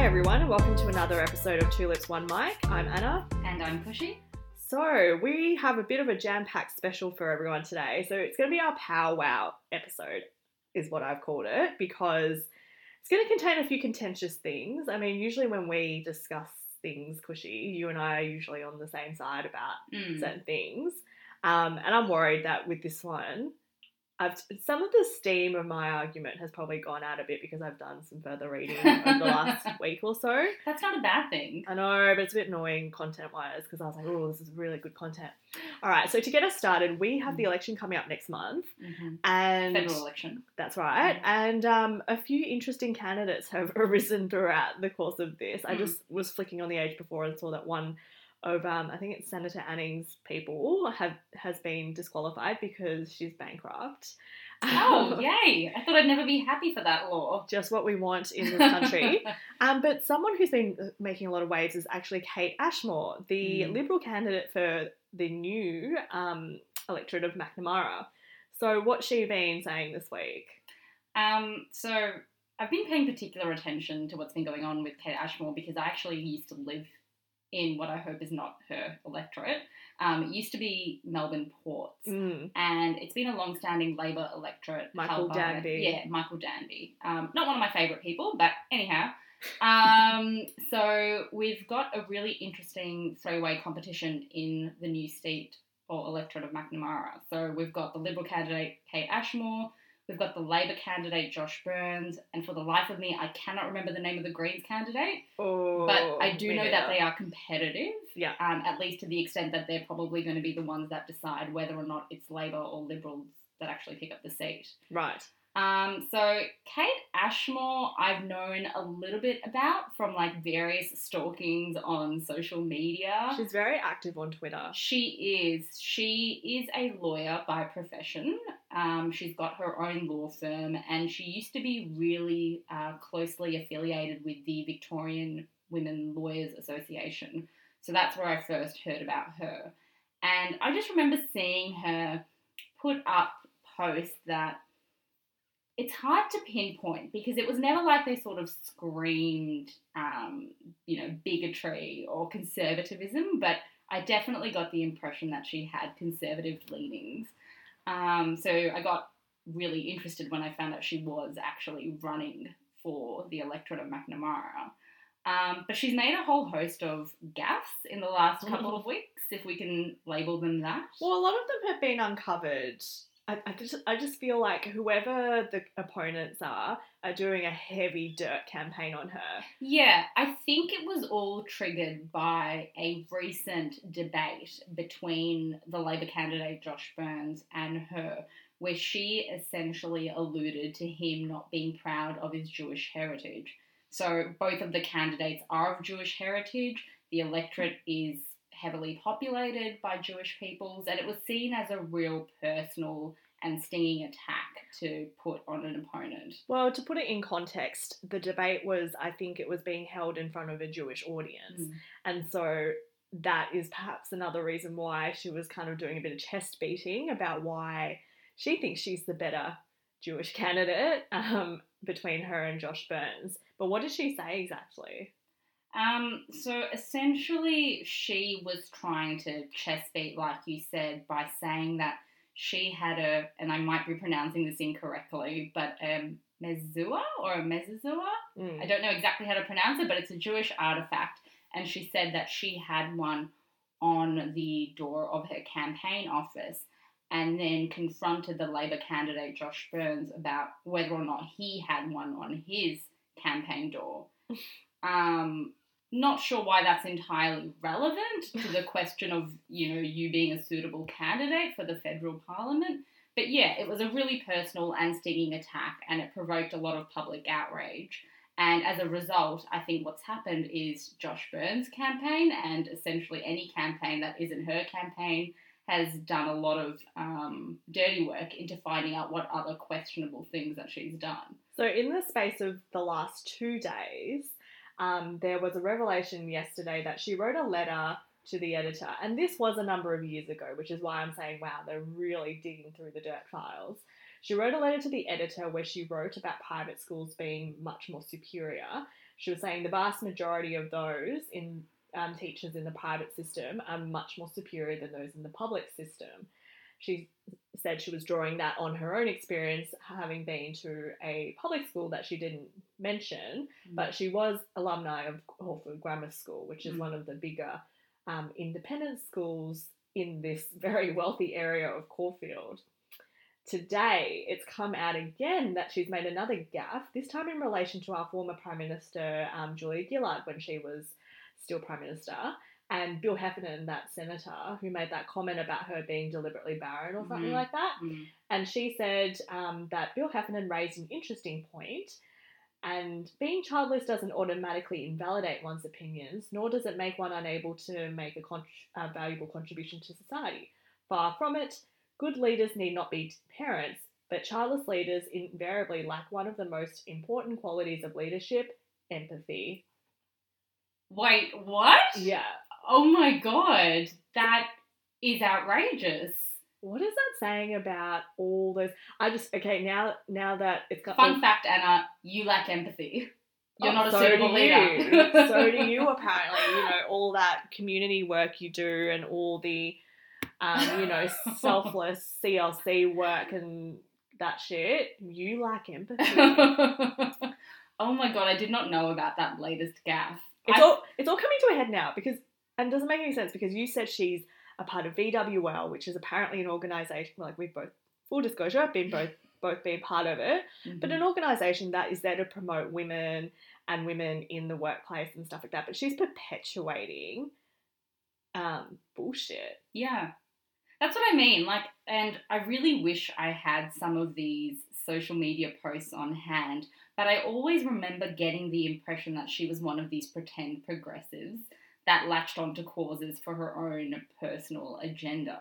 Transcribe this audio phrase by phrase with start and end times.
[0.00, 2.56] everyone, and welcome to another episode of Two Lips One Mic.
[2.68, 3.26] I'm Anna.
[3.44, 4.16] And I'm Pushy.
[4.68, 8.06] So, we have a bit of a jam packed special for everyone today.
[8.08, 10.22] So, it's going to be our Pow Wow episode,
[10.74, 12.38] is what I've called it, because
[13.00, 14.88] it's going to contain a few contentious things.
[14.88, 16.48] I mean, usually when we discuss
[16.82, 20.18] things, Kushi, you and I are usually on the same side about Mm.
[20.18, 20.94] certain things.
[21.44, 23.52] Um, and I'm worried that with this one,
[24.20, 27.62] I've some of the steam of my argument has probably gone out a bit because
[27.62, 30.44] I've done some further reading over the last week or so.
[30.66, 31.64] That's not a bad thing.
[31.66, 34.42] I know, but it's a bit annoying content wise because I was like, oh, this
[34.42, 35.30] is really good content.
[35.82, 38.66] All right, so to get us started, we have the election coming up next month,
[38.78, 40.42] hmm and Federal election.
[40.56, 41.16] that's right.
[41.16, 41.20] Mhm.
[41.24, 45.62] And um, a few interesting candidates have arisen throughout the course of this.
[45.64, 45.78] I Mm.
[45.78, 47.96] just was flicking on the age before and saw that one
[48.42, 54.14] of um, I think it's Senator Anning's people have has been disqualified because she's bankrupt.
[54.62, 55.72] Oh, yay!
[55.74, 57.46] I thought I'd never be happy for that law.
[57.48, 59.24] Just what we want in this country.
[59.62, 63.26] Um, but someone who's been uh, making a lot of waves is actually Kate Ashmor,
[63.28, 63.74] the Mm.
[63.74, 68.06] Liberal candidate for the new um, electorate of Macnamara.
[68.58, 70.46] So, what's she been saying this week?
[71.14, 71.90] um, so
[72.58, 75.82] I've been paying particular attention to what's been going on with Kate Ashmor because I
[75.84, 76.86] actually used to live
[77.52, 79.58] in what I hope is not her electorate.
[79.98, 82.06] Um, it used to be Melbourne Ports.
[82.06, 84.94] Mm, and it's been a long-standing Labor electorate.
[84.94, 85.80] Michael by- Danby.
[85.90, 86.96] Yeah, Michael Danby.
[87.04, 89.10] Um, not one of my favourite people, but anyhow.
[89.60, 95.56] Um, so we've got a really interesting three-way competition in the new seat
[95.88, 97.20] or electorate of Macnamara.
[97.28, 99.70] So we've got the Liberal candidate Kate Ashmor.
[100.10, 103.66] We've got the Labor candidate Josh Burns, and for the life of me, I cannot
[103.66, 105.22] remember the name of the Greens candidate.
[105.38, 107.92] oh, But I do know that they are competitive.
[108.16, 108.32] Yeah.
[108.40, 111.06] Um, at least to the extent that they're probably going to be the ones that
[111.06, 113.26] decide whether or not it's Labor or Liberals
[113.60, 114.66] that actually pick up the seat.
[114.90, 115.22] Right.
[115.60, 122.20] Um, so Kate Ashmor, I've known a little bit about from like various stalkings on
[122.24, 123.32] social media.
[123.36, 124.70] She's very active on Twitter.
[124.72, 125.78] She is.
[125.78, 128.38] She is a lawyer by profession.
[128.74, 133.62] Um, she's got her own law firm, and she used to be really uh, closely
[133.62, 137.48] affiliated with the Victorian Women Lawyers Association.
[137.82, 139.72] So that's where I first heard about her.
[140.22, 142.24] And I just remember seeing her
[142.80, 143.32] put up
[143.76, 144.60] posts that
[145.80, 150.50] it's hard to pinpoint because it was never like they sort of screamed, um,
[150.84, 153.56] you know, bigotry or conservatism, but
[153.90, 157.28] I definitely got the impression that she had conservative leanings.
[157.86, 159.08] Um, so I got
[159.50, 164.72] really interested when I found out she was actually running for the electorate of Macnamara.
[165.24, 169.22] Um, but she's made a whole host of gaffes in the last couple of weeks,
[169.30, 170.82] if we can label them that.
[171.00, 172.82] Well, a lot of them have been uncovered.
[173.30, 178.14] I, I just I just feel like whoever the opponents are are doing a heavy
[178.16, 179.44] dirt campaign on her.
[179.60, 186.62] Yeah, I think it was all triggered by a recent debate between the Labor candidate
[186.62, 188.24] Josh Burns and her,
[188.58, 193.56] where she essentially alluded to him not being proud of his Jewish heritage.
[193.90, 196.84] So both of the candidates are of Jewish heritage.
[197.12, 198.18] The electorate is
[198.60, 204.04] heavily populated by Jewish peoples, and it was seen as a real personal and stinging
[204.04, 204.50] attack
[204.80, 206.34] to put on an opponent.
[206.46, 210.18] Well, to put it in context, the debate was I think it was being held
[210.18, 211.60] in front of a Jewish audience.
[211.60, 211.70] Mm.
[212.04, 212.72] And so
[213.12, 216.58] that is perhaps another reason why she was kind of doing a bit of chest
[216.60, 218.00] beating about why
[218.36, 219.56] she thinks she's the better
[220.02, 223.38] Jewish candidate um, between her and Josh Burns.
[223.58, 225.14] But what did she say exactly?
[225.74, 231.96] Um, so essentially, she was trying to chest beat, like you said, by saying that
[232.34, 237.42] she had a, and I might be pronouncing this incorrectly, but a mezuzah or a
[237.42, 238.00] mezuzah.
[238.38, 238.62] Mm.
[238.62, 241.20] I don't know exactly how to pronounce it, but it's a Jewish artifact.
[241.54, 243.30] And she said that she had one
[243.82, 246.58] on the door of her campaign office
[247.10, 252.14] and then confronted the Labor candidate Josh Burns about whether or not he had one
[252.14, 252.78] on his
[253.22, 254.06] campaign door.
[254.82, 255.52] Um,
[255.92, 260.42] not sure why that's entirely relevant to the question of you know you being a
[260.42, 262.84] suitable candidate for the federal parliament.
[263.16, 266.76] But yeah, it was a really personal and stinging attack, and it provoked a lot
[266.76, 268.04] of public outrage.
[268.38, 273.52] And as a result, I think what's happened is Josh Burns' campaign, and essentially any
[273.54, 275.34] campaign that isn't her campaign,
[275.68, 280.56] has done a lot of um, dirty work into finding out what other questionable things
[280.56, 281.36] that she's done.
[281.56, 284.24] So, in the space of the last two days,
[284.80, 287.96] um, there was a revelation yesterday that she wrote a letter
[288.28, 291.14] to the editor, and this was a number of years ago, which is why I'm
[291.14, 293.78] saying, wow, they're really digging through the dirt files.
[294.22, 297.88] She wrote a letter to the editor where she wrote about private schools being much
[297.90, 298.86] more superior.
[299.18, 301.62] she was saying the vast majority of those in
[301.94, 305.64] um, teachers in the private system are much more superior than those in the public
[305.76, 306.26] system.
[306.78, 307.08] She
[307.58, 311.88] said she was drawing that on her own experience, having been to a public school
[311.90, 312.48] that she didn't
[312.78, 316.78] mention, but she was alumni of Hawford Grammar School, which is Mm.
[316.78, 317.60] one of the bigger
[318.06, 322.60] um, independent schools in this very wealthy area of Caulfield.
[323.46, 327.92] Today, it's come out again that she's made another gaffe, this time in relation to
[327.92, 330.84] our former Prime Minister, um, Julia Gillard, when she was
[331.42, 332.16] still Prime Minister,
[332.70, 337.06] and Bill Heffernan, that senator, who made that comment about her being deliberately barren or
[337.08, 337.34] something Mhm.
[337.34, 337.76] like that.
[337.82, 338.06] Mm.
[338.30, 341.50] And she said um, that Bill Heffernan raised an interesting point.
[341.66, 341.90] point,
[342.62, 347.90] and being childless doesn't automatically invalidate one's opinions, nor does it make one unable to
[347.90, 348.44] make a, con-
[348.76, 350.50] a valuable contribution to society.
[350.88, 351.54] Far from it,
[351.98, 353.80] good leaders need not be parents,
[354.10, 359.64] but childless leaders invariably lack one of the most important qualities of leadership empathy.
[360.90, 361.80] Wait, what?
[361.96, 362.24] Yeah.
[362.72, 364.46] Oh my god, that
[365.02, 366.12] is outrageous.
[366.60, 368.70] What is that saying about all those?
[369.00, 369.94] I just okay now.
[370.08, 373.08] Now that it's got Fun fact, Anna, you lack empathy.
[373.62, 375.00] You're Oh, not a so suitable leader.
[375.28, 376.38] so do you, apparently.
[376.56, 379.76] You know, all that community work you do and all the,
[380.40, 381.08] um, you know,
[381.40, 383.76] selfless CLC work and
[384.18, 384.90] that shit.
[385.00, 386.04] You lack empathy.
[387.78, 390.18] oh my god, I did not know about that latest gaff.
[390.46, 392.16] it's I- all it's all coming to a head now because
[392.60, 394.22] and it doesn't make any sense because you said she's
[394.58, 397.70] a part of VWL, which is apparently an organisation like we've both
[398.08, 399.10] full disclosure been both
[399.40, 400.42] both been part of it.
[400.80, 403.30] but an organisation that is there to promote women
[403.68, 405.64] and women in the workplace and stuff like that.
[405.64, 407.30] But she's perpetuating
[408.34, 409.62] um, bullshit.
[409.72, 410.10] Yeah.
[410.78, 411.46] That's what I mean.
[411.46, 416.66] Like, and I really wish I had some of these social media posts on hand,
[416.98, 421.40] but I always remember getting the impression that she was one of these pretend progressives
[421.90, 425.40] that latched onto causes for her own personal agenda.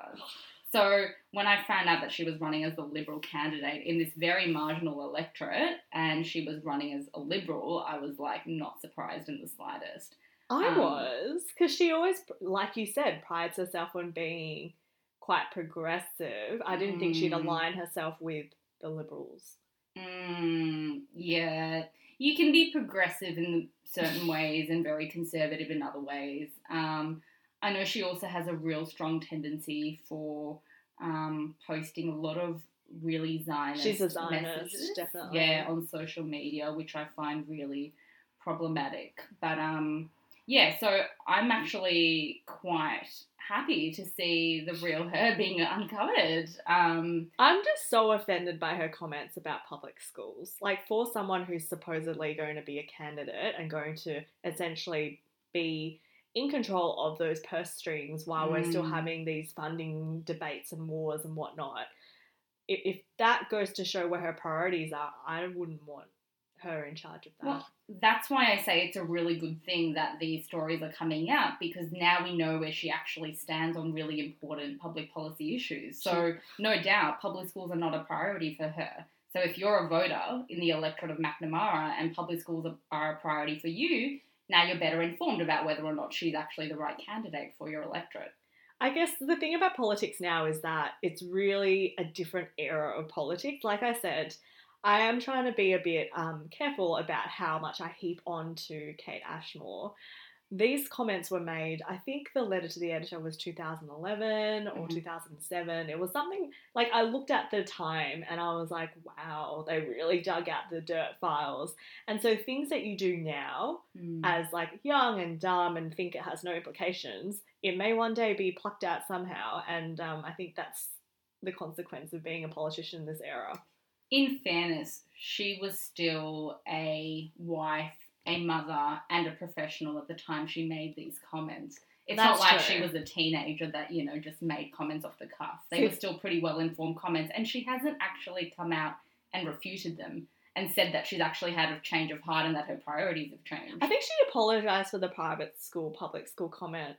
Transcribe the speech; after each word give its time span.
So 0.71 1.05
when 1.31 1.45
I 1.45 1.63
found 1.67 1.87
out 1.87 2.01
that 2.01 2.11
she 2.11 2.23
was 2.23 2.41
running 2.41 2.63
as 2.63 2.75
the 2.75 2.81
Liberal 2.83 3.19
candidate 3.19 3.85
in 3.85 3.99
this 3.99 4.13
very 4.17 4.47
marginal 4.51 5.03
electorate 5.03 5.77
and 5.93 6.25
she 6.25 6.45
was 6.47 6.63
running 6.63 6.93
as 6.93 7.05
a 7.13 7.19
Liberal, 7.19 7.85
I 7.87 7.99
was 7.99 8.17
like 8.17 8.47
not 8.47 8.81
surprised 8.81 9.29
in 9.29 9.39
the 9.41 9.47
slightest. 9.47 10.15
I 10.49 10.67
Um, 10.69 10.77
was 10.79 11.41
because 11.53 11.75
she 11.75 11.91
always, 11.91 12.23
like 12.41 12.75
you 12.77 12.87
said, 12.87 13.21
prides 13.27 13.57
herself 13.57 13.95
on 13.95 14.09
being 14.09 14.73
quite 15.19 15.51
progressive. 15.51 16.61
I 16.65 16.75
didn't 16.77 16.99
think 16.99 17.13
she'd 17.15 17.31
Mm. 17.31 17.43
align 17.45 17.73
herself 17.73 18.19
with 18.19 18.47
the 18.81 18.89
liberals. 18.89 19.57
Mm, 19.95 21.03
yeah, 21.13 21.85
you 22.19 22.35
can 22.35 22.51
be 22.51 22.71
progressive 22.71 23.37
in 23.37 23.69
certain 23.83 24.27
ways 24.27 24.69
and 24.69 24.83
very 24.83 25.09
conservative 25.09 25.71
in 25.71 25.81
other 25.81 25.99
ways. 25.99 26.49
Um, 26.69 27.23
I 27.61 27.73
know 27.73 27.83
she 27.83 28.03
also 28.03 28.27
has 28.27 28.47
a 28.47 28.53
real 28.53 28.85
strong 28.85 29.19
tendency 29.19 29.99
for 30.07 30.59
um, 31.01 31.55
posting 31.65 32.09
a 32.09 32.15
lot 32.15 32.37
of 32.37 32.61
really 33.01 33.41
Zionist 33.43 33.83
She's 33.83 34.01
a 34.01 34.09
Zionist, 34.09 34.43
messages, 34.43 34.91
definitely. 34.95 35.39
Yeah, 35.39 35.65
on 35.67 35.87
social 35.87 36.23
media, 36.23 36.71
which 36.73 36.95
I 36.95 37.07
find 37.15 37.45
really 37.47 37.93
problematic. 38.39 39.21
But 39.41 39.57
um, 39.57 40.09
yeah, 40.49 40.77
so 40.79 41.01
I'm 41.27 41.51
actually 41.51 42.41
quite 42.47 43.07
happy 43.37 43.91
to 43.93 44.03
see 44.05 44.65
the 44.65 44.73
real 44.83 45.07
her 45.07 45.35
being 45.37 45.61
uncovered. 45.61 46.49
Um, 46.65 47.27
I'm 47.37 47.63
just 47.63 47.87
so 47.89 48.11
offended 48.13 48.59
by 48.59 48.73
her 48.73 48.89
comments 48.89 49.37
about 49.37 49.67
public 49.69 50.01
schools. 50.01 50.55
Like, 50.59 50.87
for 50.87 51.05
someone 51.11 51.43
who's 51.43 51.67
supposedly 51.69 52.33
going 52.33 52.55
to 52.55 52.63
be 52.63 52.79
a 52.79 52.83
candidate 52.97 53.53
and 53.59 53.69
going 53.69 53.95
to 53.97 54.21
essentially 54.43 55.21
be 55.53 56.01
in 56.33 56.49
control 56.49 56.99
of 57.05 57.19
those 57.19 57.39
purse 57.41 57.71
strings 57.71 58.25
while 58.25 58.51
we're 58.51 58.63
still 58.63 58.83
Mm. 58.83 58.91
having 58.91 59.25
these 59.25 59.51
funding 59.51 60.21
debates 60.21 60.71
and 60.71 60.87
wars 60.87 61.25
and 61.25 61.35
whatnot, 61.35 61.85
if, 62.67 62.79
if 62.85 63.01
that 63.17 63.49
goes 63.51 63.73
to 63.73 63.85
show 63.85 64.07
where 64.07 64.19
her 64.21 64.33
priorities 64.33 64.93
are, 64.93 65.13
I 65.27 65.47
wouldn't 65.47 65.83
want 65.87 66.07
her 66.61 66.85
in 66.85 66.95
charge 66.95 67.25
of 67.25 67.31
that. 67.41 67.47
Well, 67.47 67.67
that's 68.01 68.29
why 68.29 68.53
I 68.53 68.61
say 68.61 68.81
it's 68.81 68.97
a 68.97 69.03
really 69.03 69.35
good 69.37 69.63
thing 69.65 69.93
that 69.93 70.19
these 70.19 70.45
stories 70.45 70.81
are 70.81 70.91
coming 70.91 71.29
out 71.29 71.59
because 71.59 71.91
now 71.91 72.23
we 72.23 72.37
know 72.37 72.59
where 72.59 72.71
she 72.71 72.89
actually 72.89 73.33
stands 73.35 73.77
on 73.77 73.93
really 73.93 74.19
important 74.19 74.79
public 74.79 75.13
policy 75.13 75.55
issues. 75.55 76.01
So, 76.01 76.35
no 76.59 76.81
doubt, 76.81 77.21
public 77.21 77.49
schools 77.49 77.71
are 77.71 77.75
not 77.75 77.95
a 77.95 78.03
priority 78.03 78.55
for 78.55 78.67
her. 78.67 79.05
So, 79.33 79.39
if 79.39 79.57
you're 79.57 79.85
a 79.85 79.87
voter 79.87 80.43
in 80.49 80.59
the 80.59 80.69
electorate 80.69 81.11
of 81.11 81.17
Macnamara 81.17 81.93
and 81.99 82.15
public 82.15 82.41
schools 82.41 82.65
are, 82.65 82.75
are 82.91 83.13
a 83.13 83.17
priority 83.17 83.59
for 83.59 83.67
you, 83.67 84.19
now 84.49 84.65
you're 84.65 84.79
better 84.79 85.01
informed 85.01 85.41
about 85.41 85.65
whether 85.65 85.83
or 85.83 85.93
not 85.93 86.13
she's 86.13 86.35
actually 86.35 86.69
the 86.69 86.75
right 86.75 86.97
candidate 86.97 87.53
for 87.57 87.69
your 87.69 87.83
electorate. 87.83 88.33
I 88.81 88.91
guess 88.91 89.11
the 89.19 89.35
thing 89.35 89.55
about 89.55 89.75
politics 89.75 90.21
now 90.21 90.45
is 90.45 90.61
that 90.61 90.91
it's 91.01 91.21
really 91.21 91.95
a 91.97 92.03
different 92.03 92.47
era 92.57 92.97
of 92.97 93.09
politics. 93.09 93.63
Like 93.63 93.83
I 93.83 93.93
said, 93.93 94.35
I 94.83 95.01
am 95.01 95.19
trying 95.19 95.45
to 95.45 95.51
be 95.51 95.73
a 95.73 95.79
bit 95.79 96.09
um, 96.15 96.45
careful 96.51 96.97
about 96.97 97.27
how 97.27 97.59
much 97.59 97.81
I 97.81 97.89
heap 97.97 98.21
on 98.25 98.55
to 98.67 98.93
Kate 98.97 99.21
Ashmor. 99.29 99.91
These 100.51 100.87
comments 100.87 101.29
were 101.29 101.39
made, 101.39 101.83
I 101.87 101.97
think 101.97 102.31
the 102.33 102.41
letter 102.41 102.67
to 102.67 102.79
the 102.79 102.91
editor 102.91 103.19
was 103.19 103.37
2011 103.37 104.67
or 104.69 104.87
Mhm. 104.87 104.89
2007. 104.89 105.89
It 105.91 105.99
was 105.99 106.11
something 106.11 106.51
like 106.73 106.89
I 106.91 107.03
looked 107.03 107.29
at 107.29 107.51
the 107.51 107.63
time 107.63 108.25
and 108.27 108.39
I 108.41 108.53
was 108.55 108.71
like, 108.71 108.89
wow, 109.05 109.63
they 109.67 109.81
really 109.81 110.21
dug 110.21 110.49
out 110.49 110.71
the 110.71 110.81
dirt 110.81 111.17
files. 111.21 111.75
And 112.07 112.19
so 112.19 112.35
things 112.35 112.69
that 112.69 112.81
you 112.83 112.97
do 112.97 113.17
now 113.17 113.81
Mm. 113.95 114.21
as 114.23 114.51
like 114.51 114.79
young 114.81 115.19
and 115.21 115.39
dumb 115.39 115.77
and 115.77 115.93
think 115.93 116.15
it 116.15 116.23
has 116.23 116.43
no 116.43 116.53
implications, 116.53 117.43
it 117.61 117.77
may 117.77 117.93
one 117.93 118.15
day 118.15 118.33
be 118.33 118.51
plucked 118.51 118.83
out 118.83 119.05
somehow. 119.05 119.61
And 119.67 119.99
um, 119.99 120.25
I 120.25 120.31
think 120.31 120.55
that's 120.55 120.89
the 121.43 121.51
consequence 121.51 122.11
of 122.13 122.23
being 122.23 122.43
a 122.43 122.49
politician 122.49 123.01
in 123.01 123.05
this 123.05 123.21
era. 123.21 123.53
In 124.11 124.39
fairness, 124.43 125.01
she 125.17 125.59
was 125.61 125.77
still 125.77 126.59
a 126.67 127.31
wife, 127.37 127.97
a 128.25 128.43
mother, 128.43 128.99
and 129.09 129.27
a 129.27 129.31
professional 129.31 129.97
at 129.97 130.07
the 130.07 130.13
time 130.13 130.47
she 130.47 130.67
made 130.67 130.95
these 130.95 131.19
comments. 131.29 131.79
It's 132.07 132.17
That's 132.17 132.39
not 132.39 132.39
like 132.39 132.65
true. 132.65 132.75
she 132.77 132.81
was 132.81 132.95
a 132.95 133.03
teenager 133.03 133.69
that, 133.71 133.91
you 133.91 134.03
know, 134.03 134.17
just 134.17 134.41
made 134.41 134.71
comments 134.75 135.05
off 135.05 135.19
the 135.19 135.27
cuff. 135.27 135.59
They 135.69 135.83
were 135.83 135.93
still 135.93 136.17
pretty 136.17 136.41
well 136.41 136.59
informed 136.59 136.97
comments, 136.97 137.31
and 137.35 137.47
she 137.47 137.63
hasn't 137.63 137.97
actually 138.01 138.51
come 138.55 138.73
out 138.73 138.95
and 139.33 139.47
refuted 139.47 139.97
them 139.97 140.27
and 140.55 140.71
said 140.71 140.93
that 140.93 141.05
she's 141.05 141.21
actually 141.21 141.51
had 141.51 141.71
a 141.71 141.79
change 141.81 142.11
of 142.11 142.19
heart 142.21 142.47
and 142.47 142.55
that 142.55 142.65
her 142.65 142.77
priorities 142.83 143.29
have 143.31 143.43
changed. 143.43 143.77
I 143.81 143.87
think 143.87 144.01
she 144.01 144.09
apologised 144.27 144.89
for 144.89 144.97
the 144.97 145.07
private 145.07 145.55
school, 145.61 145.91
public 145.91 146.27
school 146.27 146.49
comment. 146.49 146.97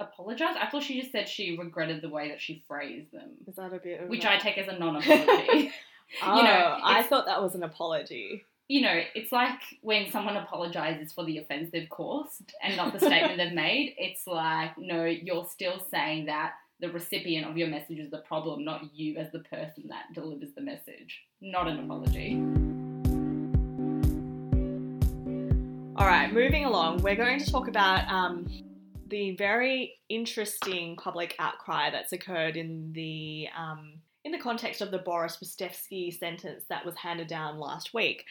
Apologized? 0.00 0.58
I 0.58 0.66
thought 0.66 0.82
she 0.82 1.00
just 1.00 1.12
said 1.12 1.28
she 1.28 1.56
regretted 1.56 2.02
the 2.02 2.08
way 2.08 2.28
that 2.28 2.40
she 2.40 2.64
phrased 2.66 3.12
them, 3.12 3.30
Is 3.46 3.54
that 3.54 3.72
a 3.72 3.78
bit 3.78 4.00
of 4.00 4.08
which 4.08 4.24
a- 4.24 4.32
I 4.32 4.38
take 4.38 4.58
as 4.58 4.66
a 4.66 4.76
non 4.76 4.96
apology. 4.96 5.70
Oh, 6.22 6.36
you 6.36 6.42
know, 6.44 6.78
I 6.82 7.02
thought 7.02 7.26
that 7.26 7.42
was 7.42 7.54
an 7.54 7.62
apology. 7.64 8.44
you 8.68 8.80
know, 8.82 9.00
it's 9.14 9.32
like 9.32 9.60
when 9.82 10.10
someone 10.10 10.36
apologizes 10.36 11.12
for 11.12 11.24
the 11.24 11.38
offense 11.38 11.70
they've 11.72 11.88
caused 11.88 12.52
and 12.62 12.76
not 12.76 12.92
the 12.92 12.98
statement 13.00 13.36
they've 13.36 13.52
made. 13.52 13.94
It's 13.98 14.26
like, 14.26 14.78
no, 14.78 15.04
you're 15.04 15.46
still 15.50 15.84
saying 15.90 16.26
that 16.26 16.52
the 16.80 16.90
recipient 16.90 17.48
of 17.48 17.56
your 17.56 17.68
message 17.68 17.98
is 17.98 18.10
the 18.10 18.18
problem, 18.18 18.64
not 18.64 18.94
you 18.94 19.16
as 19.16 19.30
the 19.32 19.40
person 19.40 19.84
that 19.88 20.12
delivers 20.14 20.52
the 20.54 20.60
message. 20.62 21.22
Not 21.40 21.66
an 21.68 21.80
apology. 21.80 22.40
All 25.96 26.06
right, 26.06 26.32
moving 26.32 26.64
along, 26.64 27.02
we're 27.02 27.14
going 27.16 27.38
to 27.38 27.50
talk 27.50 27.68
about 27.68 28.08
um, 28.10 28.46
the 29.08 29.36
very 29.36 29.94
interesting 30.08 30.96
public 30.96 31.36
outcry 31.38 31.90
that's 31.90 32.12
occurred 32.12 32.56
in 32.56 32.92
the 32.92 33.48
um, 33.56 34.00
in 34.24 34.32
the 34.32 34.38
context 34.38 34.80
of 34.80 34.90
the 34.90 34.98
Boris 34.98 35.38
Ristevski 35.42 36.18
sentence 36.18 36.64
that 36.68 36.84
was 36.84 36.96
handed 36.96 37.28
down 37.28 37.58
last 37.58 37.92
week. 37.94 38.24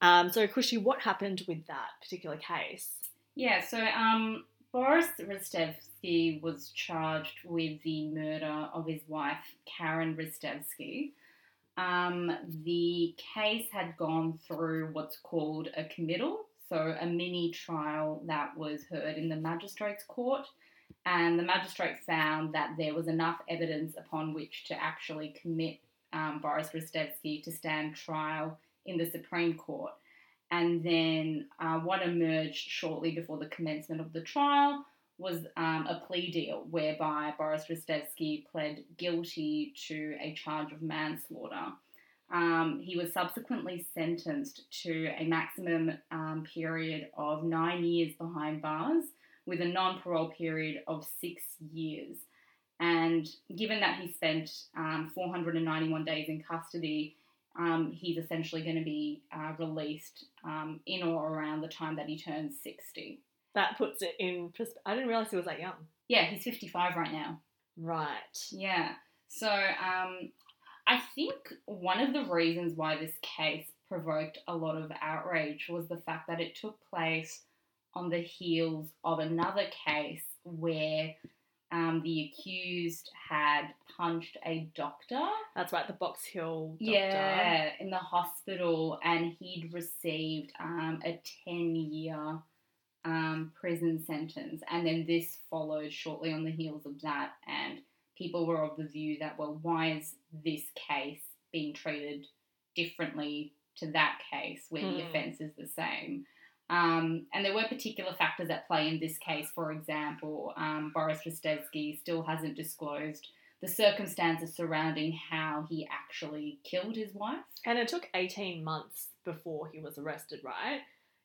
Um, 0.00 0.30
so, 0.30 0.46
Kushi, 0.46 0.80
what 0.82 1.00
happened 1.00 1.44
with 1.48 1.66
that 1.66 1.90
particular 2.02 2.36
case? 2.36 2.94
Yeah, 3.34 3.64
so 3.64 3.78
um, 3.78 4.44
Boris 4.72 5.08
Ristevski 5.20 6.42
was 6.42 6.70
charged 6.74 7.38
with 7.44 7.82
the 7.82 8.08
murder 8.08 8.68
of 8.72 8.86
his 8.86 9.00
wife, 9.08 9.38
Karen 9.64 10.16
Ristevski. 10.16 11.12
Um, 11.76 12.36
the 12.64 13.14
case 13.34 13.66
had 13.70 13.96
gone 13.96 14.38
through 14.46 14.88
what's 14.92 15.18
called 15.18 15.68
a 15.76 15.84
committal, 15.84 16.46
so 16.68 16.96
a 17.00 17.06
mini 17.06 17.52
trial 17.52 18.22
that 18.26 18.56
was 18.56 18.84
heard 18.90 19.16
in 19.16 19.28
the 19.28 19.36
magistrate's 19.36 20.04
court. 20.04 20.46
And 21.08 21.38
the 21.38 21.42
magistrate 21.42 21.96
found 22.06 22.52
that 22.52 22.74
there 22.76 22.94
was 22.94 23.08
enough 23.08 23.40
evidence 23.48 23.94
upon 23.96 24.34
which 24.34 24.64
to 24.66 24.74
actually 24.74 25.34
commit 25.40 25.78
um, 26.12 26.38
Boris 26.42 26.68
Ristevski 26.74 27.42
to 27.44 27.50
stand 27.50 27.96
trial 27.96 28.58
in 28.84 28.98
the 28.98 29.10
Supreme 29.10 29.54
Court. 29.54 29.92
And 30.50 30.84
then 30.84 31.46
uh, 31.60 31.78
what 31.78 32.02
emerged 32.02 32.68
shortly 32.68 33.12
before 33.12 33.38
the 33.38 33.46
commencement 33.46 34.02
of 34.02 34.12
the 34.12 34.20
trial 34.20 34.84
was 35.16 35.46
um, 35.56 35.86
a 35.86 36.02
plea 36.06 36.30
deal 36.30 36.66
whereby 36.70 37.32
Boris 37.38 37.64
Ristevski 37.70 38.46
pled 38.46 38.84
guilty 38.98 39.72
to 39.88 40.14
a 40.20 40.34
charge 40.34 40.72
of 40.72 40.82
manslaughter. 40.82 41.72
Um, 42.30 42.82
he 42.84 42.98
was 42.98 43.14
subsequently 43.14 43.86
sentenced 43.94 44.70
to 44.82 45.10
a 45.18 45.24
maximum 45.24 45.92
um, 46.10 46.44
period 46.52 47.08
of 47.16 47.44
nine 47.44 47.82
years 47.82 48.12
behind 48.18 48.60
bars 48.60 49.04
with 49.48 49.60
a 49.60 49.64
non 49.64 50.00
parole 50.00 50.28
period 50.28 50.82
of 50.86 51.06
six 51.20 51.42
years. 51.72 52.18
And 52.80 53.26
given 53.56 53.80
that 53.80 53.98
he 53.98 54.12
spent 54.12 54.50
um, 54.76 55.10
491 55.12 56.04
days 56.04 56.28
in 56.28 56.44
custody, 56.48 57.16
um, 57.58 57.90
he's 57.92 58.18
essentially 58.18 58.62
going 58.62 58.76
to 58.76 58.84
be 58.84 59.22
uh, 59.34 59.52
released 59.58 60.26
um, 60.44 60.78
in 60.86 61.02
or 61.02 61.28
around 61.28 61.62
the 61.62 61.68
time 61.68 61.96
that 61.96 62.06
he 62.06 62.16
turns 62.16 62.54
60. 62.62 63.20
That 63.56 63.76
puts 63.76 64.02
it 64.02 64.14
in. 64.20 64.52
Pers- 64.56 64.74
I 64.86 64.94
didn't 64.94 65.08
realize 65.08 65.30
he 65.30 65.36
was 65.36 65.46
that 65.46 65.58
young. 65.58 65.72
Yeah, 66.06 66.24
he's 66.26 66.44
55 66.44 66.96
right 66.96 67.12
now. 67.12 67.40
Right. 67.76 68.38
Yeah. 68.52 68.92
So 69.28 69.48
um, 69.48 70.30
I 70.86 71.00
think 71.14 71.34
one 71.64 72.00
of 72.00 72.12
the 72.12 72.32
reasons 72.32 72.74
why 72.76 72.96
this 72.96 73.14
case 73.22 73.66
provoked 73.88 74.38
a 74.46 74.54
lot 74.54 74.76
of 74.76 74.92
outrage 75.02 75.66
was 75.68 75.88
the 75.88 75.96
fact 75.96 76.28
that 76.28 76.40
it 76.40 76.54
took 76.54 76.78
place 76.90 77.42
on 77.98 78.08
the 78.08 78.20
heels 78.20 78.86
of 79.04 79.18
another 79.18 79.64
case 79.86 80.22
where 80.44 81.14
um, 81.72 82.00
the 82.04 82.30
accused 82.32 83.10
had 83.28 83.64
punched 83.96 84.36
a 84.46 84.70
doctor. 84.74 85.20
That's 85.56 85.72
right, 85.72 85.86
the 85.86 85.92
Box 85.94 86.24
Hill 86.24 86.76
doctor. 86.78 86.92
Yeah, 86.92 87.70
in 87.80 87.90
the 87.90 87.96
hospital, 87.98 88.98
and 89.04 89.32
he'd 89.38 89.70
received 89.74 90.52
um, 90.60 91.00
a 91.04 91.20
10 91.44 91.74
year 91.76 92.38
um, 93.04 93.52
prison 93.60 94.02
sentence. 94.06 94.62
And 94.70 94.86
then 94.86 95.04
this 95.06 95.38
followed 95.50 95.92
shortly 95.92 96.32
on 96.32 96.44
the 96.44 96.50
heels 96.52 96.86
of 96.86 97.00
that. 97.02 97.32
And 97.46 97.80
people 98.16 98.46
were 98.46 98.62
of 98.62 98.76
the 98.78 98.84
view 98.84 99.16
that, 99.20 99.38
well, 99.38 99.58
why 99.62 99.92
is 99.92 100.14
this 100.44 100.62
case 100.88 101.20
being 101.52 101.74
treated 101.74 102.26
differently 102.76 103.52
to 103.76 103.90
that 103.92 104.20
case 104.32 104.66
where 104.70 104.82
the 104.82 105.00
Hmm. 105.02 105.08
offence 105.08 105.40
is 105.40 105.52
the 105.58 105.66
same? 105.66 106.24
Um, 106.70 107.26
and 107.32 107.44
there 107.44 107.54
were 107.54 107.64
particular 107.68 108.12
factors 108.18 108.50
at 108.50 108.66
play 108.66 108.88
in 108.88 109.00
this 109.00 109.16
case. 109.18 109.48
For 109.54 109.72
example, 109.72 110.52
um, 110.56 110.92
Boris 110.94 111.20
Ristevski 111.26 111.98
still 111.98 112.22
hasn't 112.22 112.56
disclosed 112.56 113.28
the 113.60 113.68
circumstances 113.68 114.54
surrounding 114.54 115.18
how 115.30 115.66
he 115.68 115.88
actually 115.90 116.58
killed 116.64 116.94
his 116.94 117.14
wife. 117.14 117.40
And 117.66 117.78
it 117.78 117.88
took 117.88 118.08
18 118.14 118.62
months 118.62 119.08
before 119.24 119.68
he 119.72 119.80
was 119.80 119.98
arrested, 119.98 120.40
right? 120.44 120.80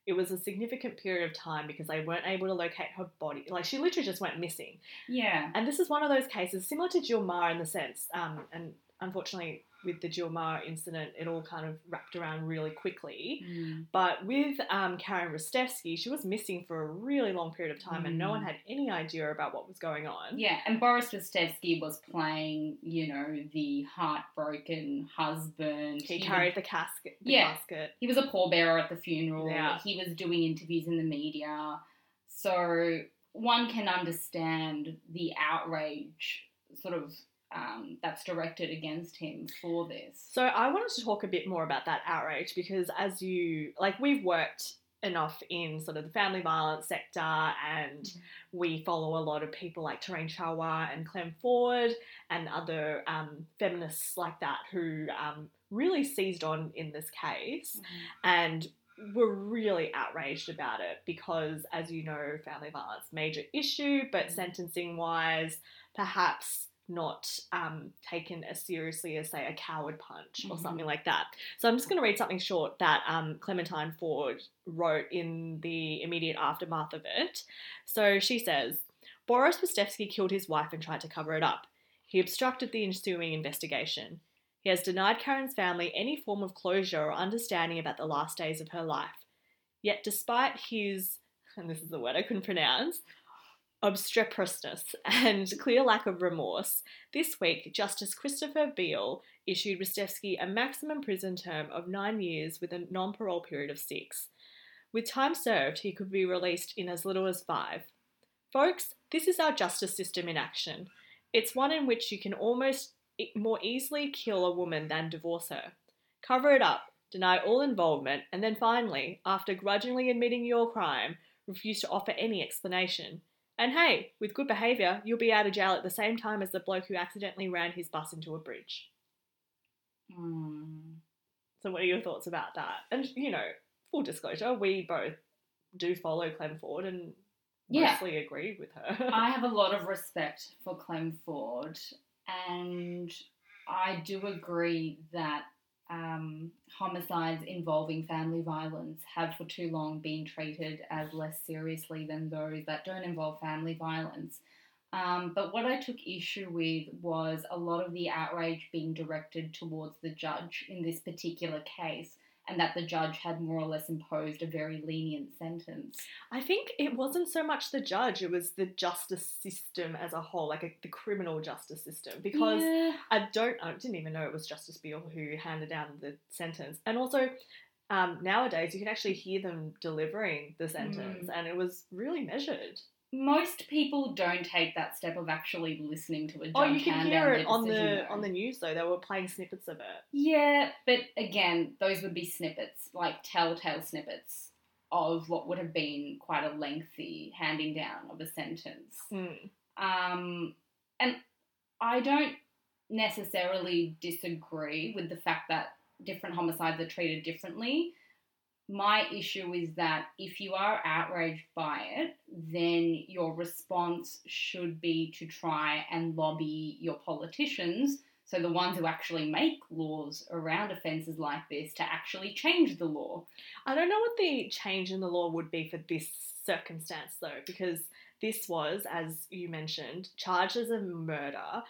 It 0.05 0.13
was 0.13 0.31
a 0.31 0.37
significant 0.37 0.97
period 0.97 1.29
of 1.29 1.37
time 1.37 1.67
because 1.67 1.87
they 1.87 2.01
weren't 2.01 2.25
able 2.25 2.47
to 2.47 2.53
locate 2.53 2.87
her 2.97 3.07
body. 3.19 3.45
Like, 3.49 3.65
she 3.65 3.77
literally 3.77 4.05
just 4.05 4.19
went 4.19 4.39
missing. 4.39 4.79
Yeah. 5.07 5.49
And 5.53 5.67
this 5.67 5.79
is 5.79 5.89
one 5.89 6.03
of 6.03 6.09
those 6.09 6.27
cases 6.27 6.67
similar 6.67 6.89
to 6.89 7.01
Jill 7.01 7.23
Meagher 7.23 7.51
in 7.51 7.59
the 7.59 7.65
sense, 7.65 8.07
um, 8.13 8.41
and 8.51 8.73
unfortunately, 9.03 9.63
with 9.85 9.99
the 9.99 10.07
Jill 10.07 10.29
Meagher 10.29 10.65
incident, 10.65 11.11
it 11.19 11.27
all 11.27 11.41
kind 11.43 11.67
of 11.67 11.75
wrapped 11.89 12.15
around 12.15 12.47
really 12.47 12.69
quickly. 12.69 13.43
Mm. 13.45 13.85
But 13.91 14.25
with 14.25 14.57
um, 14.69 14.97
Karen 14.97 15.33
Ristevski, 15.33 15.99
she 15.99 16.09
was 16.09 16.23
missing 16.23 16.63
for 16.69 16.83
a 16.83 16.85
really 16.85 17.33
long 17.33 17.51
period 17.53 17.75
of 17.75 17.83
time, 17.83 18.05
and 18.05 18.17
no 18.17 18.27
Mm. 18.27 18.29
one 18.31 18.43
had 18.43 18.55
any 18.69 18.89
idea 18.89 19.29
about 19.29 19.53
what 19.53 19.67
was 19.67 19.77
going 19.79 20.07
on. 20.07 20.39
Yeah, 20.39 20.57
and 20.65 20.79
Boris 20.79 21.09
Ristevski 21.11 21.81
was 21.81 21.97
playing, 22.09 22.77
you 22.81 23.07
know, 23.13 23.43
the 23.51 23.83
heartbroken 23.93 25.09
husband. 25.13 26.01
He 26.03 26.19
was- 26.19 26.27
carried 26.27 26.55
the 26.55 26.61
casket. 26.61 27.17
The 27.21 27.31
Yeah. 27.33 27.53
casket. 27.53 27.95
he 27.99 28.07
was 28.07 28.15
a 28.15 28.23
pallbearer 28.27 28.81
at 28.81 28.89
the 28.89 28.95
funeral. 28.97 29.49
Yeah. 29.49 29.79
He 29.83 29.97
was 29.97 30.15
doing 30.15 30.43
interviews 30.43 30.87
in 30.87 30.95
the 30.95 31.03
media. 31.03 31.79
So 32.29 33.01
one 33.33 33.69
can 33.69 33.87
understand 33.89 34.97
the 35.09 35.33
outrage 35.37 36.45
sort 36.75 36.93
of 36.95 37.13
um, 37.55 37.97
that's 38.01 38.23
directed 38.23 38.69
against 38.69 39.17
him 39.17 39.47
for 39.61 39.87
this. 39.87 40.25
So 40.31 40.43
I 40.43 40.71
wanted 40.71 40.89
to 40.95 41.03
talk 41.03 41.23
a 41.23 41.27
bit 41.27 41.47
more 41.47 41.63
about 41.63 41.85
that 41.85 42.01
outrage 42.07 42.53
because, 42.55 42.89
as 42.97 43.21
you 43.21 43.73
like, 43.79 43.99
we've 43.99 44.23
worked 44.23 44.73
enough 45.03 45.43
in 45.49 45.81
sort 45.81 45.97
of 45.97 46.05
the 46.05 46.09
family 46.11 46.41
violence 46.41 46.87
sector, 46.87 47.19
and 47.19 48.09
we 48.53 48.83
follow 48.85 49.17
a 49.17 49.23
lot 49.23 49.43
of 49.43 49.51
people 49.51 49.83
like 49.83 50.01
Tarang 50.01 50.33
Chawla 50.33 50.87
and 50.93 51.05
Clem 51.05 51.35
Ford 51.41 51.91
and 52.29 52.47
other 52.47 53.03
um, 53.07 53.45
feminists 53.59 54.15
like 54.17 54.39
that 54.39 54.59
who 54.71 55.07
um, 55.09 55.49
really 55.71 56.03
seized 56.03 56.43
on 56.43 56.71
in 56.75 56.91
this 56.91 57.07
case 57.09 57.79
and 58.23 58.67
were 59.13 59.33
really 59.33 59.91
outraged 59.93 60.49
about 60.49 60.79
it 60.79 60.99
because, 61.05 61.65
as 61.73 61.91
you 61.91 62.03
know, 62.03 62.37
family 62.45 62.69
violence 62.69 63.05
major 63.11 63.41
issue, 63.53 64.03
but 64.11 64.27
Mm. 64.27 64.31
sentencing 64.35 64.97
wise, 64.97 65.57
perhaps 65.95 66.67
not 66.89 67.29
um, 67.51 67.91
taken 68.07 68.43
as 68.43 68.61
seriously 68.61 69.17
as 69.17 69.31
say 69.31 69.47
a 69.47 69.53
coward 69.53 69.97
punch 69.99 70.45
or 70.49 70.57
Mhm. 70.57 70.61
something 70.61 70.85
like 70.85 71.05
that. 71.05 71.27
So 71.57 71.67
I'm 71.69 71.77
just 71.77 71.87
going 71.87 71.97
to 71.97 72.03
read 72.03 72.17
something 72.17 72.39
short 72.39 72.77
that 72.79 73.03
um, 73.07 73.39
Clementine 73.39 73.93
Ford 73.93 74.43
wrote 74.65 75.05
in 75.11 75.59
the 75.61 76.01
immediate 76.01 76.37
aftermath 76.37 76.93
of 76.93 77.03
it. 77.05 77.43
So 77.85 78.19
she 78.19 78.37
says, 78.39 78.81
Boris 79.25 79.59
Ristevski 79.61 80.09
killed 80.09 80.31
his 80.31 80.49
wife 80.49 80.73
and 80.73 80.81
tried 80.83 81.01
to 81.01 81.07
cover 81.07 81.33
it 81.35 81.43
up. 81.43 81.67
He 82.05 82.19
obstructed 82.19 82.71
the 82.71 82.83
ensuing 82.83 83.33
investigation. 83.33 84.19
He 84.61 84.69
has 84.69 84.83
denied 84.83 85.19
Karen's 85.19 85.53
family 85.53 85.93
any 85.95 86.17
form 86.17 86.43
of 86.43 86.53
closure 86.53 87.01
or 87.03 87.13
understanding 87.13 87.79
about 87.79 87.97
the 87.97 88.05
last 88.05 88.37
days 88.37 88.61
of 88.61 88.69
her 88.69 88.83
life. 88.83 89.25
Yet, 89.81 90.03
despite 90.03 90.59
his, 90.69 91.19
and 91.57 91.69
this 91.69 91.81
is 91.81 91.89
the 91.89 91.99
word 91.99 92.15
I 92.15 92.21
couldn't 92.23 92.45
pronounce, 92.45 93.01
obstreperousness 93.83 94.95
and 95.05 95.53
clear 95.59 95.83
lack 95.83 96.07
of 96.07 96.21
remorse, 96.21 96.83
this 97.13 97.39
week 97.41 97.71
Justice 97.73 98.13
Christopher 98.13 98.71
Beale 98.73 99.21
issued 99.45 99.79
Ristevski 99.79 100.37
a 100.41 100.47
maximum 100.47 101.01
prison 101.01 101.35
term 101.35 101.67
of 101.71 101.87
nine 101.87 102.21
years 102.21 102.61
with 102.61 102.71
a 102.71 102.87
non 102.89 103.13
parole 103.13 103.41
period 103.41 103.69
of 103.69 103.77
six. 103.77 104.29
With 104.93 105.09
time 105.09 105.35
served, 105.35 105.79
he 105.79 105.91
could 105.91 106.11
be 106.11 106.25
released 106.25 106.73
in 106.77 106.87
as 106.87 107.03
little 107.03 107.27
as 107.27 107.43
five. 107.43 107.81
Folks, 108.53 108.93
this 109.11 109.27
is 109.27 109.39
our 109.39 109.51
justice 109.51 109.97
system 109.97 110.29
in 110.29 110.37
action. 110.37 110.87
It's 111.33 111.55
one 111.55 111.71
in 111.71 111.85
which 111.87 112.11
you 112.11 112.19
can 112.19 112.33
almost 112.33 112.93
more 113.35 113.59
easily 113.61 114.09
kill 114.11 114.45
a 114.45 114.55
woman 114.55 114.87
than 114.87 115.09
divorce 115.09 115.49
her. 115.49 115.73
Cover 116.25 116.51
it 116.51 116.61
up, 116.61 116.83
deny 117.11 117.37
all 117.37 117.61
involvement, 117.61 118.23
and 118.31 118.41
then 118.41 118.55
finally, 118.55 119.19
after 119.25 119.53
grudgingly 119.53 120.09
admitting 120.09 120.45
your 120.45 120.71
crime, 120.71 121.17
refuse 121.47 121.81
to 121.81 121.89
offer 121.89 122.11
any 122.11 122.41
explanation. 122.41 123.21
And 123.57 123.71
hey, 123.71 124.11
with 124.19 124.33
good 124.33 124.47
behaviour, 124.47 125.01
you'll 125.05 125.17
be 125.19 125.31
out 125.31 125.45
of 125.45 125.53
jail 125.53 125.73
at 125.73 125.83
the 125.83 125.89
same 125.89 126.17
time 126.17 126.41
as 126.41 126.51
the 126.51 126.59
bloke 126.59 126.85
who 126.87 126.95
accidentally 126.95 127.49
ran 127.49 127.71
his 127.71 127.87
bus 127.87 128.11
into 128.13 128.33
a 128.35 128.39
bridge. 128.39 128.89
Mm. 130.17 130.95
So, 131.61 131.71
what 131.71 131.81
are 131.81 131.85
your 131.85 132.01
thoughts 132.01 132.27
about 132.27 132.55
that? 132.55 132.79
And, 132.91 133.05
you 133.15 133.31
know, 133.31 133.45
full 133.91 134.03
disclosure, 134.03 134.53
we 134.53 134.85
both 134.87 135.13
do 135.77 135.95
follow 135.95 136.29
Clem 136.31 136.57
Ford 136.59 136.85
and 136.85 137.13
Yeah. 137.69 137.91
mostly 137.91 138.17
agree 138.17 138.57
with 138.59 138.69
her. 138.73 139.09
I 139.13 139.29
have 139.29 139.43
a 139.43 139.47
lot 139.47 139.73
of 139.73 139.87
respect 139.87 140.55
for 140.63 140.75
Clem 140.75 141.19
Ford, 141.25 141.79
and 142.49 143.11
I 143.67 144.01
do 144.05 144.25
agree 144.27 144.99
that 145.13 145.43
um, 145.89 146.51
homicides 146.77 147.43
involving 147.45 148.07
family 148.07 148.41
violence 148.41 149.01
have 149.15 149.35
for 149.35 149.45
too 149.45 149.69
long 149.69 149.99
been 149.99 150.25
treated 150.25 150.81
as 150.89 151.13
less 151.13 151.39
seriously 151.45 152.05
than 152.05 152.29
those 152.29 152.63
that 152.65 152.85
don't 152.85 153.03
involve 153.03 153.39
family 153.39 153.75
violence. 153.75 154.39
Um, 154.93 155.31
but 155.33 155.53
what 155.53 155.65
I 155.65 155.79
took 155.79 155.97
issue 156.05 156.49
with 156.51 156.87
was 157.01 157.43
a 157.49 157.57
lot 157.57 157.85
of 157.85 157.93
the 157.93 158.09
outrage 158.09 158.69
being 158.71 158.93
directed 158.93 159.53
towards 159.53 159.95
the 160.01 160.09
judge 160.09 160.65
in 160.69 160.83
this 160.83 160.99
particular 160.99 161.61
case 161.61 162.17
and 162.49 162.59
that 162.59 162.73
the 162.75 162.85
judge 162.85 163.17
had 163.17 163.41
more 163.41 163.59
or 163.59 163.65
less 163.67 163.89
imposed 163.89 164.41
a 164.41 164.47
very 164.47 164.83
lenient 164.85 165.29
sentence. 165.37 165.97
I 166.31 166.41
think 166.41 166.71
it 166.77 166.95
wasn't 166.95 167.29
so 167.31 167.43
much 167.43 167.71
the 167.71 167.79
judge, 167.79 168.21
it 168.21 168.31
was 168.31 168.51
the 168.51 168.65
justice 168.65 169.27
system 169.41 169.95
as 169.95 170.13
a 170.13 170.21
whole, 170.21 170.49
like 170.49 170.63
a, 170.63 170.75
the 170.81 170.89
criminal 170.89 171.39
justice 171.41 171.83
system. 171.83 172.13
Because 172.21 172.61
Yeah. 172.61 172.93
I 173.11 173.27
don't, 173.31 173.55
I 173.63 173.71
didn't 173.73 173.95
even 173.95 174.13
know 174.13 174.23
it 174.23 174.33
was 174.33 174.45
Justice 174.47 174.77
Beale 174.77 175.03
who 175.13 175.37
handed 175.37 175.69
down 175.69 175.87
the 176.01 176.17
sentence. 176.29 176.79
And 176.85 176.97
also, 176.97 177.29
um, 177.89 178.19
nowadays 178.21 178.73
you 178.73 178.79
can 178.79 178.87
actually 178.89 179.13
hear 179.13 179.41
them 179.41 179.73
delivering 179.79 180.55
the 180.57 180.67
sentence, 180.67 181.29
and 181.33 181.47
it 181.47 181.55
was 181.55 181.83
really 181.91 182.21
measured. 182.23 182.79
Most 183.13 183.67
people 183.69 184.13
don't 184.13 184.43
take 184.43 184.73
that 184.73 184.97
step 184.97 185.17
of 185.17 185.29
actually 185.29 185.85
listening 185.87 186.27
to 186.29 186.41
a 186.41 186.45
judge 186.45 186.53
Oh, 186.55 186.63
you 186.63 186.81
can 186.83 187.05
hear 187.05 187.33
it 187.33 187.45
on 187.45 187.63
the 187.63 187.73
though. 187.73 188.05
on 188.09 188.21
the 188.21 188.27
news 188.27 188.57
though. 188.57 188.73
They 188.73 188.81
were 188.81 188.97
playing 188.97 189.27
snippets 189.27 189.67
of 189.67 189.77
it. 189.77 190.03
Yeah, 190.11 190.71
but 190.87 190.99
again, 191.15 191.75
those 191.79 192.01
would 192.01 192.15
be 192.15 192.25
snippets, 192.25 192.89
like 192.93 193.15
telltale 193.23 193.83
snippets 193.83 194.49
of 194.91 195.29
what 195.29 195.47
would 195.47 195.59
have 195.59 195.73
been 195.73 196.17
quite 196.19 196.43
a 196.43 196.57
lengthy 196.57 197.31
handing 197.37 197.75
down 197.75 198.09
of 198.11 198.19
a 198.19 198.27
sentence. 198.27 198.97
Mm. 199.11 199.49
Um, 199.77 200.55
and 200.99 201.15
I 201.79 201.99
don't 201.99 202.33
necessarily 202.89 203.95
disagree 204.01 204.93
with 204.95 205.09
the 205.09 205.17
fact 205.17 205.49
that 205.49 205.73
different 206.03 206.35
homicides 206.35 206.81
are 206.81 206.87
treated 206.87 207.23
differently. 207.23 207.93
My 208.73 209.05
issue 209.13 209.53
is 209.53 209.69
that 209.75 210.07
if 210.17 210.39
you 210.39 210.53
are 210.55 210.81
outraged 210.83 211.45
by 211.53 211.85
it, 211.95 212.15
then 212.51 213.03
your 213.07 213.35
response 213.35 214.21
should 214.25 214.81
be 214.81 215.13
to 215.19 215.27
try 215.27 215.85
and 215.91 216.15
lobby 216.15 216.79
your 216.81 216.95
politicians, 216.95 217.99
so 218.25 218.39
the 218.39 218.51
ones 218.51 218.75
who 218.75 218.87
actually 218.87 219.29
make 219.29 219.59
laws 219.69 220.27
around 220.31 220.71
offences 220.71 221.19
like 221.19 221.47
this, 221.51 221.71
to 221.75 221.83
actually 221.83 222.33
change 222.33 222.79
the 222.79 222.85
law. 222.85 223.23
I 223.67 223.75
don't 223.75 223.89
know 223.89 223.99
what 223.99 224.17
the 224.17 224.49
change 224.49 224.91
in 224.91 225.01
the 225.01 225.07
law 225.07 225.29
would 225.29 225.51
be 225.51 225.69
for 225.69 225.77
this 225.87 226.09
circumstance 226.43 227.17
though, 227.21 227.41
because 227.45 227.81
this 228.23 228.49
was, 228.49 228.87
as 228.91 229.27
you 229.29 229.49
mentioned, 229.49 230.09
charged 230.17 230.57
as 230.57 230.71
a 230.71 230.79
murder. 230.79 231.61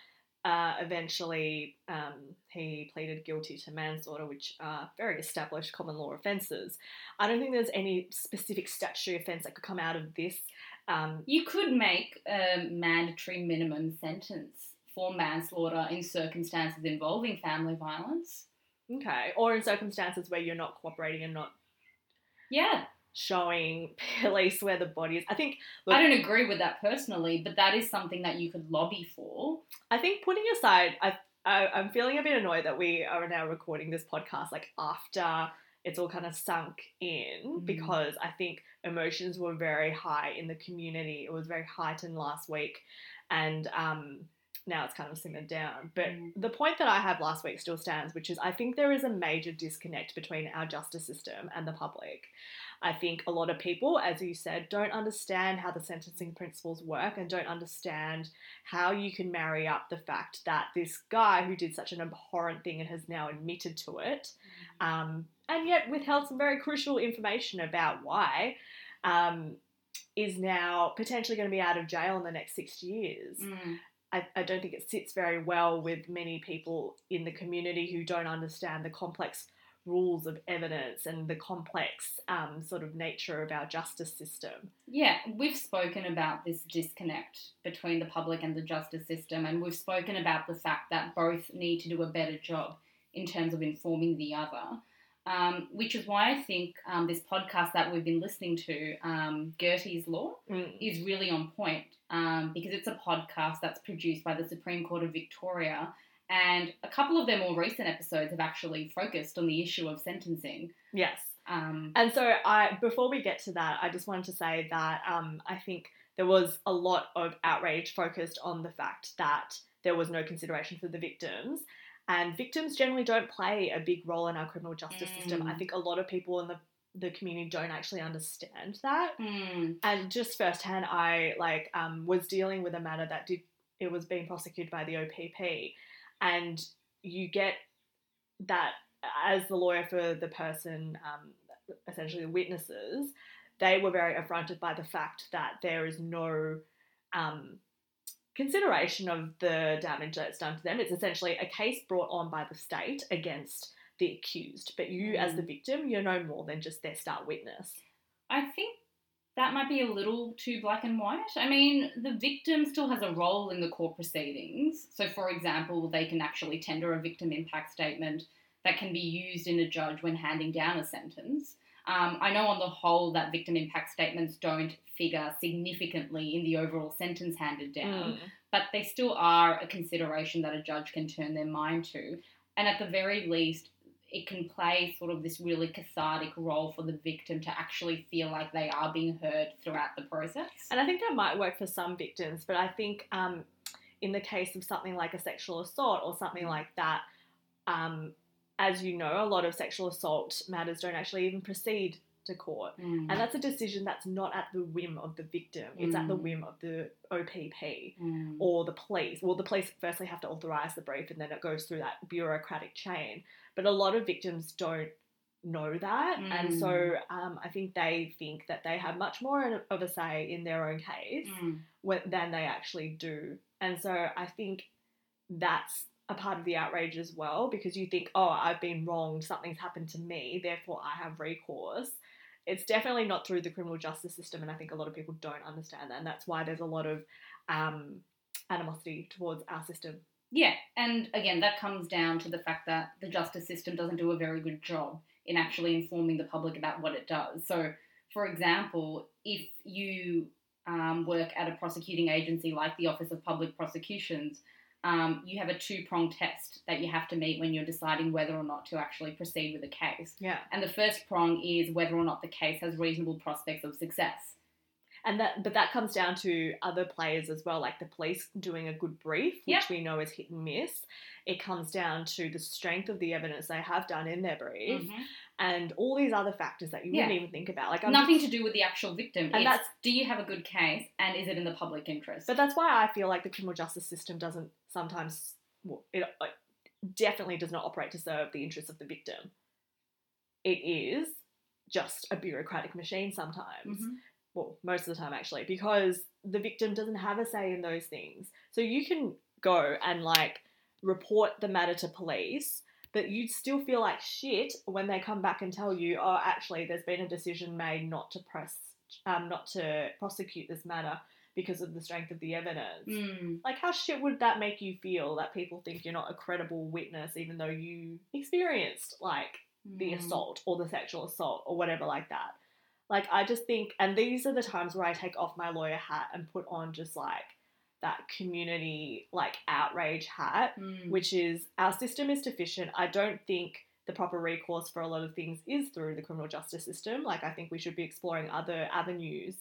Uh, 0.45 0.75
eventually, 0.81 1.77
um, 1.87 2.13
he 2.49 2.89
pleaded 2.93 3.23
guilty 3.23 3.57
to 3.57 3.71
manslaughter, 3.71 4.25
which 4.25 4.55
are 4.59 4.91
very 4.97 5.17
established 5.19 5.71
common 5.71 5.95
law 5.97 6.11
offences. 6.13 6.77
I 7.17 7.27
don't 7.27 7.39
think 7.39 7.53
there's 7.53 7.69
any 7.73 8.07
specific 8.11 8.67
statutory 8.67 9.17
offence 9.17 9.43
that 9.43 9.55
could 9.55 9.63
come 9.63 9.79
out 9.79 9.95
of 9.95 10.13
this. 10.15 10.35
Um, 10.89 11.23
You 11.25 11.45
could 11.45 11.71
make 11.71 12.21
a 12.27 12.67
mandatory 12.69 13.43
minimum 13.43 13.97
sentence 14.01 14.73
for 14.93 15.13
manslaughter 15.13 15.87
in 15.89 16.03
circumstances 16.03 16.83
involving 16.83 17.37
family 17.37 17.75
violence. 17.75 18.47
okay, 18.93 19.31
or 19.37 19.55
in 19.55 19.63
circumstances 19.63 20.29
where 20.29 20.41
you're 20.41 20.55
not 20.55 20.75
cooperating 20.81 21.23
and 21.23 21.33
not 21.33 21.53
Yeah, 22.51 22.83
showing 23.13 23.95
police 24.21 24.61
where 24.61 24.77
the 24.77 24.85
body 24.85 25.17
is. 25.17 25.23
I 25.29 25.35
think 25.35 25.57
I 25.87 26.01
don't 26.01 26.19
agree 26.19 26.45
with 26.47 26.59
that 26.59 26.81
personally, 26.81 27.41
but 27.43 27.55
that 27.55 27.75
is 27.75 27.89
something 27.89 28.21
that 28.23 28.35
you 28.39 28.51
could 28.51 28.69
lobby 28.71 29.07
for. 29.15 29.59
I 29.91 29.97
think 29.97 30.23
putting 30.23 30.43
aside, 30.57 30.93
I, 31.01 31.13
I 31.45 31.67
I'm 31.67 31.89
feeling 31.89 32.17
a 32.17 32.23
bit 32.23 32.37
annoyed 32.37 32.65
that 32.65 32.77
we 32.77 33.03
are 33.03 33.27
now 33.27 33.47
recording 33.47 33.89
this 33.89 34.03
podcast 34.11 34.51
like 34.51 34.67
after 34.77 35.47
it's 35.85 35.99
all 35.99 36.07
kind 36.09 36.25
of 36.25 36.33
sunk 36.33 36.75
in 37.01 37.43
Mm. 37.45 37.65
because 37.65 38.13
I 38.21 38.29
think 38.37 38.63
emotions 38.85 39.37
were 39.37 39.53
very 39.53 39.91
high 39.91 40.31
in 40.37 40.47
the 40.47 40.55
community. 40.55 41.25
It 41.25 41.33
was 41.33 41.45
very 41.47 41.65
heightened 41.65 42.15
last 42.17 42.47
week, 42.49 42.79
and 43.29 43.67
um, 43.75 44.19
now 44.65 44.85
it's 44.85 44.93
kind 44.93 45.11
of 45.11 45.17
simmered 45.17 45.49
down. 45.49 45.91
But 45.93 46.05
Mm. 46.05 46.31
the 46.37 46.49
point 46.49 46.77
that 46.77 46.87
I 46.87 46.99
have 46.99 47.19
last 47.19 47.43
week 47.43 47.59
still 47.59 47.77
stands, 47.77 48.13
which 48.15 48.29
is 48.29 48.39
I 48.39 48.53
think 48.53 48.77
there 48.77 48.93
is 48.93 49.03
a 49.03 49.09
major 49.09 49.51
disconnect 49.51 50.15
between 50.15 50.47
our 50.55 50.65
justice 50.65 51.05
system 51.05 51.51
and 51.53 51.67
the 51.67 51.73
public. 51.73 52.27
I 52.83 52.91
think 52.91 53.23
a 53.25 53.31
lot 53.31 53.49
of 53.49 53.57
people, 53.59 53.97
as 53.97 54.21
you 54.21 54.35
said, 54.35 54.67
don't 54.69 54.91
understand 54.91 55.59
how 55.59 55.71
the 55.71 55.79
sentencing 55.79 56.33
principles 56.35 56.83
work 56.83 57.13
and 57.17 57.29
don't 57.29 57.47
understand 57.47 58.29
how 58.65 58.91
you 58.91 59.13
can 59.13 59.31
marry 59.31 59.67
up 59.67 59.89
the 59.89 59.97
fact 59.97 60.41
that 60.45 60.65
this 60.75 61.01
guy 61.09 61.43
who 61.43 61.55
did 61.55 61.73
such 61.73 61.93
an 61.93 62.01
abhorrent 62.01 62.63
thing 62.63 62.81
and 62.81 62.89
has 62.89 63.07
now 63.07 63.29
admitted 63.29 63.77
to 63.77 63.99
it, 63.99 64.27
um, 64.81 65.25
and 65.47 65.67
yet 65.67 65.89
withheld 65.89 66.27
some 66.27 66.37
very 66.37 66.59
crucial 66.59 66.97
information 66.97 67.61
about 67.61 68.03
why, 68.03 68.57
um, 69.05 69.55
is 70.15 70.37
now 70.37 70.93
potentially 70.97 71.37
going 71.37 71.49
to 71.49 71.55
be 71.55 71.61
out 71.61 71.77
of 71.77 71.87
jail 71.87 72.17
in 72.17 72.23
the 72.23 72.31
next 72.31 72.53
six 72.53 72.83
years. 72.83 73.37
Mm. 73.39 73.79
I, 74.11 74.27
I 74.35 74.43
don't 74.43 74.61
think 74.61 74.73
it 74.73 74.89
sits 74.89 75.13
very 75.13 75.41
well 75.41 75.81
with 75.81 76.07
many 76.07 76.39
people 76.45 76.97
in 77.09 77.23
the 77.23 77.31
community 77.31 77.91
who 77.91 78.03
don't 78.03 78.27
understand 78.27 78.85
the 78.85 78.89
complex 78.89 79.47
rules 79.85 80.25
of 80.27 80.39
evidence 80.47 81.05
and 81.05 81.27
the 81.27 81.35
complex 81.35 82.19
um, 82.27 82.63
sort 82.65 82.83
of 82.83 82.95
nature 82.95 83.41
of 83.43 83.51
our 83.51 83.65
justice 83.65 84.13
system. 84.13 84.71
Yeah, 84.87 85.17
we've 85.35 85.57
spoken 85.57 86.05
about 86.05 86.45
this 86.45 86.59
disconnect 86.61 87.39
between 87.63 87.99
the 87.99 88.05
public 88.05 88.43
and 88.43 88.55
the 88.55 88.61
justice 88.61 89.05
system, 89.07 89.45
and 89.45 89.61
we've 89.61 89.75
spoken 89.75 90.15
about 90.17 90.47
the 90.47 90.55
fact 90.55 90.89
that 90.91 91.15
both 91.15 91.53
need 91.53 91.79
to 91.81 91.89
do 91.89 92.01
a 92.03 92.07
better 92.07 92.37
job 92.37 92.75
in 93.13 93.25
terms 93.25 93.53
of 93.53 93.61
informing 93.61 94.17
the 94.17 94.33
other. 94.33 94.79
Um, 95.25 95.69
which 95.71 95.95
is 95.95 96.05
why 96.05 96.33
I 96.33 96.41
think 96.41 96.75
um, 96.85 97.07
this 97.07 97.21
podcast 97.21 97.71
that 97.71 97.93
we've 97.93 98.03
been 98.03 98.19
listening 98.19 98.57
to, 98.57 98.97
um, 99.03 99.53
Gertie's 99.57 100.05
Law, 100.05 100.35
Mm. 100.51 100.73
is 100.81 100.99
really 101.05 101.29
on 101.29 101.51
point 101.51 101.85
um, 102.09 102.51
because 102.53 102.73
it's 102.73 102.87
a 102.89 102.99
podcast 103.07 103.61
that's 103.61 103.79
produced 103.79 104.25
by 104.25 104.33
the 104.33 104.45
Supreme 104.45 104.83
Court 104.83 105.01
of 105.03 105.13
Victoria. 105.13 105.93
And 106.33 106.73
a 106.83 106.87
couple 106.87 107.19
of 107.19 107.27
their 107.27 107.37
more 107.37 107.55
recent 107.55 107.87
episodes 107.87 108.31
have 108.31 108.39
actually 108.39 108.91
focused 108.95 109.37
on 109.37 109.45
the 109.45 109.61
issue 109.61 109.87
of 109.87 110.01
sentencing. 110.01 110.71
Yes. 110.91 111.19
Um, 111.47 111.91
And 111.95 112.11
so, 112.11 112.33
I 112.43 112.77
before 112.81 113.09
we 113.09 113.21
get 113.21 113.37
to 113.43 113.51
that, 113.53 113.77
I 113.81 113.89
just 113.89 114.07
wanted 114.07 114.25
to 114.25 114.31
say 114.31 114.67
that 114.71 115.01
um, 115.07 115.41
I 115.45 115.57
think 115.57 115.89
there 116.17 116.25
was 116.25 116.59
a 116.65 116.73
lot 116.73 117.07
of 117.15 117.35
outrage 117.43 117.93
focused 117.93 118.39
on 118.43 118.63
the 118.63 118.71
fact 118.71 119.11
that 119.17 119.55
there 119.83 119.95
was 119.95 120.09
no 120.09 120.23
consideration 120.23 120.77
for 120.79 120.87
the 120.87 120.97
victims. 120.97 121.61
And 122.07 122.35
victims 122.35 122.75
generally 122.75 123.03
don't 123.03 123.29
play 123.29 123.71
a 123.75 123.79
big 123.79 124.07
role 124.07 124.27
in 124.27 124.35
our 124.35 124.49
criminal 124.49 124.73
justice 124.75 125.09
system. 125.17 125.43
Mm. 125.43 125.51
I 125.51 125.55
think 125.55 125.71
a 125.71 125.77
lot 125.77 125.99
of 125.99 126.07
people 126.07 126.39
in 126.41 126.47
the, 126.49 126.57
the 126.95 127.11
community 127.11 127.49
don't 127.49 127.71
actually 127.71 128.01
understand 128.01 128.79
that. 128.83 129.11
mm, 129.19 129.75
And 129.83 130.11
just 130.11 130.37
firsthand, 130.37 130.85
I 130.85 131.33
like 131.39 131.69
um, 131.73 132.05
was 132.05 132.27
dealing 132.27 132.61
with 132.63 132.73
a 132.73 132.79
matter 132.79 133.05
that 133.09 133.27
did 133.27 133.41
it 133.79 133.91
was 133.91 134.05
being 134.05 134.27
prosecuted 134.27 134.71
by 134.71 134.83
the 134.85 134.97
OPP, 134.97 135.73
and 136.21 136.59
you 137.01 137.27
get 137.29 137.53
that 138.47 138.71
as 139.25 139.47
the 139.47 139.55
lawyer 139.55 139.85
for 139.89 140.13
the 140.13 140.27
person, 140.29 140.97
um, 141.05 141.31
essentially 141.89 142.23
the 142.23 142.31
witnesses, 142.31 143.11
they 143.59 143.79
were 143.79 143.91
very 143.91 144.15
affronted 144.15 144.59
by 144.59 144.73
the 144.73 144.83
fact 144.83 145.23
that 145.31 145.53
there 145.61 145.85
is 145.85 145.99
no 145.99 146.59
um, 147.13 147.57
consideration 148.35 149.09
of 149.09 149.29
the 149.39 149.77
damage 149.81 150.15
that's 150.15 150.39
done 150.39 150.57
to 150.57 150.63
them. 150.63 150.79
It's 150.79 150.91
essentially 150.91 151.37
a 151.37 151.45
case 151.45 151.79
brought 151.87 152.09
on 152.09 152.29
by 152.31 152.45
the 152.49 152.55
state 152.57 153.03
against 153.11 153.71
the 153.99 154.13
accused, 154.17 154.73
but 154.75 154.89
you, 154.89 155.15
as 155.15 155.33
Mm. 155.33 155.35
the 155.37 155.41
victim, 155.43 155.87
you're 155.89 156.01
no 156.01 156.23
more 156.23 156.45
than 156.45 156.61
just 156.61 156.81
their 156.81 156.95
star 156.95 157.23
witness. 157.25 157.71
I 158.29 158.49
think 158.51 158.79
that 159.35 159.53
might 159.53 159.69
be 159.69 159.81
a 159.81 159.91
little 159.91 160.33
too 160.37 160.61
black 160.61 160.83
and 160.83 160.99
white. 160.99 161.19
I 161.35 161.49
mean, 161.49 161.91
the 162.01 162.13
victim 162.19 162.65
still 162.65 162.87
has 162.89 163.01
a 163.01 163.11
role 163.13 163.49
in 163.49 163.61
the 163.61 163.69
court 163.69 163.95
proceedings. 163.95 164.87
So, 164.93 165.09
for 165.09 165.29
example, 165.29 165.89
they 165.89 166.05
can 166.05 166.21
actually 166.21 166.59
tender 166.59 166.93
a 166.93 166.99
victim 167.01 167.31
impact 167.31 167.71
statement 167.71 168.23
that 168.63 168.77
can 168.77 168.93
be 168.93 168.99
used 168.99 169.47
in 169.47 169.59
a 169.59 169.67
judge 169.67 170.03
when 170.03 170.15
handing 170.15 170.51
down 170.51 170.77
a 170.77 170.85
sentence. 170.85 171.55
Um, 171.85 172.17
I 172.21 172.31
know 172.31 172.45
on 172.47 172.59
the 172.59 172.67
whole 172.67 173.11
that 173.13 173.31
victim 173.31 173.57
impact 173.57 173.89
statements 173.91 174.37
don't 174.37 174.77
figure 174.97 175.35
significantly 175.41 176.35
in 176.35 176.43
the 176.43 176.57
overall 176.57 176.91
sentence 176.97 177.35
handed 177.37 177.73
down, 177.73 178.13
Mm. 178.13 178.19
but 178.51 178.63
they 178.71 178.83
still 178.83 179.13
are 179.15 179.59
a 179.59 179.67
consideration 179.67 180.41
that 180.43 180.53
a 180.55 180.61
judge 180.61 180.93
can 180.93 181.07
turn 181.07 181.33
their 181.33 181.45
mind 181.45 181.85
to. 181.85 182.19
And 182.55 182.67
at 182.67 182.79
the 182.79 182.85
very 182.85 183.27
least, 183.27 183.69
it 184.13 184.27
can 184.27 184.47
play 184.47 184.95
sort 184.99 185.09
of 185.09 185.23
this 185.23 185.41
really 185.41 185.67
cathartic 185.67 186.31
role 186.37 186.71
for 186.71 186.83
the 186.83 186.97
victim 187.03 187.41
to 187.41 187.49
actually 187.49 188.05
feel 188.11 188.29
like 188.29 188.53
they 188.53 188.69
are 188.69 188.93
being 188.93 189.17
heard 189.21 189.47
throughout 189.63 189.89
the 189.97 190.03
process. 190.03 190.49
And 190.69 190.79
I 190.79 190.85
think 190.85 191.01
that 191.01 191.15
might 191.15 191.37
work 191.37 191.57
for 191.57 191.65
some 191.65 191.97
victims, 191.97 192.45
but 192.45 192.55
I 192.55 192.67
think 192.67 193.07
um, 193.11 193.43
in 194.01 194.11
the 194.11 194.21
case 194.21 194.55
of 194.55 194.63
something 194.63 194.95
like 194.95 195.15
a 195.15 195.19
sexual 195.19 195.61
assault 195.61 196.01
or 196.05 196.15
something 196.15 196.45
like 196.45 196.67
that, 196.75 197.01
um, 197.65 198.11
as 198.59 198.83
you 198.83 198.95
know, 198.95 199.23
a 199.23 199.25
lot 199.25 199.45
of 199.45 199.55
sexual 199.55 199.87
assault 199.87 200.43
matters 200.47 200.79
don't 200.79 200.93
actually 200.93 201.25
even 201.25 201.41
proceed 201.41 201.97
to 202.25 202.35
court. 202.35 202.73
Mm. 202.79 203.07
And 203.09 203.19
that's 203.19 203.35
a 203.35 203.39
decision 203.39 203.83
that's 203.83 204.05
not 204.05 204.35
at 204.35 204.45
the 204.53 204.63
whim 204.63 204.97
of 204.97 205.15
the 205.15 205.23
victim, 205.23 205.67
it's 205.77 205.95
at 205.95 206.07
the 206.07 206.15
Mm. 206.15 206.21
whim 206.21 206.43
of 206.43 206.59
the 206.61 206.89
OPP 207.11 207.95
Mm. 208.01 208.37
or 208.39 208.65
the 208.65 208.71
police. 208.73 209.21
Well, 209.21 209.35
the 209.35 209.43
police 209.43 209.71
firstly 209.81 210.05
have 210.07 210.21
to 210.21 210.29
authorise 210.29 210.75
the 210.75 210.81
brief 210.81 211.11
and 211.11 211.19
then 211.19 211.31
it 211.31 211.41
goes 211.41 211.65
through 211.65 211.79
that 211.79 212.07
bureaucratic 212.09 212.73
chain. 212.75 213.23
But 213.55 213.65
a 213.65 213.71
lot 213.71 213.95
of 213.95 214.05
victims 214.05 214.51
don't 214.53 214.89
know 215.43 215.77
that. 215.77 216.19
And 216.19 216.57
so 216.57 216.95
um, 217.09 217.39
I 217.43 217.49
think 217.49 217.73
they 217.73 218.15
think 218.17 218.47
that 218.47 218.63
they 218.63 218.77
have 218.77 218.97
much 218.97 219.21
more 219.21 219.61
of 219.69 219.81
a 219.81 219.87
say 219.89 220.31
in 220.31 220.43
their 220.45 220.69
own 220.69 220.79
case 220.79 221.27
Mm. 221.41 221.59
than 222.09 222.31
they 222.31 222.45
actually 222.45 222.89
do. 222.89 223.37
And 223.59 223.81
so 223.81 223.91
I 224.15 224.25
think 224.25 224.63
that's 225.29 225.85
a 226.09 226.13
part 226.13 226.37
of 226.37 226.45
the 226.45 226.55
outrage 226.57 226.97
as 226.97 227.13
well 227.13 227.49
because 227.49 227.75
you 227.77 227.87
think, 227.87 228.11
oh, 228.13 228.27
I've 228.29 228.59
been 228.61 228.85
wronged, 228.85 229.23
something's 229.23 229.59
happened 229.59 229.89
to 229.89 229.99
me, 229.99 230.39
therefore 230.43 230.81
I 230.83 231.01
have 231.03 231.19
recourse. 231.19 231.91
It's 232.45 232.65
definitely 232.65 233.05
not 233.05 233.25
through 233.25 233.41
the 233.41 233.49
criminal 233.49 233.77
justice 233.77 234.15
system, 234.15 234.41
and 234.41 234.51
I 234.51 234.55
think 234.55 234.71
a 234.71 234.75
lot 234.75 234.87
of 234.87 234.95
people 234.95 235.15
don't 235.21 235.43
understand 235.45 235.91
that, 235.91 235.97
and 235.97 236.07
that's 236.07 236.27
why 236.27 236.43
there's 236.43 236.59
a 236.59 236.65
lot 236.65 236.85
of 236.85 237.03
um, 237.49 238.01
animosity 238.49 239.09
towards 239.15 239.43
our 239.47 239.63
system. 239.63 239.95
Yeah, 240.31 240.53
and 240.75 241.09
again, 241.13 241.39
that 241.41 241.59
comes 241.59 241.87
down 241.87 242.19
to 242.19 242.29
the 242.29 242.39
fact 242.39 242.65
that 242.65 242.93
the 243.01 243.07
justice 243.07 243.47
system 243.47 243.75
doesn't 243.75 243.97
do 243.97 244.11
a 244.11 244.17
very 244.17 244.41
good 244.41 244.61
job 244.61 244.99
in 245.25 245.37
actually 245.37 245.75
informing 245.75 246.17
the 246.17 246.23
public 246.25 246.57
about 246.57 246.81
what 246.81 246.95
it 246.95 247.07
does. 247.07 247.45
So, 247.47 247.71
for 248.11 248.25
example, 248.25 249.09
if 249.23 249.47
you 249.63 250.27
um, 250.67 251.05
work 251.05 251.29
at 251.35 251.49
a 251.49 251.55
prosecuting 251.55 252.09
agency 252.09 252.51
like 252.51 252.75
the 252.77 252.87
Office 252.87 253.11
of 253.11 253.23
Public 253.23 253.55
Prosecutions, 253.55 254.41
um, 254.83 255.23
you 255.25 255.39
have 255.39 255.49
a 255.49 255.57
two 255.57 255.85
pronged 255.87 256.11
test 256.13 256.61
that 256.67 256.79
you 256.79 256.91
have 256.91 257.07
to 257.09 257.15
meet 257.15 257.39
when 257.39 257.53
you're 257.53 257.65
deciding 257.65 258.11
whether 258.11 258.35
or 258.35 258.43
not 258.43 258.65
to 258.67 258.77
actually 258.77 259.11
proceed 259.11 259.53
with 259.53 259.63
a 259.63 259.73
case. 259.73 260.15
Yeah. 260.19 260.39
And 260.51 260.61
the 260.61 260.67
first 260.69 261.07
prong 261.07 261.41
is 261.43 261.73
whether 261.73 261.95
or 261.95 262.03
not 262.03 262.21
the 262.21 262.27
case 262.27 262.59
has 262.61 262.77
reasonable 262.77 263.15
prospects 263.19 263.63
of 263.63 263.75
success. 263.75 264.35
And 265.05 265.19
that, 265.19 265.43
but 265.43 265.53
that 265.53 265.73
comes 265.73 265.93
down 265.93 266.15
to 266.15 266.53
other 266.61 266.85
players 266.85 267.29
as 267.29 267.43
well, 267.45 267.59
like 267.59 267.77
the 267.77 267.85
police 267.87 268.29
doing 268.39 268.69
a 268.69 268.73
good 268.73 268.97
brief, 268.99 269.33
which 269.33 269.41
Yep. 269.47 269.69
we 269.69 269.81
know 269.83 269.99
is 269.99 270.11
hit 270.11 270.29
and 270.29 270.45
miss. 270.45 270.85
It 271.25 271.41
comes 271.41 271.71
down 271.71 272.05
to 272.05 272.29
the 272.29 272.39
strength 272.39 272.87
of 272.87 272.99
the 272.99 273.13
evidence 273.13 273.47
they 273.47 273.57
have 273.61 273.85
done 273.87 274.07
in 274.07 274.21
their 274.21 274.37
brief, 274.37 274.81
Mhm. 274.89 275.03
And 275.39 275.73
all 275.77 275.95
these 275.97 276.13
other 276.13 276.31
factors 276.31 276.71
that 276.71 276.85
you 276.85 276.91
Yeah. 276.93 277.03
wouldn't 277.07 277.19
even 277.21 277.31
think 277.31 277.49
about. 277.49 277.71
Like 277.71 277.83
I'm 277.83 277.91
Nothing 277.91 278.15
just- 278.19 278.31
to 278.31 278.37
do 278.37 278.43
with 278.43 278.53
the 278.53 278.61
actual 278.63 278.93
victim. 278.95 279.25
And 279.25 279.35
it's, 279.37 279.43
that's- 279.43 279.67
do 279.81 279.91
you 279.91 280.05
have 280.05 280.19
a 280.19 280.23
good 280.23 280.45
case 280.45 280.87
and 280.99 281.15
is 281.17 281.27
it 281.27 281.37
in 281.37 281.43
the 281.43 281.53
public 281.53 281.89
interest? 281.89 282.27
But 282.27 282.37
that's 282.37 282.55
why 282.55 282.83
I 282.83 282.91
feel 282.93 283.07
like 283.07 283.23
the 283.23 283.29
criminal 283.29 283.53
justice 283.53 283.87
system 283.87 284.17
doesn't 284.17 284.51
sometimes, 284.69 285.35
it 285.91 286.03
uh, 286.21 286.25
definitely 286.95 287.37
does 287.37 287.51
not 287.51 287.65
operate 287.65 287.91
to 287.91 287.97
serve 287.97 288.31
the 288.31 288.43
interests 288.43 288.69
of 288.69 288.77
the 288.77 288.85
victim. 288.85 289.31
It 290.43 290.59
is 290.59 291.07
just 291.69 292.07
a 292.11 292.15
bureaucratic 292.15 292.75
machine 292.75 293.11
sometimes. 293.11 293.81
Mhm. 293.81 293.95
Well, 294.35 294.57
most 294.63 294.81
of 294.81 294.95
the 294.95 295.01
time 295.01 295.13
actually, 295.13 295.45
because 295.45 296.03
the 296.23 296.39
victim 296.39 296.73
doesn't 296.73 296.95
have 296.95 297.19
a 297.19 297.25
say 297.25 297.53
in 297.53 297.61
those 297.61 297.85
things. 297.87 298.29
So 298.51 298.61
you 298.61 298.85
can 298.85 299.15
go 299.41 299.77
and 299.83 300.03
like 300.03 300.41
report 300.81 301.39
the 301.39 301.47
matter 301.47 301.73
to 301.75 301.87
police, 301.87 302.61
but 302.93 303.09
you'd 303.09 303.29
still 303.29 303.59
feel 303.65 303.81
like 303.81 303.99
shit 303.99 304.53
when 304.65 304.87
they 304.87 304.99
come 304.99 305.21
back 305.21 305.41
and 305.41 305.51
tell 305.51 305.73
you, 305.73 305.97
oh, 306.01 306.19
actually, 306.23 306.65
there's 306.65 306.83
been 306.83 307.01
a 307.01 307.09
decision 307.09 307.57
made 307.57 307.89
not 307.89 308.11
to 308.11 308.19
press, 308.19 308.55
um, 309.05 309.27
not 309.29 309.47
to 309.47 309.89
prosecute 309.99 310.47
this 310.47 310.63
matter 310.65 310.99
because 311.35 311.61
of 311.61 311.73
the 311.73 311.81
strength 311.81 312.11
of 312.11 312.19
the 312.19 312.35
evidence. 312.35 312.87
Mm. 312.87 313.39
Like, 313.43 313.57
how 313.57 313.71
shit 313.71 313.99
would 314.01 314.19
that 314.19 314.37
make 314.39 314.61
you 314.61 314.75
feel 314.83 315.15
that 315.15 315.33
people 315.33 315.61
think 315.65 315.83
you're 315.83 315.93
not 315.93 316.11
a 316.11 316.13
credible 316.13 316.65
witness, 316.69 317.17
even 317.17 317.37
though 317.39 317.45
you 317.47 317.99
experienced 318.13 318.97
like 319.01 319.39
the 319.65 319.93
Mm. 319.93 319.97
assault 319.97 320.43
or 320.45 320.57
the 320.57 320.69
sexual 320.69 321.05
assault 321.05 321.43
or 321.47 321.57
whatever 321.57 321.85
like 321.85 322.09
that? 322.09 322.35
Like, 322.89 323.07
I 323.11 323.23
just 323.23 323.45
think, 323.45 323.73
and 323.79 323.97
these 323.97 324.27
are 324.27 324.33
the 324.33 324.43
times 324.43 324.75
where 324.75 324.85
I 324.85 324.93
take 324.93 325.17
off 325.17 325.35
my 325.35 325.49
lawyer 325.49 325.77
hat 325.77 326.09
and 326.13 326.31
put 326.31 326.45
on 326.49 326.73
just 326.73 326.95
like 326.95 327.25
that 327.83 328.01
community 328.17 329.07
like 329.13 329.35
outrage 329.47 330.07
hat, 330.07 330.59
Mm. 330.59 330.89
which 330.89 331.13
is 331.13 331.45
our 331.57 331.71
system 331.71 332.09
is 332.09 332.21
deficient. 332.21 332.71
I 332.75 332.87
don't 332.87 333.21
think 333.27 333.59
the 333.85 333.93
proper 333.93 334.19
recourse 334.19 334.69
for 334.69 334.81
a 334.81 334.87
lot 334.87 335.03
of 335.03 335.13
things 335.13 335.39
is 335.45 335.69
through 335.69 335.95
the 335.95 336.01
criminal 336.01 336.27
justice 336.27 336.65
system. 336.65 337.03
Like, 337.03 337.23
I 337.23 337.31
think 337.31 337.51
we 337.51 337.59
should 337.59 337.75
be 337.75 337.83
exploring 337.83 338.29
other 338.29 338.67
avenues 338.71 339.35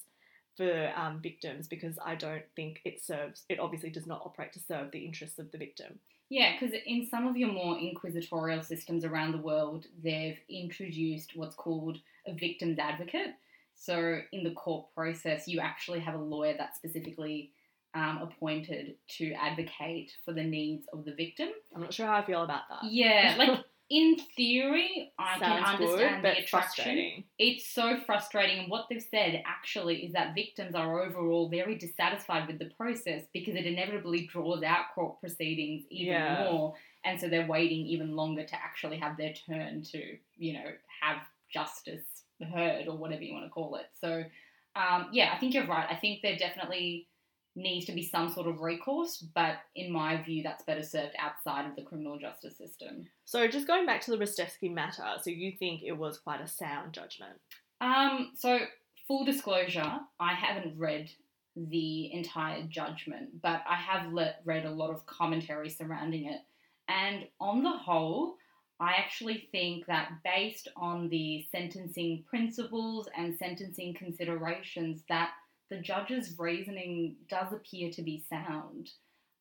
for 0.57 0.92
um, 0.96 1.20
victims 1.22 1.68
because 1.68 1.96
I 2.05 2.14
don't 2.16 2.44
think 2.57 2.81
it 2.85 3.00
serves, 3.00 3.44
it 3.48 3.59
obviously 3.61 3.90
does 3.90 4.07
not 4.07 4.20
operate 4.24 4.52
to 4.55 4.61
serve 4.61 4.90
the 4.90 5.05
interests 5.05 5.38
of 5.38 5.50
the 5.52 5.59
victim. 5.59 5.98
Yeah, 6.28 6.52
because 6.59 6.74
in 6.87 7.07
some 7.07 7.26
of 7.26 7.37
your 7.37 7.52
more 7.52 7.78
inquisitorial 7.78 8.62
systems 8.62 9.05
around 9.05 9.33
the 9.33 9.38
world, 9.38 9.87
they've 10.02 10.40
introduced 10.48 11.37
what's 11.37 11.55
called 11.55 11.98
a 12.26 12.33
victim's 12.35 12.78
advocate. 12.78 13.35
So 13.74 14.20
in 14.33 14.42
the 14.44 14.52
court 14.52 14.87
process, 14.94 15.46
you 15.48 15.61
actually 15.61 16.00
have 16.00 16.14
a 16.14 16.22
lawyer 16.22 16.55
that 16.57 16.76
specifically 16.76 17.52
um, 17.94 18.18
appointed 18.22 18.94
to 19.18 19.33
advocate 19.35 20.12
for 20.24 20.33
the 20.33 20.42
needs 20.42 20.87
of 20.92 21.05
the 21.05 21.14
victim. 21.14 21.48
I'm 21.74 21.83
not 21.83 21.92
sure 21.92 22.07
how 22.07 22.16
I 22.16 22.24
feel 22.24 22.42
about 22.42 22.62
that. 22.70 22.85
Yeah, 22.90 23.35
like 23.38 23.61
in 23.90 24.16
theory, 24.37 25.12
I 25.18 25.38
can 25.38 25.62
Sounds 25.62 25.78
good, 25.78 26.00
understand 26.00 26.22
but 26.22 26.37
the 26.37 26.42
attraction. 26.44 27.24
It's 27.38 27.68
so 27.68 27.98
frustrating, 28.07 28.61
and 28.61 28.70
what 28.70 28.87
they've 28.88 29.02
said 29.02 29.42
actually 29.46 30.07
is 30.07 30.12
that 30.14 30.35
victims 30.35 30.74
are 30.74 31.02
overall 31.02 31.48
very 31.50 31.76
dissatisfied 31.76 32.46
with 32.46 32.59
the 32.59 32.70
process 32.76 33.24
because 33.35 33.55
it 33.55 33.66
inevitably 33.66 34.26
draws 34.26 34.62
out 34.62 34.87
court 34.94 35.20
proceedings 35.20 35.85
even 35.90 36.14
Yeah. 36.14 36.44
more, 36.44 36.74
and 37.05 37.20
so 37.20 37.28
they're 37.28 37.46
waiting 37.46 37.87
even 37.87 38.16
longer 38.16 38.44
to 38.44 38.55
actually 38.55 38.96
have 38.98 39.16
their 39.18 39.35
turn 39.35 39.83
to, 39.92 40.16
you 40.37 40.55
know, 40.55 40.72
have 41.02 41.18
justice 41.52 42.24
heard 42.55 42.88
or 42.88 42.96
whatever 42.96 43.22
you 43.22 43.35
want 43.35 43.44
to 43.44 43.50
call 43.50 43.76
it. 43.76 43.87
So, 44.00 44.24
um, 44.74 45.09
yeah, 45.12 45.33
I 45.35 45.38
think 45.38 45.52
you're 45.55 45.66
right. 45.66 45.87
I 45.90 45.96
think 45.96 46.22
they're 46.22 46.38
definitely 46.38 47.09
needs 47.54 47.86
to 47.86 47.92
be 47.92 48.02
some 48.02 48.32
sort 48.32 48.46
of 48.46 48.60
recourse, 48.60 49.24
but 49.34 49.56
in 49.76 49.92
my 49.92 50.22
view, 50.22 50.42
that's 50.42 50.64
better 50.64 50.82
served 50.82 51.14
outside 51.18 51.68
of 51.68 51.76
the 51.76 51.82
criminal 51.82 52.18
justice 52.18 52.56
system. 52.56 53.06
So, 53.24 53.46
just 53.48 53.66
going 53.66 53.86
back 53.86 54.00
to 54.02 54.10
the 54.10 54.18
Ristevski 54.18 54.72
matter, 54.72 55.04
so 55.20 55.30
you 55.30 55.52
think 55.58 55.82
it 55.82 55.92
was 55.92 56.18
quite 56.18 56.40
a 56.40 56.48
sound 56.48 56.92
judgment? 56.92 57.38
Um, 57.80 58.30
so 58.34 58.60
full 59.06 59.24
disclosure, 59.24 59.98
I 60.20 60.34
haven't 60.34 60.78
read 60.78 61.10
the 61.56 62.12
entire 62.12 62.62
judgment, 62.62 63.42
but 63.42 63.62
I 63.68 63.76
have 63.76 64.12
le- 64.12 64.34
read 64.44 64.64
a 64.64 64.70
lot 64.70 64.90
of 64.90 65.04
commentary 65.06 65.68
surrounding 65.68 66.26
it. 66.26 66.40
And 66.88 67.26
on 67.40 67.62
the 67.62 67.70
whole, 67.70 68.36
I 68.80 68.94
actually 68.98 69.48
think 69.52 69.86
that 69.86 70.10
based 70.24 70.68
on 70.76 71.08
the 71.08 71.46
sentencing 71.52 72.24
principles 72.28 73.08
and 73.16 73.36
sentencing 73.36 73.94
considerations, 73.94 75.02
that 75.08 75.30
the 75.72 75.78
judge's 75.78 76.38
reasoning 76.38 77.16
does 77.30 77.50
appear 77.50 77.90
to 77.92 78.02
be 78.02 78.22
sound. 78.28 78.90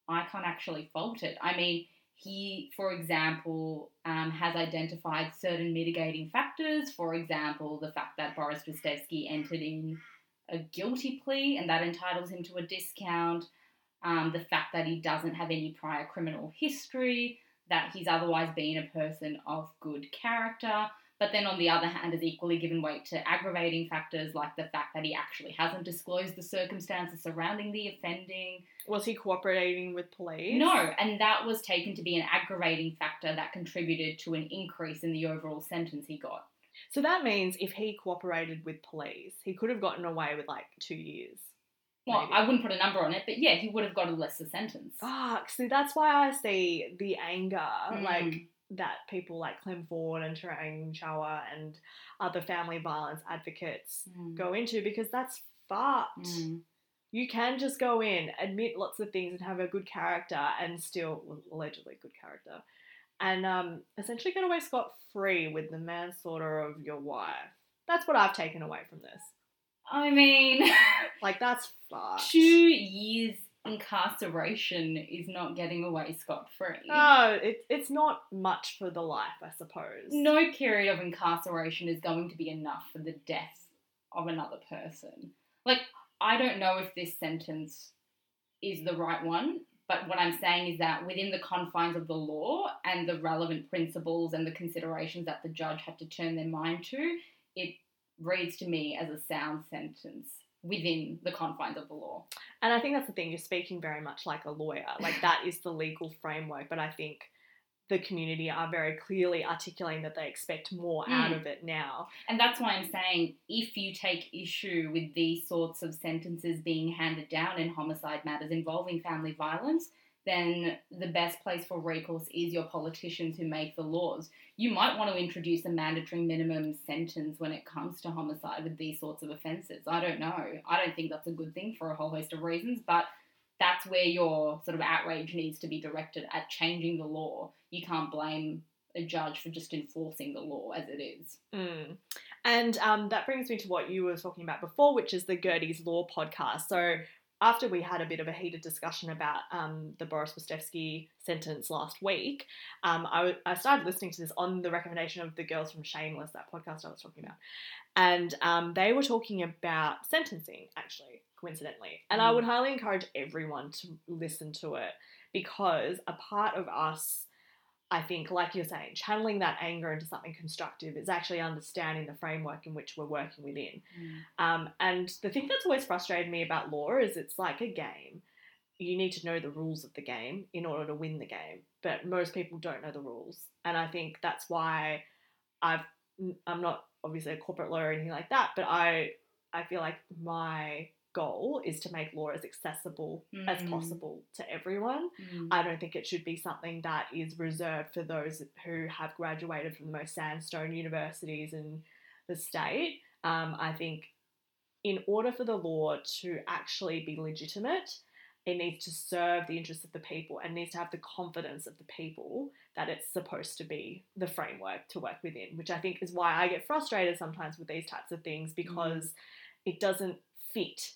I 0.08 0.26
can't 0.32 0.46
actually 0.46 0.90
fault 0.94 1.24
it. 1.24 1.38
I 1.42 1.58
mean, 1.58 1.88
he, 2.16 2.72
for 2.76 2.94
example, 2.94 3.92
um, 4.06 4.32
has 4.32 4.56
identified 4.56 5.34
certain 5.38 5.74
mitigating 5.74 6.30
factors. 6.30 6.92
For 6.92 7.16
example, 7.16 7.80
the 7.82 7.92
fact 7.92 8.16
that 8.18 8.36
Boris 8.38 8.64
Ristevski 8.66 9.30
entered 9.30 9.60
in 9.60 9.98
a 10.50 10.60
guilty 10.60 11.22
plea 11.22 11.58
and 11.58 11.70
that 11.70 11.84
entitles 11.84 12.30
him 12.30 12.44
to 12.44 12.56
a 12.56 12.62
discount. 12.62 13.46
Um, 14.04 14.32
the 14.34 14.46
fact 14.46 14.68
that 14.74 14.86
he 14.86 15.02
doesn't 15.02 15.36
have 15.36 15.48
any 15.48 15.76
prior 15.78 16.06
criminal 16.06 16.54
history, 16.58 17.40
that 17.70 17.92
he's 17.94 18.08
otherwise 18.08 18.50
been 18.56 18.78
a 18.78 18.98
person 18.98 19.38
of 19.46 19.70
good 19.82 20.06
character. 20.14 20.88
But 21.22 21.32
then 21.34 21.46
on 21.46 21.60
the 21.60 21.70
other 21.70 21.86
hand, 21.86 22.14
has 22.14 22.24
equally 22.24 22.58
given 22.58 22.82
weight 22.82 23.06
to 23.06 23.30
aggravating 23.30 23.88
factors 23.90 24.34
like 24.34 24.56
the 24.56 24.64
fact 24.72 24.96
that 24.96 25.04
he 25.06 25.14
actually 25.14 25.52
hasn't 25.52 25.84
disclosed 25.84 26.36
the 26.36 26.42
circumstances 26.42 27.22
surrounding 27.22 27.72
the 27.72 27.90
offending. 27.90 28.64
Was 28.88 29.06
he 29.06 29.14
cooperating 29.14 29.94
with 29.94 30.10
police? 30.18 30.58
No, 30.58 30.74
and 30.74 31.22
that 31.22 31.46
was 31.46 31.62
taken 31.62 31.94
to 31.94 32.02
be 32.02 32.16
an 32.18 32.26
aggravating 32.34 32.96
factor 32.98 33.36
that 33.36 33.54
contributed 33.54 34.18
to 34.24 34.34
an 34.34 34.48
increase 34.50 35.04
in 35.04 35.14
the 35.14 35.28
overall 35.28 35.62
sentence 35.62 36.08
he 36.08 36.18
got. 36.18 36.48
So 36.90 37.04
that 37.04 37.24
means 37.24 37.56
if 37.60 37.74
he 37.74 38.00
cooperated 38.04 38.66
with 38.66 38.82
police, 38.82 39.36
he 39.44 39.54
could 39.54 39.70
have 39.70 39.80
gotten 39.80 40.06
away 40.06 40.30
with 40.36 40.48
like 40.48 40.66
two 40.80 40.96
years. 40.96 41.38
Well, 42.08 42.22
Maybe. 42.22 42.34
I 42.34 42.42
wouldn't 42.46 42.64
put 42.64 42.72
a 42.72 42.78
number 42.80 43.00
on 43.06 43.14
it, 43.14 43.22
but 43.28 43.38
yeah, 43.38 43.54
he 43.58 43.70
would 43.70 43.84
have 43.84 43.94
got 43.94 44.08
a 44.08 44.12
lesser 44.12 44.48
sentence. 44.48 44.96
Fuck. 45.00 45.52
See, 45.52 45.68
that's 45.68 45.96
why 45.96 46.30
I 46.30 46.32
see 46.32 46.96
the 46.98 47.18
anger, 47.18 47.62
Mm. 47.92 48.02
like 48.02 48.48
that 48.72 48.98
people 49.10 49.38
like 49.38 49.62
Clem 49.62 49.86
Ford 49.90 50.24
and 50.24 50.36
Tarang 50.36 50.94
Chawla 50.98 51.42
and 51.56 51.78
other 52.20 52.42
family 52.42 52.78
violence 52.80 53.22
advocates 53.30 54.04
Mm. 54.18 54.36
go 54.36 54.54
into 54.54 54.82
because 54.82 55.10
that's 55.10 55.42
fucked. 55.68 56.26
Mm. 56.26 56.62
You 57.12 57.28
can 57.28 57.60
just 57.60 57.80
go 57.80 58.02
in, 58.02 58.32
admit 58.42 58.78
lots 58.78 59.00
of 59.02 59.12
things, 59.12 59.34
and 59.42 59.42
have 59.48 59.60
a 59.60 59.68
good 59.68 59.86
character, 59.86 60.40
and 60.62 60.82
still 60.82 61.22
well, 61.26 61.42
allegedly 61.52 61.98
good 62.02 62.14
character, 62.20 62.64
and 63.20 63.46
um, 63.46 63.82
essentially 63.98 64.34
get 64.34 64.46
away 64.46 64.62
scot 64.62 64.94
free 65.12 65.50
with 65.52 65.70
the 65.72 65.78
manslaughter 65.78 66.60
of 66.62 66.82
your 66.82 67.00
wife. 67.00 67.52
That's 67.88 68.08
what 68.08 68.16
I've 68.16 68.34
taken 68.34 68.62
away 68.62 68.80
from 68.90 69.00
this. 69.00 69.22
I 69.92 70.10
mean, 70.12 70.72
Like 71.22 71.40
that's 71.42 71.74
fucked. 71.90 72.30
two 72.32 72.40
years 72.40 73.36
incarceration 73.66 74.98
is 74.98 75.28
not 75.28 75.56
getting 75.56 75.84
away 75.84 76.18
scot 76.20 76.48
free. 76.58 76.78
No, 76.88 77.40
it, 77.42 77.66
it's 77.70 77.90
not 77.90 78.24
much 78.32 78.78
for 78.80 78.90
the 78.90 79.02
life, 79.02 79.28
I 79.44 79.50
suppose. 79.58 80.10
no 80.10 80.52
period 80.52 80.94
of 80.94 81.00
incarceration 81.00 81.88
is 81.88 82.00
going 82.00 82.30
to 82.30 82.38
be 82.38 82.50
enough 82.50 82.84
for 82.92 83.00
the 83.00 83.16
death 83.28 83.68
of 84.12 84.28
another 84.28 84.58
person. 84.70 85.32
Like, 85.66 85.80
I 86.20 86.38
don't 86.38 86.60
know 86.60 86.78
if 86.78 86.94
this 86.96 87.18
sentence 87.18 87.92
is 88.62 88.84
the 88.84 88.96
right 88.96 89.24
one, 89.24 89.62
but 89.88 90.08
what 90.08 90.20
I'm 90.20 90.38
saying 90.40 90.74
is 90.74 90.80
that 90.80 91.06
within 91.06 91.32
the 91.32 91.40
confines 91.40 91.96
of 91.96 92.08
the 92.08 92.14
law 92.14 92.68
and 92.86 93.08
the 93.08 93.20
relevant 93.20 93.70
principles 93.70 94.34
and 94.34 94.46
the 94.46 94.52
considerations 94.52 95.26
that 95.26 95.42
the 95.44 95.50
judge 95.50 95.82
had 95.82 96.00
to 96.00 96.06
turn 96.06 96.36
their 96.36 96.48
mind 96.48 96.84
to, 96.86 97.18
it 97.56 97.76
reads 98.20 98.58
to 98.58 98.68
me 98.68 98.98
as 99.02 99.10
a 99.10 99.20
sound 99.20 99.64
sentence. 99.70 100.30
Within 100.64 101.20
the 101.24 101.32
confines 101.32 101.78
of 101.78 101.88
the 101.88 101.94
law. 101.94 102.24
And 102.62 102.72
I 102.72 102.80
think 102.80 102.96
that's 102.96 103.08
the 103.08 103.14
thing, 103.14 103.30
you're 103.30 103.38
speaking 103.40 103.82
very 103.82 104.02
much 104.02 104.26
like 104.26 104.46
a 104.46 104.52
lawyer. 104.52 104.86
Like 105.00 105.22
that 105.22 105.42
is 105.46 105.60
the 105.60 105.72
legal 105.72 106.14
framework, 106.22 106.70
but 106.70 106.80
I 106.80 106.90
think 106.92 107.22
the 107.90 108.00
community 108.00 108.50
are 108.50 108.70
very 108.72 108.96
clearly 108.96 109.44
articulating 109.44 110.04
that 110.04 110.16
they 110.16 110.28
expect 110.28 110.72
more 110.72 111.04
out 111.10 111.32
Mm. 111.32 111.42
of 111.42 111.46
it 111.46 111.64
now. 111.64 112.08
And 112.30 112.40
that's 112.40 112.60
why 112.62 112.70
I'm 112.76 112.90
saying 112.90 113.36
if 113.50 113.76
you 113.76 113.94
take 113.94 114.30
issue 114.32 114.92
with 114.94 115.14
these 115.14 115.46
sorts 115.48 115.82
of 115.84 115.94
sentences 115.96 116.62
being 116.62 116.90
handed 116.94 117.28
down 117.28 117.60
in 117.60 117.68
homicide 117.70 118.24
matters 118.24 118.52
involving 118.52 119.02
family 119.02 119.34
violence, 119.34 119.90
then 120.26 120.78
the 120.92 121.08
best 121.08 121.42
place 121.42 121.66
for 121.66 121.80
recourse 121.80 122.28
is 122.34 122.54
your 122.54 122.66
politicians 122.66 123.38
who 123.38 123.48
make 123.48 123.76
the 123.76 123.82
laws. 123.82 124.30
You 124.56 124.72
might 124.72 124.98
want 124.98 125.12
to 125.12 125.18
introduce 125.18 125.66
a 125.66 125.70
mandatory 125.70 126.22
minimum 126.22 126.76
sentence 126.86 127.40
when 127.40 127.52
it 127.52 127.66
comes 127.66 128.02
to 128.02 128.12
homicide 128.12 128.64
with 128.64 128.78
these 128.78 129.00
sorts 129.00 129.24
of 129.24 129.32
offences. 129.32 129.84
I 129.88 130.00
don't 130.00 130.20
know. 130.20 130.46
I 130.68 130.78
don't 130.78 130.96
think 130.96 131.10
that's 131.10 131.28
a 131.28 131.32
good 131.32 131.54
thing 131.54 131.76
for 131.78 131.92
a 131.92 131.96
whole 131.96 132.10
host 132.10 132.34
of 132.34 132.44
reasons, 132.44 132.82
but 132.86 133.06
that's 133.60 133.86
where 133.86 134.04
your 134.04 134.62
sort 134.64 134.76
of 134.76 134.82
outrage 134.82 135.34
needs 135.34 135.60
to 135.60 135.68
be 135.68 135.82
directed 135.82 136.26
at 136.34 136.50
changing 136.50 136.98
the 136.98 137.06
law. 137.06 137.52
You 137.72 137.86
can't 137.86 138.12
blame 138.12 138.64
a 138.96 139.06
judge 139.06 139.40
for 139.40 139.50
just 139.50 139.74
enforcing 139.74 140.34
the 140.34 140.42
law 140.42 140.72
as 140.72 140.88
it 140.90 141.02
is. 141.02 141.38
Mm. 141.54 141.98
And 142.44 142.78
um, 142.80 143.10
that 143.10 143.26
brings 143.26 143.50
me 143.50 143.58
to 143.58 143.68
what 143.68 143.90
you 143.90 144.04
were 144.04 144.18
talking 144.18 144.44
about 144.44 144.62
before, 144.62 144.94
which 144.94 145.14
is 145.14 145.26
the 145.26 145.36
Gertie's 145.36 145.86
Law 145.86 146.08
podcast. 146.16 146.68
So 146.68 146.96
after 147.42 147.68
we 147.68 147.82
had 147.82 148.02
a 148.02 148.06
bit 148.06 148.20
of 148.20 148.28
a 148.28 148.32
heated 148.32 148.62
discussion 148.62 149.10
about 149.10 149.40
um, 149.52 149.94
the 149.98 150.06
Boris 150.06 150.34
Ristevski 150.40 151.08
sentence 151.26 151.70
last 151.70 152.02
week, 152.02 152.46
um, 152.84 153.08
I, 153.12 153.18
w- 153.18 153.36
I 153.46 153.56
started 153.56 153.86
listening 153.86 154.12
to 154.12 154.22
this 154.22 154.32
on 154.38 154.62
the 154.62 154.70
recommendation 154.72 155.24
of 155.24 155.36
the 155.36 155.44
girls 155.44 155.72
from 155.72 155.84
Shameless, 155.84 156.32
that 156.34 156.52
podcast 156.52 156.86
I 156.86 156.90
was 156.90 157.02
talking 157.02 157.24
about. 157.26 157.38
And 157.96 158.34
um, 158.42 158.74
they 158.74 158.94
were 158.94 159.04
talking 159.04 159.44
about 159.44 160.06
sentencing, 160.10 160.68
actually, 160.78 161.22
coincidentally. 161.40 162.02
And 162.10 162.22
I 162.22 162.30
Mm. 162.32 162.36
would 162.36 162.44
highly 162.44 162.72
encourage 162.74 163.06
everyone 163.16 163.72
to 163.72 163.88
listen 164.08 164.54
to 164.62 164.76
it 164.76 164.92
because 165.34 165.98
a 166.08 166.14
part 166.14 166.56
of 166.56 166.68
us 166.68 167.26
I 167.92 168.02
think, 168.02 168.32
like 168.32 168.56
you're 168.56 168.64
saying, 168.64 168.96
channeling 168.96 169.40
that 169.40 169.58
anger 169.62 169.92
into 169.92 170.06
something 170.06 170.34
constructive 170.34 170.96
is 170.96 171.10
actually 171.10 171.42
understanding 171.42 172.08
the 172.08 172.16
framework 172.16 172.66
in 172.66 172.74
which 172.74 172.96
we're 172.96 173.06
working 173.06 173.44
within. 173.44 173.82
Um, 174.40 174.70
and 174.80 175.12
the 175.22 175.30
thing 175.30 175.48
that's 175.50 175.66
always 175.66 175.84
frustrated 175.84 176.32
me 176.32 176.44
about 176.44 176.72
law 176.72 176.98
is 176.98 177.18
it's 177.18 177.38
like 177.38 177.60
a 177.60 177.68
game. 177.68 178.22
You 178.80 178.98
need 178.98 179.12
to 179.12 179.26
know 179.26 179.40
the 179.42 179.50
rules 179.50 179.84
of 179.84 179.94
the 179.94 180.02
game 180.02 180.46
in 180.54 180.66
order 180.66 180.88
to 180.88 180.96
win 180.96 181.20
the 181.20 181.26
game, 181.26 181.60
but 181.84 182.08
most 182.08 182.34
people 182.34 182.58
don't 182.60 182.82
know 182.82 182.92
the 182.92 183.02
rules. 183.02 183.38
And 183.66 183.76
I 183.76 183.88
think 183.88 184.20
that's 184.24 184.50
why 184.50 185.04
I've 185.62 185.82
I'm 186.48 186.62
not 186.62 186.86
obviously 187.04 187.34
a 187.34 187.38
corporate 187.38 187.72
lawyer 187.72 187.90
or 187.90 187.92
anything 187.92 188.12
like 188.12 188.30
that, 188.30 188.52
but 188.56 188.66
I 188.68 189.12
I 189.54 189.64
feel 189.64 189.82
like 189.82 189.98
my 190.24 190.90
goal 191.14 191.62
is 191.66 191.80
to 191.82 191.92
make 191.92 192.14
law 192.14 192.30
as 192.30 192.44
accessible 192.46 193.26
as 193.48 193.62
Mm. 193.62 193.70
possible 193.70 194.24
to 194.34 194.50
everyone. 194.50 195.10
Mm. 195.34 195.48
I 195.52 195.64
don't 195.64 195.80
think 195.80 195.96
it 195.96 196.08
should 196.08 196.24
be 196.24 196.38
something 196.38 196.82
that 196.82 197.08
is 197.14 197.38
reserved 197.40 197.94
for 197.94 198.04
those 198.04 198.42
who 198.66 198.88
have 198.88 199.16
graduated 199.16 199.76
from 199.76 199.88
the 199.92 199.98
most 200.00 200.14
sandstone 200.16 200.74
universities 200.74 201.54
in 201.54 201.84
the 202.28 202.36
state. 202.36 203.02
Um, 203.24 203.56
I 203.60 203.74
think 203.74 204.06
in 204.84 205.04
order 205.08 205.32
for 205.32 205.44
the 205.44 205.56
law 205.58 205.98
to 206.22 206.40
actually 206.48 207.02
be 207.06 207.16
legitimate, 207.20 207.90
it 208.48 208.56
needs 208.58 208.84
to 208.86 208.92
serve 208.92 209.46
the 209.46 209.56
interests 209.58 209.84
of 209.84 209.92
the 209.92 210.00
people 210.00 210.40
and 210.40 210.56
needs 210.56 210.72
to 210.72 210.80
have 210.80 210.90
the 210.90 210.98
confidence 210.98 211.68
of 211.68 211.78
the 211.78 211.84
people 211.84 212.50
that 212.76 212.90
it's 212.90 213.08
supposed 213.14 213.58
to 213.60 213.64
be 213.64 214.04
the 214.18 214.26
framework 214.26 214.88
to 214.88 215.00
work 215.00 215.18
within, 215.22 215.50
which 215.56 215.70
I 215.70 215.78
think 215.78 216.02
is 216.02 216.12
why 216.14 216.34
I 216.34 216.48
get 216.48 216.66
frustrated 216.66 217.18
sometimes 217.20 217.60
with 217.60 217.68
these 217.68 217.86
types 217.86 218.12
of 218.12 218.24
things 218.24 218.54
because 218.54 219.14
it 219.66 219.80
doesn't 219.80 220.18
fit 220.54 220.94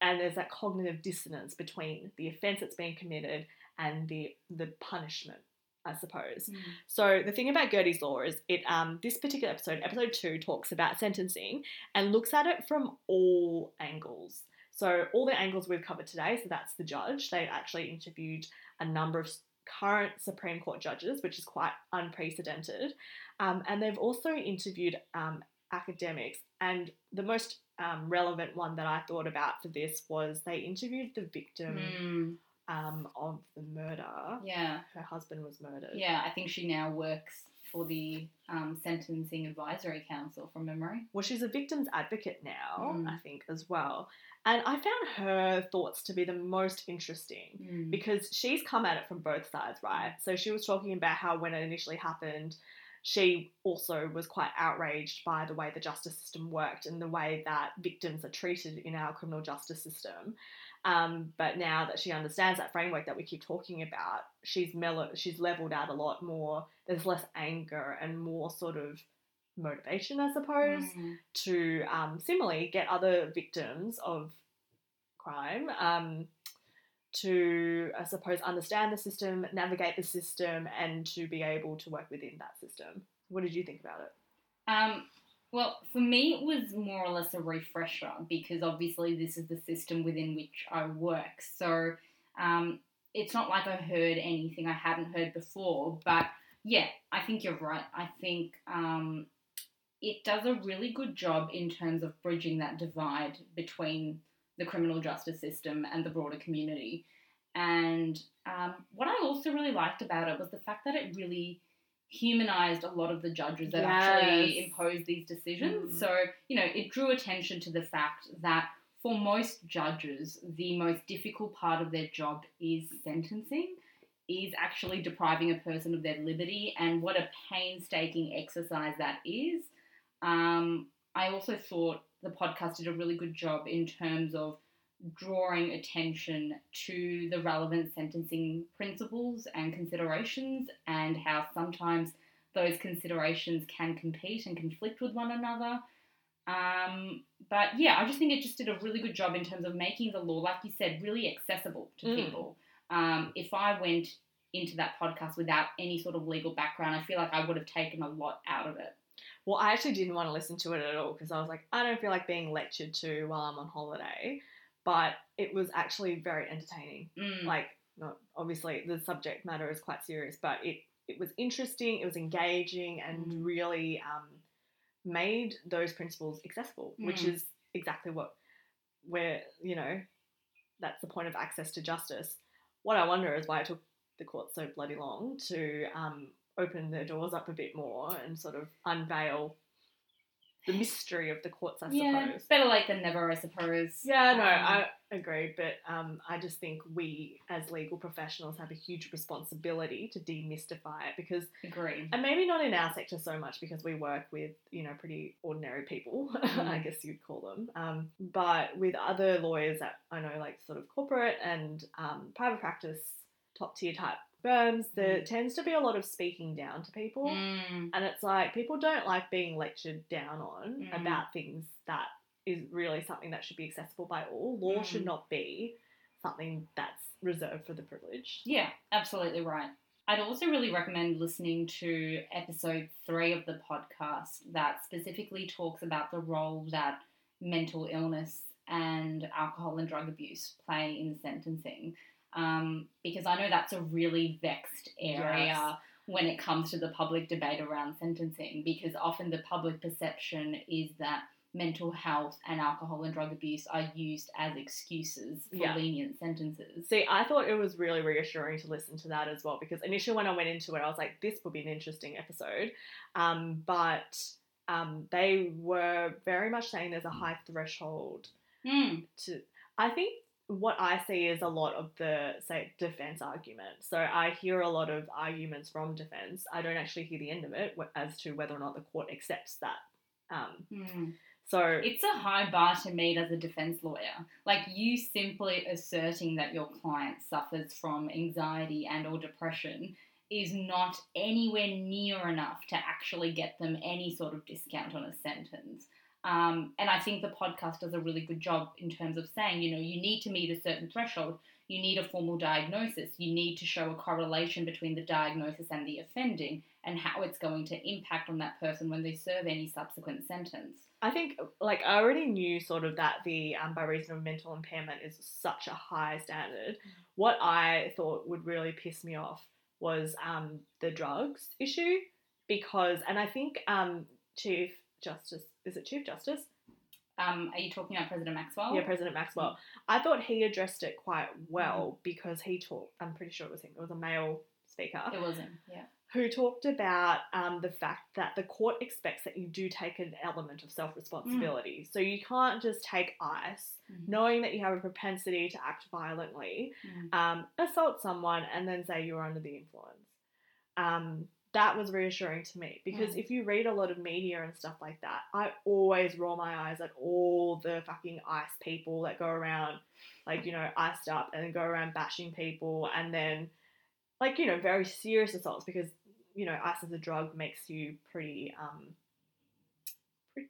and 0.00 0.20
there's 0.20 0.36
that 0.36 0.50
cognitive 0.50 1.02
dissonance 1.02 1.54
between 1.54 2.10
the 2.16 2.28
offense 2.28 2.60
that's 2.60 2.76
being 2.76 2.96
committed 2.96 3.46
and 3.78 4.08
the 4.08 4.34
the 4.50 4.72
punishment 4.80 5.40
I 5.84 5.94
suppose. 5.94 6.50
Mm. 6.50 6.56
So 6.86 7.22
the 7.24 7.32
thing 7.32 7.48
about 7.48 7.70
Gertie's 7.70 8.02
Law 8.02 8.20
is 8.20 8.36
it 8.48 8.62
um 8.68 8.98
this 9.02 9.18
particular 9.18 9.52
episode, 9.52 9.80
episode 9.82 10.12
two, 10.12 10.38
talks 10.38 10.72
about 10.72 10.98
sentencing 10.98 11.62
and 11.94 12.12
looks 12.12 12.34
at 12.34 12.46
it 12.46 12.66
from 12.68 12.98
all 13.06 13.72
angles. 13.80 14.42
So 14.70 15.06
all 15.12 15.26
the 15.26 15.38
angles 15.38 15.68
we've 15.68 15.82
covered 15.82 16.06
today, 16.06 16.38
so 16.40 16.48
that's 16.48 16.74
the 16.74 16.84
judge. 16.84 17.30
They 17.30 17.48
actually 17.50 17.86
interviewed 17.86 18.46
a 18.80 18.84
number 18.84 19.18
of 19.18 19.28
current 19.80 20.12
Supreme 20.18 20.60
Court 20.60 20.80
judges, 20.80 21.22
which 21.22 21.38
is 21.38 21.44
quite 21.44 21.72
unprecedented. 21.92 22.92
Um, 23.40 23.62
and 23.66 23.82
they've 23.82 23.98
also 23.98 24.30
interviewed 24.34 24.96
um, 25.14 25.42
academics. 25.72 26.38
And 26.60 26.90
the 27.12 27.22
most 27.22 27.58
um, 27.78 28.08
relevant 28.08 28.56
one 28.56 28.76
that 28.76 28.86
I 28.86 29.02
thought 29.08 29.26
about 29.26 29.62
for 29.62 29.68
this 29.68 30.02
was 30.08 30.40
they 30.44 30.58
interviewed 30.58 31.10
the 31.14 31.22
victim 31.32 31.78
Mm. 31.78 32.36
um, 32.68 33.08
of 33.16 33.38
the 33.56 33.62
murder. 33.62 34.38
Yeah. 34.44 34.80
Her 34.94 35.02
husband 35.02 35.44
was 35.44 35.60
murdered. 35.60 35.90
Yeah, 35.94 36.22
I 36.24 36.30
think 36.30 36.48
she 36.50 36.66
now 36.66 36.90
works 36.90 37.42
for 37.72 37.84
the 37.84 38.26
um, 38.48 38.78
Sentencing 38.82 39.46
Advisory 39.46 40.04
Council 40.08 40.48
from 40.52 40.64
memory. 40.64 41.02
Well, 41.12 41.22
she's 41.22 41.42
a 41.42 41.48
victim's 41.48 41.86
advocate 41.92 42.40
now, 42.42 42.94
Mm. 42.96 43.08
I 43.08 43.18
think, 43.18 43.42
as 43.48 43.68
well. 43.68 44.08
And 44.46 44.62
I 44.64 44.72
found 44.78 45.08
her 45.16 45.68
thoughts 45.70 46.02
to 46.04 46.14
be 46.14 46.24
the 46.24 46.32
most 46.32 46.84
interesting 46.88 47.58
Mm. 47.60 47.90
because 47.90 48.28
she's 48.32 48.62
come 48.62 48.86
at 48.86 48.96
it 48.96 49.06
from 49.06 49.18
both 49.18 49.50
sides, 49.50 49.80
right? 49.82 50.14
So 50.22 50.34
she 50.36 50.50
was 50.50 50.64
talking 50.64 50.94
about 50.94 51.16
how 51.16 51.36
when 51.38 51.52
it 51.54 51.62
initially 51.62 51.96
happened, 51.96 52.56
she 53.08 53.52
also 53.64 54.06
was 54.12 54.26
quite 54.26 54.50
outraged 54.58 55.24
by 55.24 55.46
the 55.46 55.54
way 55.54 55.70
the 55.72 55.80
justice 55.80 56.18
system 56.18 56.50
worked 56.50 56.84
and 56.84 57.00
the 57.00 57.08
way 57.08 57.42
that 57.46 57.70
victims 57.80 58.22
are 58.22 58.28
treated 58.28 58.76
in 58.76 58.94
our 58.94 59.14
criminal 59.14 59.40
justice 59.40 59.82
system. 59.82 60.34
Um, 60.84 61.32
but 61.38 61.56
now 61.56 61.86
that 61.86 61.98
she 61.98 62.12
understands 62.12 62.58
that 62.58 62.70
framework 62.70 63.06
that 63.06 63.16
we 63.16 63.22
keep 63.22 63.42
talking 63.42 63.80
about, 63.80 64.24
she's 64.44 64.74
mellow, 64.74 65.08
she's 65.14 65.40
leveled 65.40 65.72
out 65.72 65.88
a 65.88 65.94
lot 65.94 66.22
more. 66.22 66.66
There's 66.86 67.06
less 67.06 67.24
anger 67.34 67.96
and 68.02 68.20
more 68.20 68.50
sort 68.50 68.76
of 68.76 69.00
motivation, 69.56 70.20
I 70.20 70.30
suppose 70.34 70.82
Mm. 70.84 71.16
to 71.44 71.82
um, 71.90 72.20
similarly 72.20 72.68
get 72.70 72.88
other 72.88 73.32
victims 73.34 73.98
of 74.04 74.32
crime 75.16 75.70
um, 75.80 76.28
to, 77.14 77.90
I 77.98 78.04
suppose, 78.04 78.40
understand 78.40 78.92
the 78.92 78.96
system, 78.96 79.46
navigate 79.52 79.96
the 79.96 80.02
system, 80.02 80.68
and 80.78 81.06
to 81.14 81.26
be 81.26 81.42
able 81.42 81.76
to 81.76 81.90
work 81.90 82.06
within 82.10 82.36
that 82.38 82.58
system. 82.60 83.02
What 83.28 83.42
did 83.42 83.54
you 83.54 83.62
think 83.62 83.80
about 83.80 84.00
it? 84.00 84.12
Um, 84.70 85.04
well, 85.52 85.78
for 85.92 86.00
me, 86.00 86.34
it 86.34 86.44
was 86.44 86.74
more 86.74 87.06
or 87.06 87.10
less 87.10 87.32
a 87.32 87.40
refresher 87.40 88.12
because 88.28 88.62
obviously 88.62 89.14
this 89.14 89.38
is 89.38 89.48
the 89.48 89.56
system 89.56 90.04
within 90.04 90.36
which 90.36 90.66
I 90.70 90.86
work. 90.86 91.40
So 91.56 91.94
um, 92.38 92.80
it's 93.14 93.32
not 93.32 93.48
like 93.48 93.66
I 93.66 93.76
heard 93.76 94.18
anything 94.18 94.66
I 94.66 94.72
hadn't 94.72 95.14
heard 95.14 95.32
before. 95.32 95.98
But 96.04 96.26
yeah, 96.64 96.86
I 97.10 97.20
think 97.20 97.44
you're 97.44 97.56
right. 97.56 97.84
I 97.94 98.08
think 98.20 98.54
um, 98.66 99.26
it 100.02 100.22
does 100.24 100.44
a 100.44 100.60
really 100.64 100.92
good 100.92 101.16
job 101.16 101.48
in 101.52 101.70
terms 101.70 102.02
of 102.02 102.20
bridging 102.22 102.58
that 102.58 102.78
divide 102.78 103.38
between 103.56 104.20
the 104.58 104.66
criminal 104.66 105.00
justice 105.00 105.40
system 105.40 105.86
and 105.92 106.04
the 106.04 106.10
broader 106.10 106.38
community. 106.38 107.04
And 107.54 108.20
um, 108.46 108.74
what 108.94 109.08
I 109.08 109.14
also 109.22 109.52
really 109.52 109.72
liked 109.72 110.02
about 110.02 110.28
it 110.28 110.38
was 110.38 110.50
the 110.50 110.58
fact 110.58 110.84
that 110.84 110.94
it 110.94 111.16
really 111.16 111.60
humanized 112.08 112.84
a 112.84 112.90
lot 112.90 113.12
of 113.12 113.20
the 113.20 113.30
judges 113.30 113.70
that 113.72 113.84
actually 113.84 114.56
Yes. 114.56 114.66
imposed 114.66 115.06
these 115.06 115.26
decisions. 115.26 115.92
Mm. 115.92 115.98
So, 115.98 116.16
you 116.48 116.56
know, 116.56 116.66
it 116.74 116.90
drew 116.90 117.10
attention 117.10 117.60
to 117.60 117.70
the 117.70 117.82
fact 117.82 118.28
that 118.40 118.70
for 119.02 119.16
most 119.16 119.66
judges, 119.66 120.40
the 120.56 120.76
most 120.76 121.06
difficult 121.06 121.54
part 121.54 121.80
of 121.82 121.90
their 121.90 122.08
job 122.08 122.44
is 122.60 122.84
sentencing, 123.04 123.76
is 124.28 124.52
actually 124.58 125.02
depriving 125.02 125.52
a 125.52 125.58
person 125.58 125.94
of 125.94 126.02
their 126.02 126.18
liberty, 126.18 126.74
and 126.78 127.00
what 127.00 127.16
a 127.16 127.28
painstaking 127.50 128.34
exercise 128.36 128.94
that 128.98 129.18
is. 129.24 129.64
Um, 130.22 130.88
I 131.14 131.28
also 131.28 131.56
thought 131.56 132.00
the 132.22 132.30
podcast 132.30 132.76
did 132.76 132.86
a 132.88 132.92
really 132.92 133.16
good 133.16 133.34
job 133.34 133.66
in 133.66 133.86
terms 133.86 134.34
of 134.34 134.58
drawing 135.14 135.72
attention 135.72 136.54
to 136.86 137.28
the 137.30 137.40
relevant 137.42 137.92
sentencing 137.94 138.64
principles 138.76 139.46
and 139.54 139.72
considerations 139.72 140.68
and 140.88 141.16
how 141.16 141.46
sometimes 141.54 142.12
those 142.54 142.76
considerations 142.78 143.64
can 143.68 143.94
compete 143.94 144.46
and 144.46 144.56
conflict 144.56 145.00
with 145.00 145.12
one 145.12 145.30
another. 145.30 145.78
Um, 146.48 147.22
but 147.50 147.68
yeah, 147.78 147.96
I 147.98 148.06
just 148.06 148.18
think 148.18 148.32
it 148.32 148.42
just 148.42 148.58
did 148.58 148.68
a 148.68 148.78
really 148.80 149.00
good 149.00 149.14
job 149.14 149.34
in 149.34 149.44
terms 149.44 149.64
of 149.66 149.74
making 149.74 150.12
the 150.12 150.18
law, 150.18 150.38
like 150.38 150.56
you 150.64 150.72
said, 150.76 151.00
really 151.02 151.32
accessible 151.36 151.90
to 151.98 152.06
Mm. 152.06 152.16
people. 152.24 152.56
Um, 152.90 153.32
if 153.36 153.52
I 153.52 153.78
went 153.80 154.08
into 154.54 154.76
that 154.76 154.94
podcast 155.00 155.36
without 155.36 155.66
any 155.78 155.98
sort 155.98 156.14
of 156.14 156.26
legal 156.26 156.54
background, 156.54 156.96
I 156.96 157.02
feel 157.02 157.18
like 157.18 157.32
I 157.34 157.46
would 157.46 157.56
have 157.58 157.66
taken 157.66 158.02
a 158.02 158.08
lot 158.08 158.40
out 158.48 158.66
of 158.66 158.78
it. 158.78 158.96
Well, 159.46 159.56
I 159.56 159.72
actually 159.72 159.94
didn't 159.94 160.14
want 160.14 160.28
to 160.28 160.32
listen 160.32 160.56
to 160.58 160.72
it 160.74 160.82
at 160.84 160.96
all 160.96 161.12
because 161.12 161.30
I 161.32 161.40
was 161.40 161.48
like, 161.48 161.66
I 161.72 161.82
don't 161.82 162.00
feel 162.00 162.10
like 162.10 162.26
being 162.26 162.50
lectured 162.52 162.94
to 162.94 163.24
while 163.26 163.42
I'm 163.42 163.58
on 163.58 163.68
holiday. 163.68 164.40
But 164.84 165.14
it 165.36 165.54
was 165.54 165.68
actually 165.74 166.20
very 166.20 166.48
entertaining. 166.50 167.10
Mm. 167.18 167.44
like 167.44 167.66
not 167.98 168.16
obviously 168.36 168.84
the 168.86 169.00
subject 169.00 169.44
matter 169.44 169.68
is 169.70 169.80
quite 169.80 170.04
serious 170.04 170.36
but 170.40 170.58
it 170.64 170.78
it 171.08 171.18
was 171.18 171.30
interesting 171.36 171.98
it 171.98 172.06
was 172.06 172.16
engaging 172.16 173.00
and 173.02 173.26
Mm. 173.26 173.44
really 173.44 174.00
um, 174.02 174.28
made 175.04 175.56
those 175.66 175.92
principles 175.92 176.40
accessible 176.44 176.94
which 176.98 177.22
Mm. 177.22 177.34
is 177.34 177.44
exactly 177.74 178.12
what 178.12 178.36
where 179.08 179.42
you 179.60 179.74
know 179.76 180.00
that's 180.80 181.00
the 181.00 181.06
point 181.08 181.26
of 181.28 181.34
access 181.34 181.72
to 181.72 181.82
justice. 181.82 182.36
What 182.82 182.96
I 182.96 183.04
wonder 183.06 183.34
is 183.34 183.48
why 183.48 183.60
it 183.60 183.66
took 183.66 183.82
the 184.18 184.24
court 184.24 184.54
so 184.54 184.68
bloody 184.76 184.94
long 184.94 185.36
to 185.48 185.86
um, 185.94 186.28
open 186.58 186.90
their 186.90 187.04
doors 187.04 187.32
up 187.32 187.48
a 187.48 187.52
bit 187.52 187.74
more 187.76 188.16
and 188.26 188.38
sort 188.38 188.54
of 188.56 188.68
unveil 188.84 189.56
the 190.66 190.76
mystery 190.76 191.30
of 191.30 191.38
the 191.42 191.48
courts, 191.48 191.82
I 191.82 191.88
yeah, 191.90 192.26
suppose. 192.26 192.42
better 192.46 192.66
late 192.68 192.86
than 192.88 193.00
never, 193.00 193.30
I 193.30 193.36
suppose. 193.36 194.00
Yeah, 194.04 194.34
no, 194.36 194.42
Um, 194.42 194.84
I 195.10 195.16
agree, 195.16 195.54
but 195.56 195.76
um, 195.90 196.20
I 196.28 196.38
just 196.38 196.58
think 196.58 196.82
we 196.92 197.40
as 197.48 197.70
legal 197.70 197.96
professionals 197.96 198.58
have 198.58 198.70
a 198.70 198.74
huge 198.74 199.10
responsibility 199.10 200.10
to 200.12 200.20
demystify 200.20 200.98
it 201.08 201.14
because, 201.16 201.44
agree. 201.64 202.10
and 202.12 202.20
maybe 202.20 202.46
not 202.46 202.62
in 202.62 202.74
our 202.74 202.92
sector 202.92 203.18
so 203.18 203.38
much 203.38 203.60
because 203.62 203.82
we 203.82 203.94
work 203.94 204.26
with, 204.30 204.50
you 204.70 204.82
know, 204.82 204.92
pretty 204.98 205.36
ordinary 205.42 205.82
people, 205.84 206.28
I 206.42 206.46
Mm. 206.48 206.84
guess 206.84 207.02
you'd 207.02 207.22
call 207.22 207.40
them, 207.40 207.70
um, 207.74 208.10
but 208.20 208.76
with 208.76 208.94
other 208.94 209.38
lawyers 209.38 209.78
that 209.80 210.00
I 210.10 210.20
know, 210.20 210.32
like 210.38 210.58
sort 210.66 210.76
of 210.76 210.86
corporate 210.88 211.36
and 211.42 211.82
um, 211.96 212.32
private 212.36 212.60
practice, 212.60 213.00
top 213.56 213.74
tier 213.78 213.94
type 213.94 214.18
firms, 214.42 214.88
there 214.94 215.18
Mm. 215.20 215.24
tends 215.24 215.54
to 215.54 215.62
be 215.62 215.72
a 215.72 215.80
lot 215.80 215.96
of 215.96 216.04
speaking 216.04 216.54
down 216.54 216.82
to 216.84 216.92
people. 216.92 217.26
Mm, 217.26 217.90
And 217.92 218.04
it's 218.04 218.22
like 218.22 218.54
people 218.54 218.78
don't 218.78 219.06
like 219.06 219.30
being 219.30 219.56
lectured 219.56 220.08
down 220.08 220.40
on 220.40 220.82
Mm. 220.82 221.00
about 221.00 221.32
things 221.32 221.64
that 221.86 222.08
is 222.46 222.64
really 222.70 223.02
something 223.02 223.30
that 223.30 223.44
should 223.44 223.56
be 223.56 223.66
accessible 223.68 224.06
by 224.06 224.24
all. 224.26 224.58
Law 224.58 224.82
should 224.82 225.02
Mm. 225.02 225.06
not 225.06 225.28
be 225.28 225.76
something 226.22 226.66
that's 226.76 227.14
reserved 227.22 227.66
for 227.66 227.74
the 227.74 227.82
privileged. 227.82 228.42
yeah, 228.46 228.70
absolutely 228.92 229.40
right. 229.40 229.70
I'd 230.06 230.20
also 230.20 230.46
really 230.46 230.70
recommend 230.70 231.18
listening 231.20 231.66
to 231.66 232.24
episode 232.32 232.88
three 233.04 233.32
of 233.34 233.44
the 233.44 233.60
podcast 233.68 234.40
that 234.52 234.82
specifically 234.84 235.46
talks 235.46 235.82
about 235.82 236.10
the 236.10 236.18
role 236.20 236.64
that 236.70 237.02
mental 237.40 237.86
illness 237.90 238.44
and 238.68 239.28
alcohol 239.36 239.78
and 239.78 239.86
drug 239.88 240.08
abuse 240.08 240.56
play 240.64 240.98
in 240.98 241.14
sentencing. 241.16 241.94
Um, 242.34 242.88
because 243.02 243.26
I 243.26 243.36
know 243.40 243.48
that's 243.50 243.72
a 243.72 243.80
really 243.80 244.38
vexed 244.42 244.90
area 245.00 245.46
Yes. 245.46 245.76
when 246.06 246.26
it 246.26 246.38
comes 246.38 246.70
to 246.70 246.78
the 246.78 246.88
public 246.88 247.28
debate 247.28 247.60
around 247.60 247.96
sentencing, 247.98 248.62
because 248.64 248.94
often 248.94 249.30
the 249.30 249.38
public 249.38 249.80
perception 249.80 250.60
is 250.68 250.90
that 250.98 251.24
mental 251.54 251.90
health 251.90 252.38
and 252.46 252.60
alcohol 252.60 253.02
and 253.04 253.14
drug 253.14 253.32
abuse 253.32 253.66
are 253.68 253.90
used 253.94 254.30
as 254.38 254.54
excuses 254.56 255.46
for 255.50 255.56
Yeah. 255.56 255.74
lenient 255.74 256.18
sentences. 256.18 256.86
See, 256.86 257.06
I 257.08 257.24
thought 257.24 257.48
it 257.48 257.54
was 257.54 257.78
really 257.78 258.02
reassuring 258.02 258.58
to 258.60 258.68
listen 258.68 258.98
to 258.98 259.08
that 259.08 259.28
as 259.28 259.42
well 259.44 259.56
because 259.58 259.80
initially 259.82 260.14
when 260.14 260.26
I 260.26 260.36
went 260.36 260.48
into 260.50 260.74
it, 260.74 260.80
I 260.80 260.88
was 260.88 260.98
like, 260.98 261.18
this 261.22 261.40
would 261.42 261.54
be 261.54 261.62
an 261.62 261.68
interesting 261.68 262.18
episode. 262.18 262.72
Um, 263.14 263.62
but 263.66 264.22
um, 264.68 265.08
they 265.10 265.52
were 265.56 266.14
very 266.26 266.50
much 266.50 266.68
saying 266.68 266.90
there's 266.90 267.06
a 267.06 267.10
high 267.10 267.38
threshold 267.46 268.28
Hmm. 268.64 268.96
to 269.24 269.40
I 269.78 269.88
think 269.90 270.22
what 270.48 270.76
I 270.80 271.00
see 271.06 271.26
is 271.26 271.42
a 271.42 271.48
lot 271.48 271.74
of 271.74 271.90
the 271.98 272.32
say 272.46 272.72
defense 272.78 273.20
argument. 273.22 273.76
So 273.80 273.98
I 273.98 274.30
hear 274.40 274.60
a 274.60 274.68
lot 274.68 274.90
of 274.90 275.08
arguments 275.14 275.68
from 275.68 275.94
defense. 275.94 276.44
I 276.52 276.62
don't 276.62 276.76
actually 276.76 277.04
hear 277.04 277.18
the 277.18 277.30
end 277.30 277.44
of 277.44 277.52
it 277.52 277.76
as 277.94 278.16
to 278.22 278.32
whether 278.32 278.54
or 278.54 278.58
not 278.58 278.74
the 278.74 278.80
court 278.80 279.08
accepts 279.12 279.56
that. 279.56 279.76
Um, 280.30 280.66
Hmm. 280.70 281.10
so 281.46 281.60
It's 281.60 282.02
a 282.02 282.18
high 282.18 282.50
bar 282.50 282.76
to 282.76 282.90
meet 282.92 283.18
as 283.18 283.30
a 283.30 283.36
defense 283.36 283.82
lawyer. 283.82 284.26
Like 284.46 284.62
you 284.68 284.96
simply 284.96 285.66
asserting 285.66 286.36
that 286.36 286.54
your 286.54 286.68
client 286.82 287.18
suffers 287.28 287.74
from 287.74 288.10
anxiety 288.10 288.86
and 288.86 289.06
or 289.06 289.18
depression 289.18 289.96
is 290.30 290.52
not 290.54 290.96
anywhere 291.14 291.68
near 291.68 292.28
enough 292.28 292.60
to 292.68 292.76
actually 292.76 293.32
get 293.32 293.56
them 293.58 293.78
any 293.82 294.14
sort 294.14 294.34
of 294.34 294.44
discount 294.44 294.94
on 294.94 295.04
a 295.04 295.14
sentence. 295.14 295.86
Um, 296.24 296.72
and 296.78 296.90
I 296.90 296.98
think 296.98 297.22
the 297.22 297.28
podcast 297.28 297.80
does 297.80 297.94
a 297.94 298.00
really 298.00 298.22
good 298.22 298.40
job 298.40 298.70
in 298.78 298.90
terms 298.90 299.16
of 299.16 299.28
saying, 299.34 299.62
you 299.62 299.72
know, 299.72 299.80
you 299.80 300.00
need 300.00 300.20
to 300.22 300.30
meet 300.30 300.50
a 300.50 300.60
certain 300.60 300.90
threshold, 300.90 301.38
you 301.68 301.80
need 301.80 301.98
a 301.98 302.08
formal 302.08 302.38
diagnosis, 302.38 303.10
you 303.18 303.32
need 303.32 303.56
to 303.56 303.66
show 303.66 303.90
a 303.90 303.94
correlation 303.94 304.64
between 304.64 304.94
the 304.94 305.04
diagnosis 305.04 305.66
and 305.70 305.86
the 305.86 305.98
offending 306.00 306.62
and 306.84 306.98
how 306.98 307.22
it's 307.22 307.38
going 307.38 307.66
to 307.66 307.88
impact 307.88 308.30
on 308.30 308.38
that 308.38 308.58
person 308.58 308.88
when 308.90 309.02
they 309.02 309.14
serve 309.14 309.46
any 309.46 309.68
subsequent 309.68 310.26
sentence. 310.26 310.78
I 311.00 311.10
think 311.10 311.38
like 311.60 311.80
I 311.86 312.00
already 312.00 312.26
knew 312.26 312.58
sort 312.58 312.84
of 312.84 312.96
that 312.96 313.16
the 313.24 313.54
um, 313.54 313.74
by 313.74 313.84
reason 313.84 314.16
of 314.16 314.22
mental 314.24 314.54
impairment 314.54 315.02
is 315.04 315.16
such 315.20 315.68
a 315.68 315.74
high 315.74 316.18
standard. 316.24 316.76
What 317.14 317.38
I 317.40 317.92
thought 317.96 318.28
would 318.28 318.44
really 318.44 318.72
piss 318.72 319.04
me 319.04 319.14
off 319.14 319.44
was 319.80 320.16
um, 320.26 320.58
the 320.80 320.90
drugs 320.90 321.50
issue 321.60 321.98
because, 322.48 322.98
and 323.06 323.18
I 323.18 323.26
think 323.26 323.60
um, 323.68 324.06
Chief 324.36 324.72
Justice 325.02 325.42
is 325.64 325.76
it 325.76 325.86
Chief 325.86 326.04
Justice? 326.06 326.40
Um, 327.18 327.50
are 327.52 327.58
you 327.60 327.70
talking 327.70 327.96
about 327.96 328.08
President 328.08 328.34
Maxwell? 328.34 328.74
Yeah, 328.74 328.82
President 328.84 329.14
Maxwell. 329.14 329.58
I 329.88 329.98
thought 330.00 330.22
he 330.22 330.44
addressed 330.44 330.82
it 330.84 330.96
quite 330.96 331.28
well 331.48 331.98
because 332.04 332.40
he 332.40 332.60
talked. 332.60 332.94
I'm 333.00 333.14
pretty 333.14 333.32
sure 333.32 333.46
it 333.46 333.52
was 333.52 333.62
him. 333.62 333.72
It 333.76 333.80
was 333.80 333.90
a 333.90 333.94
male 333.96 334.40
speaker 334.66 335.02
It 335.12 335.20
was 335.20 335.36
him. 335.36 335.58
Yeah. 335.68 335.82
who 336.12 336.28
talked 336.28 336.64
about 336.64 337.18
um, 337.32 337.60
the 337.60 337.70
fact 337.72 338.02
that 338.14 338.34
the 338.36 338.44
court 338.44 338.76
expects 338.80 339.24
that 339.24 339.36
you 339.36 339.46
do 339.48 339.68
take 339.68 339.98
an 339.98 340.14
element 340.22 340.62
of 340.62 340.70
self 340.70 340.94
responsibility. 340.96 341.88
So 341.90 341.98
you 341.98 342.20
can't 342.24 342.62
just 342.62 342.82
take 342.84 343.14
ice, 343.20 343.72
Mhm. 343.90 344.08
knowing 344.08 344.42
that 344.42 344.54
you 344.54 344.60
have 344.60 344.76
a 344.76 344.80
propensity 344.80 345.48
to 345.48 345.58
act 345.66 345.86
violently, 345.90 346.72
Mhm. 346.86 347.14
um, 347.14 347.46
assault 347.58 348.00
someone, 348.00 348.44
and 348.54 348.66
then 348.68 348.84
say 348.84 349.04
you're 349.04 349.22
under 349.24 349.40
the 349.40 349.56
influence. 349.56 350.06
That 351.54 351.76
was 351.76 351.92
reassuring 351.92 352.44
to 352.44 352.58
me 352.58 352.82
because 352.84 353.14
Mm. 353.14 353.18
if 353.18 353.30
you 353.30 353.42
read 353.44 353.66
a 353.66 353.72
lot 353.72 353.90
of 353.90 353.98
media 353.98 354.42
and 354.42 354.54
stuff 354.54 354.76
like 354.82 355.00
that, 355.00 355.22
I 355.32 355.52
always 355.64 356.18
roll 356.18 356.36
my 356.36 356.54
eyes 356.54 356.80
at 356.80 356.90
all 357.00 357.56
the 357.56 357.82
fucking 357.86 358.20
ice 358.28 358.50
people 358.60 359.02
that 359.02 359.18
go 359.18 359.26
around, 359.28 359.80
like, 360.26 360.44
you 360.44 360.52
know, 360.52 360.70
iced 360.76 361.08
up 361.08 361.30
and 361.32 361.54
go 361.54 361.62
around 361.62 361.94
bashing 361.94 362.32
people 362.32 362.90
and 362.94 363.12
then, 363.14 363.50
like, 364.20 364.38
you 364.38 364.46
know, 364.46 364.60
very 364.60 364.84
serious 364.84 365.34
assaults 365.34 365.64
because, 365.64 365.88
you 366.34 366.44
know, 366.44 366.58
ice 366.62 366.82
as 366.84 366.92
a 366.92 366.98
drug 366.98 367.34
makes 367.34 367.68
you 367.70 367.96
pretty, 368.12 368.54
um, 368.60 368.94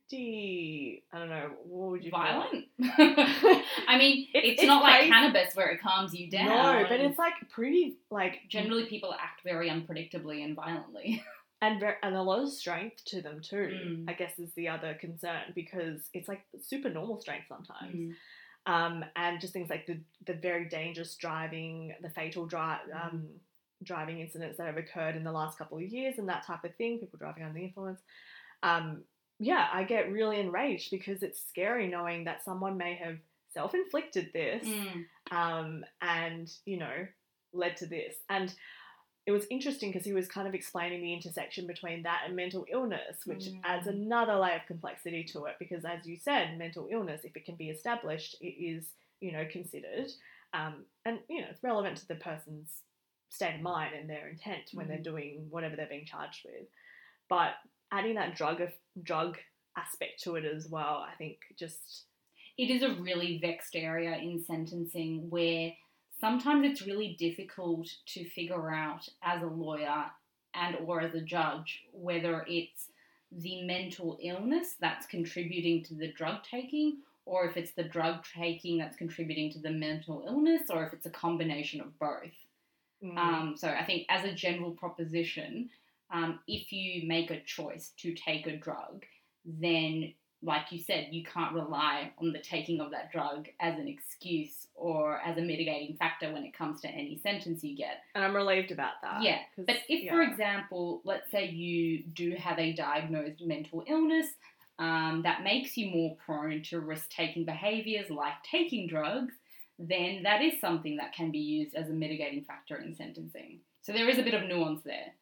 pretty, 0.08 1.04
I 1.12 1.18
don't 1.18 1.28
know, 1.28 1.50
what 1.64 1.90
would 1.92 2.04
you 2.04 2.10
call 2.10 2.46
it? 2.52 2.66
Violent. 2.78 3.64
I 3.88 3.98
mean, 3.98 4.28
It's- 4.34 4.52
it's, 4.52 4.62
it's 4.62 4.66
not 4.66 4.82
crazy. 4.82 5.10
like 5.10 5.10
cannabis 5.10 5.54
where 5.54 5.68
it 5.68 5.80
calms 5.80 6.14
you 6.14 6.30
down. 6.30 6.48
No, 6.48 6.86
but 6.88 7.00
it's 7.00 7.18
like 7.18 7.34
pretty, 7.50 7.98
like, 8.10 8.40
generally 8.48 8.86
people 8.86 9.14
act 9.14 9.42
very 9.44 9.70
unpredictably 9.70 10.44
and 10.44 10.54
violently. 10.54 11.22
and 11.62 11.80
ver- 11.80 11.98
and 12.02 12.14
a 12.14 12.22
lot 12.22 12.42
of 12.42 12.50
strength 12.50 13.04
to 13.06 13.22
them 13.22 13.40
too. 13.42 13.56
Mm. 13.56 14.04
I 14.08 14.12
guess 14.12 14.38
is 14.38 14.52
the 14.54 14.68
other 14.68 14.94
concern 14.94 15.52
because 15.54 16.02
it's 16.14 16.28
like 16.28 16.42
super 16.62 16.90
normal 16.90 17.20
strength 17.20 17.46
sometimes. 17.48 17.94
Mm. 17.94 18.12
Um, 18.66 19.04
and 19.16 19.40
just 19.40 19.52
things 19.52 19.70
like 19.70 19.86
the 19.86 19.98
the 20.26 20.34
very 20.34 20.68
dangerous 20.68 21.16
driving, 21.16 21.94
the 22.02 22.10
fatal 22.10 22.46
drive. 22.46 22.80
Mm. 22.94 23.04
Um, 23.06 23.26
driving 23.84 24.18
incidents 24.18 24.58
that 24.58 24.66
have 24.66 24.76
occurred 24.76 25.14
in 25.14 25.22
the 25.22 25.30
last 25.30 25.56
couple 25.56 25.78
of 25.78 25.84
years 25.84 26.18
and 26.18 26.28
that 26.28 26.44
type 26.44 26.64
of 26.64 26.74
thing 26.74 26.98
people 26.98 27.16
driving 27.16 27.44
under 27.44 27.56
the 27.56 27.64
influence 27.64 28.00
um, 28.64 29.04
yeah 29.38 29.68
i 29.72 29.82
get 29.84 30.10
really 30.10 30.40
enraged 30.40 30.90
because 30.90 31.22
it's 31.22 31.40
scary 31.48 31.86
knowing 31.86 32.24
that 32.24 32.44
someone 32.44 32.76
may 32.76 32.94
have 32.94 33.16
self-inflicted 33.54 34.30
this 34.32 34.62
Mm. 34.64 35.04
um, 35.30 35.84
and 36.00 36.50
you 36.64 36.78
know 36.78 37.06
led 37.52 37.76
to 37.78 37.86
this 37.86 38.16
and 38.28 38.54
it 39.26 39.32
was 39.32 39.44
interesting 39.50 39.90
because 39.92 40.06
he 40.06 40.14
was 40.14 40.26
kind 40.26 40.48
of 40.48 40.54
explaining 40.54 41.02
the 41.02 41.12
intersection 41.12 41.66
between 41.66 42.02
that 42.04 42.22
and 42.26 42.34
mental 42.34 42.66
illness 42.70 43.26
which 43.26 43.44
Mm. 43.46 43.60
adds 43.64 43.86
another 43.86 44.34
layer 44.36 44.56
of 44.56 44.66
complexity 44.66 45.24
to 45.24 45.44
it 45.46 45.56
because 45.58 45.84
as 45.84 46.06
you 46.06 46.16
said 46.16 46.56
mental 46.58 46.88
illness 46.90 47.24
if 47.24 47.36
it 47.36 47.44
can 47.44 47.56
be 47.56 47.70
established 47.70 48.36
it 48.40 48.54
is 48.72 48.92
you 49.20 49.32
know 49.32 49.44
considered 49.50 50.08
um, 50.54 50.84
and 51.04 51.18
you 51.28 51.40
know 51.40 51.46
it's 51.50 51.62
relevant 51.62 51.96
to 51.98 52.08
the 52.08 52.14
person's 52.16 52.82
state 53.30 53.56
of 53.56 53.60
mind 53.60 53.94
and 53.94 54.08
their 54.08 54.28
intent 54.28 54.70
when 54.72 54.88
they're 54.88 54.98
Mm. 54.98 55.04
doing 55.04 55.46
whatever 55.50 55.76
they're 55.76 55.86
being 55.86 56.06
charged 56.06 56.44
with 56.46 56.66
but 57.28 57.52
adding 57.92 58.14
that 58.14 58.36
drug 58.36 58.60
drug 59.02 59.38
aspect 59.76 60.22
to 60.22 60.36
it 60.36 60.44
as 60.44 60.68
well 60.68 61.06
i 61.08 61.14
think 61.16 61.38
just 61.56 62.04
it 62.56 62.70
is 62.70 62.82
a 62.82 63.00
really 63.00 63.38
vexed 63.40 63.76
area 63.76 64.16
in 64.16 64.42
sentencing 64.42 65.30
where 65.30 65.72
sometimes 66.20 66.64
it's 66.64 66.86
really 66.86 67.16
difficult 67.18 67.88
to 68.06 68.28
figure 68.28 68.72
out 68.72 69.08
as 69.22 69.42
a 69.42 69.46
lawyer 69.46 70.06
and 70.54 70.76
or 70.84 71.00
as 71.00 71.14
a 71.14 71.20
judge 71.20 71.84
whether 71.92 72.44
it's 72.48 72.88
the 73.30 73.62
mental 73.62 74.18
illness 74.22 74.74
that's 74.80 75.06
contributing 75.06 75.84
to 75.84 75.94
the 75.94 76.10
drug 76.12 76.42
taking 76.50 76.98
or 77.28 77.44
if 77.44 77.56
it's 77.56 77.72
the 77.72 77.84
drug 77.84 78.24
taking 78.34 78.78
that's 78.78 78.96
contributing 78.96 79.52
to 79.52 79.58
the 79.58 79.70
mental 79.70 80.24
illness 80.26 80.62
or 80.70 80.84
if 80.84 80.94
it's 80.94 81.06
a 81.06 81.10
combination 81.10 81.80
of 81.80 81.98
both. 81.98 82.32
Mm, 83.04 83.16
um, 83.18 83.54
so 83.56 83.68
I 83.68 83.84
think 83.84 84.06
as 84.08 84.24
a 84.24 84.32
general 84.32 84.70
proposition, 84.70 85.68
um, 86.12 86.40
if 86.46 86.72
you 86.72 87.06
make 87.06 87.30
a 87.30 87.40
choice 87.42 87.92
to 87.98 88.14
take 88.14 88.46
a 88.46 88.56
drug, 88.56 89.04
then 89.44 90.12
like 90.40 90.70
you 90.70 90.78
said, 90.78 91.08
you 91.10 91.24
can't 91.24 91.52
rely 91.52 92.12
on 92.18 92.32
the 92.32 92.38
taking 92.38 92.80
of 92.80 92.92
that 92.92 93.10
drug 93.10 93.48
as 93.58 93.76
an 93.76 93.88
excuse 93.88 94.68
or 94.76 95.18
as 95.20 95.36
a 95.36 95.40
mitigating 95.40 95.96
factor 95.96 96.32
when 96.32 96.44
it 96.44 96.56
comes 96.56 96.80
to 96.80 96.88
any 96.88 97.18
sentence 97.18 97.64
you 97.64 97.76
get. 97.76 98.02
and 98.14 98.22
i'm 98.24 98.36
relieved 98.36 98.70
about 98.70 98.92
that 99.02 99.20
Yeah, 99.22 99.38
But 99.56 99.78
if, 99.88 100.08
for 100.08 100.22
example, 100.22 101.00
let's 101.04 101.28
say 101.32 101.48
you 101.48 102.04
do 102.12 102.36
have 102.36 102.58
a 102.60 102.72
diagnosed 102.72 103.40
mental 103.44 103.82
illness, 103.88 104.28
um, 104.78 105.22
that 105.24 105.42
makes 105.42 105.76
you 105.76 105.90
more 105.90 106.16
prone 106.24 106.62
to 106.70 106.78
risk 106.78 107.10
taking 107.10 107.44
behaviors 107.44 108.08
like 108.08 108.34
taking 108.48 108.86
drugs, 108.86 109.34
then 109.76 110.22
that 110.22 110.40
is 110.40 110.60
something 110.60 110.96
that 110.98 111.12
can 111.12 111.32
be 111.32 111.38
used 111.38 111.74
as 111.74 111.90
a 111.90 111.92
mitigating 111.92 112.44
factor 112.44 112.76
in 112.76 112.94
sentencing. 112.94 113.58
So 113.82 113.92
there 113.92 114.08
is 114.08 114.18
a 114.18 114.22
bit 114.22 114.34
of 114.34 114.44
nuance 114.44 114.82
there. 114.84 115.14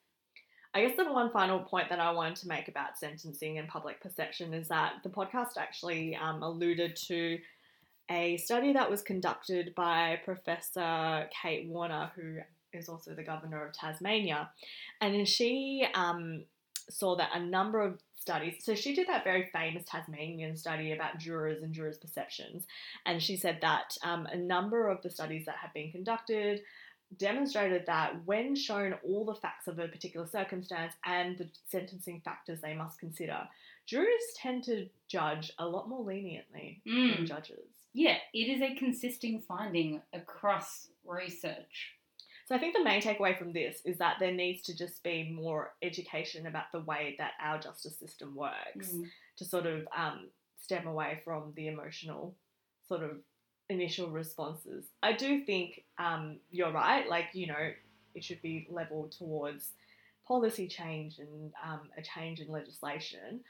I 0.77 0.83
guess 0.83 0.95
the 0.95 1.11
one 1.11 1.31
final 1.31 1.61
point 1.61 1.89
that 1.89 2.01
I 2.01 2.11
wanted 2.11 2.37
to 2.37 2.49
make 2.49 2.69
about 2.69 2.99
sentencing 2.99 3.57
and 3.57 3.67
public 3.67 3.99
perception 3.99 4.53
is 4.53 4.69
that 4.69 4.97
the 5.03 5.09
podcast 5.09 5.57
actually 5.57 6.15
um, 6.17 6.43
alluded 6.43 6.97
to 7.07 7.39
a 8.11 8.37
study 8.37 8.75
that 8.75 8.91
was 8.91 9.01
conducted 9.01 9.75
by 9.75 10.21
Professor 10.23 11.31
Kate 11.43 11.67
Warner, 11.67 12.11
who 12.15 12.41
is 12.75 12.91
also 12.91 13.15
the 13.15 13.23
governor 13.23 13.67
of 13.67 13.73
Tasmania, 13.73 14.51
and 15.01 15.27
she 15.27 15.87
um, 15.95 16.45
saw 16.91 17.17
that 17.17 17.31
a 17.33 17.41
number 17.41 17.81
of 17.81 17.99
studies. 18.21 18.57
So 18.61 18.75
she 18.75 18.95
did 18.95 19.09
that 19.09 19.25
very 19.25 19.49
famous 19.55 19.85
Tasmanian 19.87 20.59
study 20.59 20.93
about 20.93 21.17
jurors 21.17 21.63
and 21.63 21.73
jurors' 21.73 21.97
perceptions, 21.97 22.67
and 23.07 23.23
she 23.23 23.39
said 23.39 23.61
that 23.63 23.97
um, 24.05 24.27
a 24.27 24.37
number 24.37 24.89
of 24.89 25.01
the 25.01 25.09
studies 25.09 25.47
that 25.47 25.57
have 25.57 25.73
been 25.73 25.91
conducted 25.91 26.61
demonstrated 27.17 27.87
that 27.87 28.25
when 28.25 28.55
shown 28.57 28.95
all 29.05 29.25
the 29.25 29.35
facts 29.35 29.69
of 29.69 29.79
a 29.79 29.89
particular 29.89 30.27
circumstance 30.27 30.93
and 31.05 31.39
the 31.39 31.49
sentencing 31.69 32.21
factors 32.25 32.61
they 32.61 32.75
must 32.75 32.99
consider, 32.99 33.49
jurors 33.87 34.09
tend 34.37 34.65
to 34.65 34.89
judge 35.09 35.53
a 35.59 35.67
lot 35.67 35.89
more 35.89 36.03
leniently 36.05 36.83
Mm. 36.87 37.17
than 37.17 37.27
judges. 37.27 37.71
Yeah, 37.93 38.19
it 38.35 38.49
is 38.49 38.61
a 38.61 38.75
consistent 38.75 39.45
finding 39.45 40.03
across 40.13 40.89
research. 41.05 41.93
So 42.47 42.55
I 42.55 42.59
think 42.59 42.75
the 42.77 42.85
main 42.85 43.01
takeaway 43.03 43.37
from 43.37 43.53
this 43.53 43.81
is 43.85 43.99
that 43.99 44.19
there 44.21 44.33
needs 44.33 44.63
to 44.63 44.77
just 44.77 45.03
be 45.03 45.31
more 45.31 45.75
education 45.83 46.47
about 46.47 46.71
the 46.73 46.81
way 46.81 47.15
that 47.19 47.33
our 47.41 47.59
justice 47.59 47.97
system 47.99 48.35
works 48.37 48.93
Mm. 48.93 49.11
to 49.39 49.45
sort 49.45 49.67
of 49.67 49.89
um, 49.97 50.31
stem 50.61 50.87
away 50.87 51.21
from 51.25 51.53
the 51.55 51.69
emotional 51.69 52.37
sort 52.87 53.03
of 53.03 53.23
initial 53.69 54.11
responses. 54.11 54.85
I 55.03 55.13
do 55.13 55.45
think 55.45 55.85
um, 55.99 56.37
you're 56.51 56.73
right. 56.73 57.09
Like 57.09 57.27
you 57.33 57.47
know, 57.49 57.71
it 58.15 58.25
should 58.25 58.43
be 58.43 58.67
leveled 58.71 59.13
towards 59.13 59.71
policy 60.27 60.67
change 60.69 61.19
and 61.19 61.53
um, 61.65 61.81
a 61.97 62.03
change 62.03 62.41
in 62.41 62.49
legislation. 62.51 63.41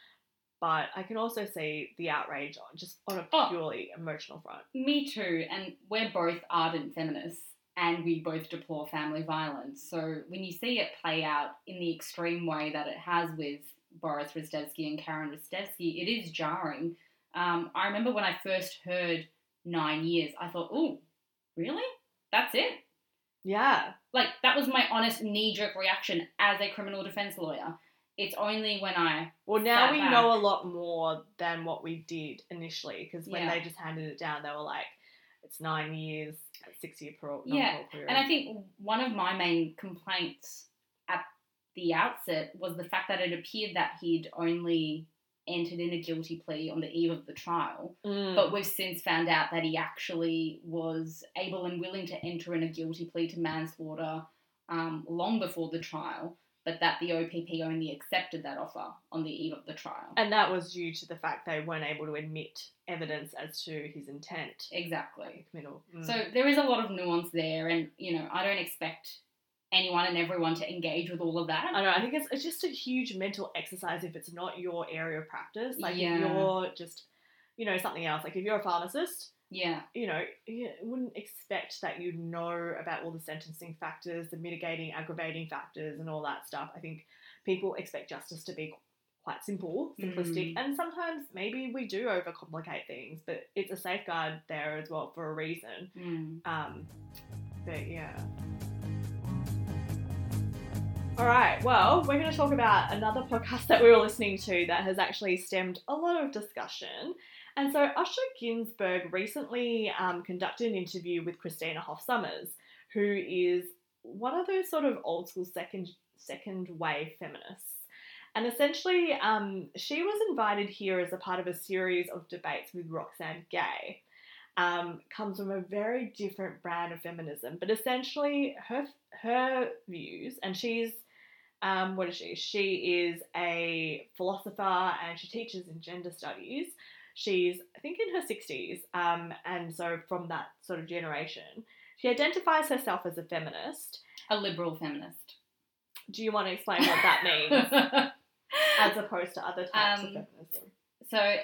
But 0.60 0.86
I 0.96 1.02
can 1.02 1.18
also 1.18 1.44
see 1.44 1.90
the 1.98 2.08
outrage 2.10 2.56
on 2.56 2.76
just 2.76 2.98
on 3.08 3.18
a 3.18 3.28
Oh. 3.32 3.48
purely 3.50 3.90
emotional 3.96 4.40
front. 4.40 4.62
Me 4.74 5.06
too, 5.08 5.46
and 5.50 5.74
we're 5.90 6.10
both 6.12 6.38
ardent 6.50 6.94
feminists 6.94 7.42
and 7.76 8.02
we 8.06 8.20
both 8.20 8.48
deplore 8.48 8.86
family 8.88 9.22
violence. 9.22 9.82
So 9.90 10.22
when 10.28 10.42
you 10.42 10.52
see 10.52 10.80
it 10.80 10.88
play 11.02 11.22
out 11.24 11.58
in 11.66 11.78
the 11.78 11.94
extreme 11.94 12.46
way 12.46 12.70
that 12.72 12.86
it 12.86 12.96
has 12.96 13.28
with 13.36 13.60
Boris 14.00 14.32
Ristevski 14.32 14.86
and 14.88 14.98
Karen 14.98 15.30
Ristevski, 15.30 16.02
it 16.02 16.10
is 16.10 16.30
jarring. 16.30 16.96
Um, 17.34 17.70
I 17.74 17.88
remember 17.88 18.12
when 18.12 18.24
I 18.24 18.36
first 18.42 18.78
heard 18.82 19.26
nine 19.66 20.04
years, 20.06 20.32
I 20.40 20.48
thought, 20.48 20.70
oh, 20.72 20.98
really? 21.56 21.82
That's 22.32 22.54
it? 22.54 22.72
Yeah, 23.44 23.92
Like, 24.12 24.28
that 24.42 24.56
was 24.56 24.66
my 24.66 24.86
honest 24.90 25.22
knee 25.22 25.54
jerk 25.54 25.76
reaction 25.76 26.26
as 26.38 26.60
a 26.60 26.70
criminal 26.70 27.04
defense 27.04 27.36
lawyer. 27.38 27.74
It's 28.16 28.34
only 28.36 28.78
when 28.80 28.94
I 28.94 29.32
Well, 29.44 29.62
now 29.62 29.92
we 29.92 29.98
back. 29.98 30.10
know 30.10 30.32
a 30.32 30.40
lot 30.40 30.66
more 30.66 31.22
than 31.38 31.64
what 31.64 31.84
we 31.84 31.96
did 32.08 32.42
initially 32.50 33.04
because 33.04 33.28
when 33.28 33.42
Yeah. 33.42 33.50
they 33.54 33.60
just 33.60 33.76
handed 33.76 34.06
it 34.10 34.18
down, 34.18 34.42
they 34.42 34.48
were 34.50 34.62
like, 34.62 34.86
it's 35.44 35.60
nine 35.60 35.94
years, 35.94 36.34
six 36.80 37.00
year 37.02 37.12
parole. 37.20 37.42
Yeah, 37.46 37.82
period. 37.92 38.08
And 38.08 38.18
I 38.18 38.26
think 38.26 38.64
one 38.78 39.00
of 39.00 39.12
my 39.12 39.36
main 39.36 39.74
complaints 39.76 40.68
at 41.08 41.24
the 41.76 41.94
outset 41.94 42.52
was 42.56 42.76
the 42.76 42.84
fact 42.88 43.08
that 43.08 43.20
it 43.20 43.32
appeared 43.38 43.76
that 43.76 43.92
he'd 44.00 44.28
only 44.32 45.06
entered 45.49 45.78
in 45.78 45.90
a 45.90 46.03
guilty 46.03 46.42
plea 46.44 46.70
on 46.70 46.80
the 46.80 46.88
eve 46.88 47.11
of 47.11 47.26
the 47.26 47.32
trial. 47.32 47.97
Mm. 48.05 48.34
But 48.34 48.53
we've 48.53 48.66
since 48.66 49.03
found 49.03 49.28
out 49.28 49.49
that 49.53 49.62
he 49.62 49.76
actually 49.76 50.61
was 50.64 51.24
able 51.36 51.66
and 51.66 51.80
willing 51.80 52.07
to 52.07 52.24
enter 52.24 52.55
in 52.55 52.62
a 52.62 52.68
guilty 52.68 53.07
plea 53.07 53.28
to 53.28 53.40
manslaughter 53.40 54.22
um, 54.68 55.05
long 55.09 55.38
before 55.38 55.70
the 55.70 55.78
trial, 55.78 56.36
but 56.64 56.80
that 56.80 56.99
the 57.01 57.12
OPP 57.12 57.64
only 57.64 57.92
accepted 57.92 58.42
that 58.42 58.59
offer 58.59 58.86
on 59.12 59.22
the 59.22 59.30
eve 59.30 59.53
of 59.53 59.64
the 59.66 59.74
trial. 59.74 60.12
And 60.16 60.32
that 60.32 60.51
was 60.51 60.72
due 60.72 60.92
to 60.94 61.07
the 61.07 61.16
fact 61.16 61.47
they 61.47 61.61
weren't 61.61 61.84
able 61.84 62.07
to 62.07 62.14
admit 62.14 62.61
evidence 62.88 63.32
as 63.34 63.62
to 63.64 63.88
his 63.94 64.09
intent. 64.09 64.66
Exactly. 64.72 65.47
Committal. 65.51 65.84
Mm. 65.97 66.05
So 66.05 66.12
there 66.34 66.49
is 66.49 66.59
a 66.59 66.62
lot 66.62 66.84
of 66.84 66.90
nuance 66.90 67.30
there, 67.32 67.68
and 67.68 67.88
you 67.99 68.18
know, 68.18 68.28
I 68.32 68.44
don't 68.44 68.59
expect 68.59 69.18
anyone 69.76 70.06
and 70.06 70.16
everyone 70.16 70.54
to 70.56 70.68
engage 70.68 71.10
with 71.10 71.20
all 71.20 71.38
of 71.38 71.46
that. 71.48 71.72
I 71.74 71.82
know. 71.82 71.90
I 71.90 72.00
think 72.00 72.14
it's, 72.14 72.26
it's 72.30 72.42
just 72.42 72.64
a 72.64 72.68
huge 72.68 73.14
mental 73.16 73.50
exercise 73.54 74.02
if 74.04 74.16
it's 74.16 74.32
not 74.32 74.58
your 74.58 74.86
area 74.90 75.18
of 75.20 75.28
practice. 75.28 75.76
Like 75.78 75.96
Yeah. 75.96 76.14
if 76.16 76.20
you're 76.20 76.68
just, 76.76 77.04
you 77.56 77.66
know, 77.66 77.76
something 77.78 78.04
else. 78.06 78.24
Like 78.24 78.36
if 78.36 78.44
you're 78.44 78.58
a 78.60 78.62
pharmacist, 78.62 79.30
Yeah, 79.50 79.80
you 79.94 80.06
know, 80.08 80.22
you 80.46 80.70
wouldn't 80.82 81.16
expect 81.16 81.80
that 81.82 82.00
you 82.00 82.12
know 82.14 82.74
about 82.82 83.04
all 83.04 83.12
the 83.12 83.20
sentencing 83.20 83.76
factors, 83.78 84.28
the 84.30 84.36
mitigating, 84.36 84.92
aggravating 84.92 85.46
factors, 85.48 86.00
and 86.00 86.10
all 86.10 86.22
that 86.22 86.46
stuff. 86.46 86.70
I 86.76 86.80
think 86.80 87.06
people 87.44 87.74
expect 87.74 88.08
justice 88.10 88.42
to 88.44 88.52
be 88.52 88.74
quite 89.22 89.44
simple, 89.44 89.94
simplistic, 90.00 90.54
Mm. 90.54 90.58
and 90.60 90.76
sometimes 90.76 91.26
maybe 91.34 91.70
we 91.72 91.86
do 91.86 92.06
overcomplicate 92.06 92.86
things, 92.86 93.20
but 93.26 93.38
it's 93.56 93.72
a 93.72 93.76
safeguard 93.76 94.34
there 94.48 94.78
as 94.78 94.88
well 94.90 95.10
for 95.14 95.30
a 95.30 95.34
reason. 95.34 95.90
Mm. 95.96 96.40
Um, 96.44 96.86
but 97.64 97.86
yeah. 97.86 98.16
All 101.18 101.24
right, 101.24 101.62
well, 101.64 102.04
we're 102.06 102.18
going 102.18 102.30
to 102.30 102.36
talk 102.36 102.52
about 102.52 102.92
another 102.92 103.22
podcast 103.22 103.68
that 103.68 103.82
we 103.82 103.88
were 103.90 103.96
listening 103.96 104.36
to 104.36 104.66
that 104.66 104.84
has 104.84 104.98
actually 104.98 105.38
stemmed 105.38 105.80
a 105.88 105.94
lot 105.94 106.22
of 106.22 106.30
discussion. 106.30 107.14
And 107.56 107.72
so, 107.72 107.88
Usher 107.96 108.20
Ginsburg 108.38 109.10
recently 109.14 109.90
um, 109.98 110.22
conducted 110.22 110.70
an 110.70 110.76
interview 110.76 111.24
with 111.24 111.38
Christina 111.38 111.80
Hoff 111.80 112.04
Sommers, 112.04 112.48
who 112.92 113.22
is 113.26 113.64
one 114.02 114.34
of 114.34 114.46
those 114.46 114.68
sort 114.68 114.84
of 114.84 114.98
old 115.04 115.30
school 115.30 115.46
second 115.46 115.88
second 116.18 116.68
wave 116.78 117.12
feminists. 117.18 117.72
And 118.34 118.46
essentially, 118.46 119.14
um, 119.14 119.68
she 119.74 120.02
was 120.02 120.20
invited 120.28 120.68
here 120.68 121.00
as 121.00 121.14
a 121.14 121.16
part 121.16 121.40
of 121.40 121.46
a 121.46 121.54
series 121.54 122.10
of 122.10 122.28
debates 122.28 122.74
with 122.74 122.90
Roxane 122.90 123.46
Gay 123.50 124.02
um, 124.58 125.00
comes 125.08 125.38
from 125.38 125.50
a 125.50 125.60
very 125.60 126.12
different 126.14 126.62
brand 126.62 126.92
of 126.92 127.00
feminism. 127.00 127.56
But 127.58 127.70
essentially, 127.70 128.54
her 128.68 128.84
her 129.22 129.70
views, 129.88 130.34
and 130.42 130.54
she's 130.54 130.92
um, 131.62 131.96
what 131.96 132.09
is 132.09 132.16
she? 132.16 132.34
She 132.34 132.74
is 133.09 133.22
a 133.36 134.09
philosopher 134.16 134.62
and 134.62 135.18
she 135.18 135.28
teaches 135.28 135.68
in 135.68 135.80
gender 135.80 136.11
studies. 136.11 136.68
She's 137.14 137.59
I 137.74 137.80
think 137.80 137.98
in 137.98 138.14
her 138.14 138.26
sixties, 138.26 138.80
um, 138.92 139.32
and 139.46 139.74
so 139.74 139.98
from 140.09 140.28
that 140.28 140.48
sort 140.61 140.80
of 140.80 140.86
generation, 140.86 141.64
she 141.96 142.09
identifies 142.09 142.68
herself 142.68 143.07
as 143.07 143.16
a 143.16 143.22
feminist. 143.22 144.00
A 144.30 144.36
liberal 144.36 144.76
feminist. 144.76 145.36
Do 146.11 146.22
you 146.22 146.30
want 146.30 146.46
to 146.48 146.52
explain 146.52 146.80
what 146.80 147.02
that 147.02 147.22
means, 147.24 147.72
as 148.80 148.96
opposed 148.96 149.34
to 149.34 149.46
other 149.46 149.66
types 149.66 150.00
Um, 150.00 150.07
of 150.09 150.12
feminism? 150.12 150.70
so, 151.11 151.36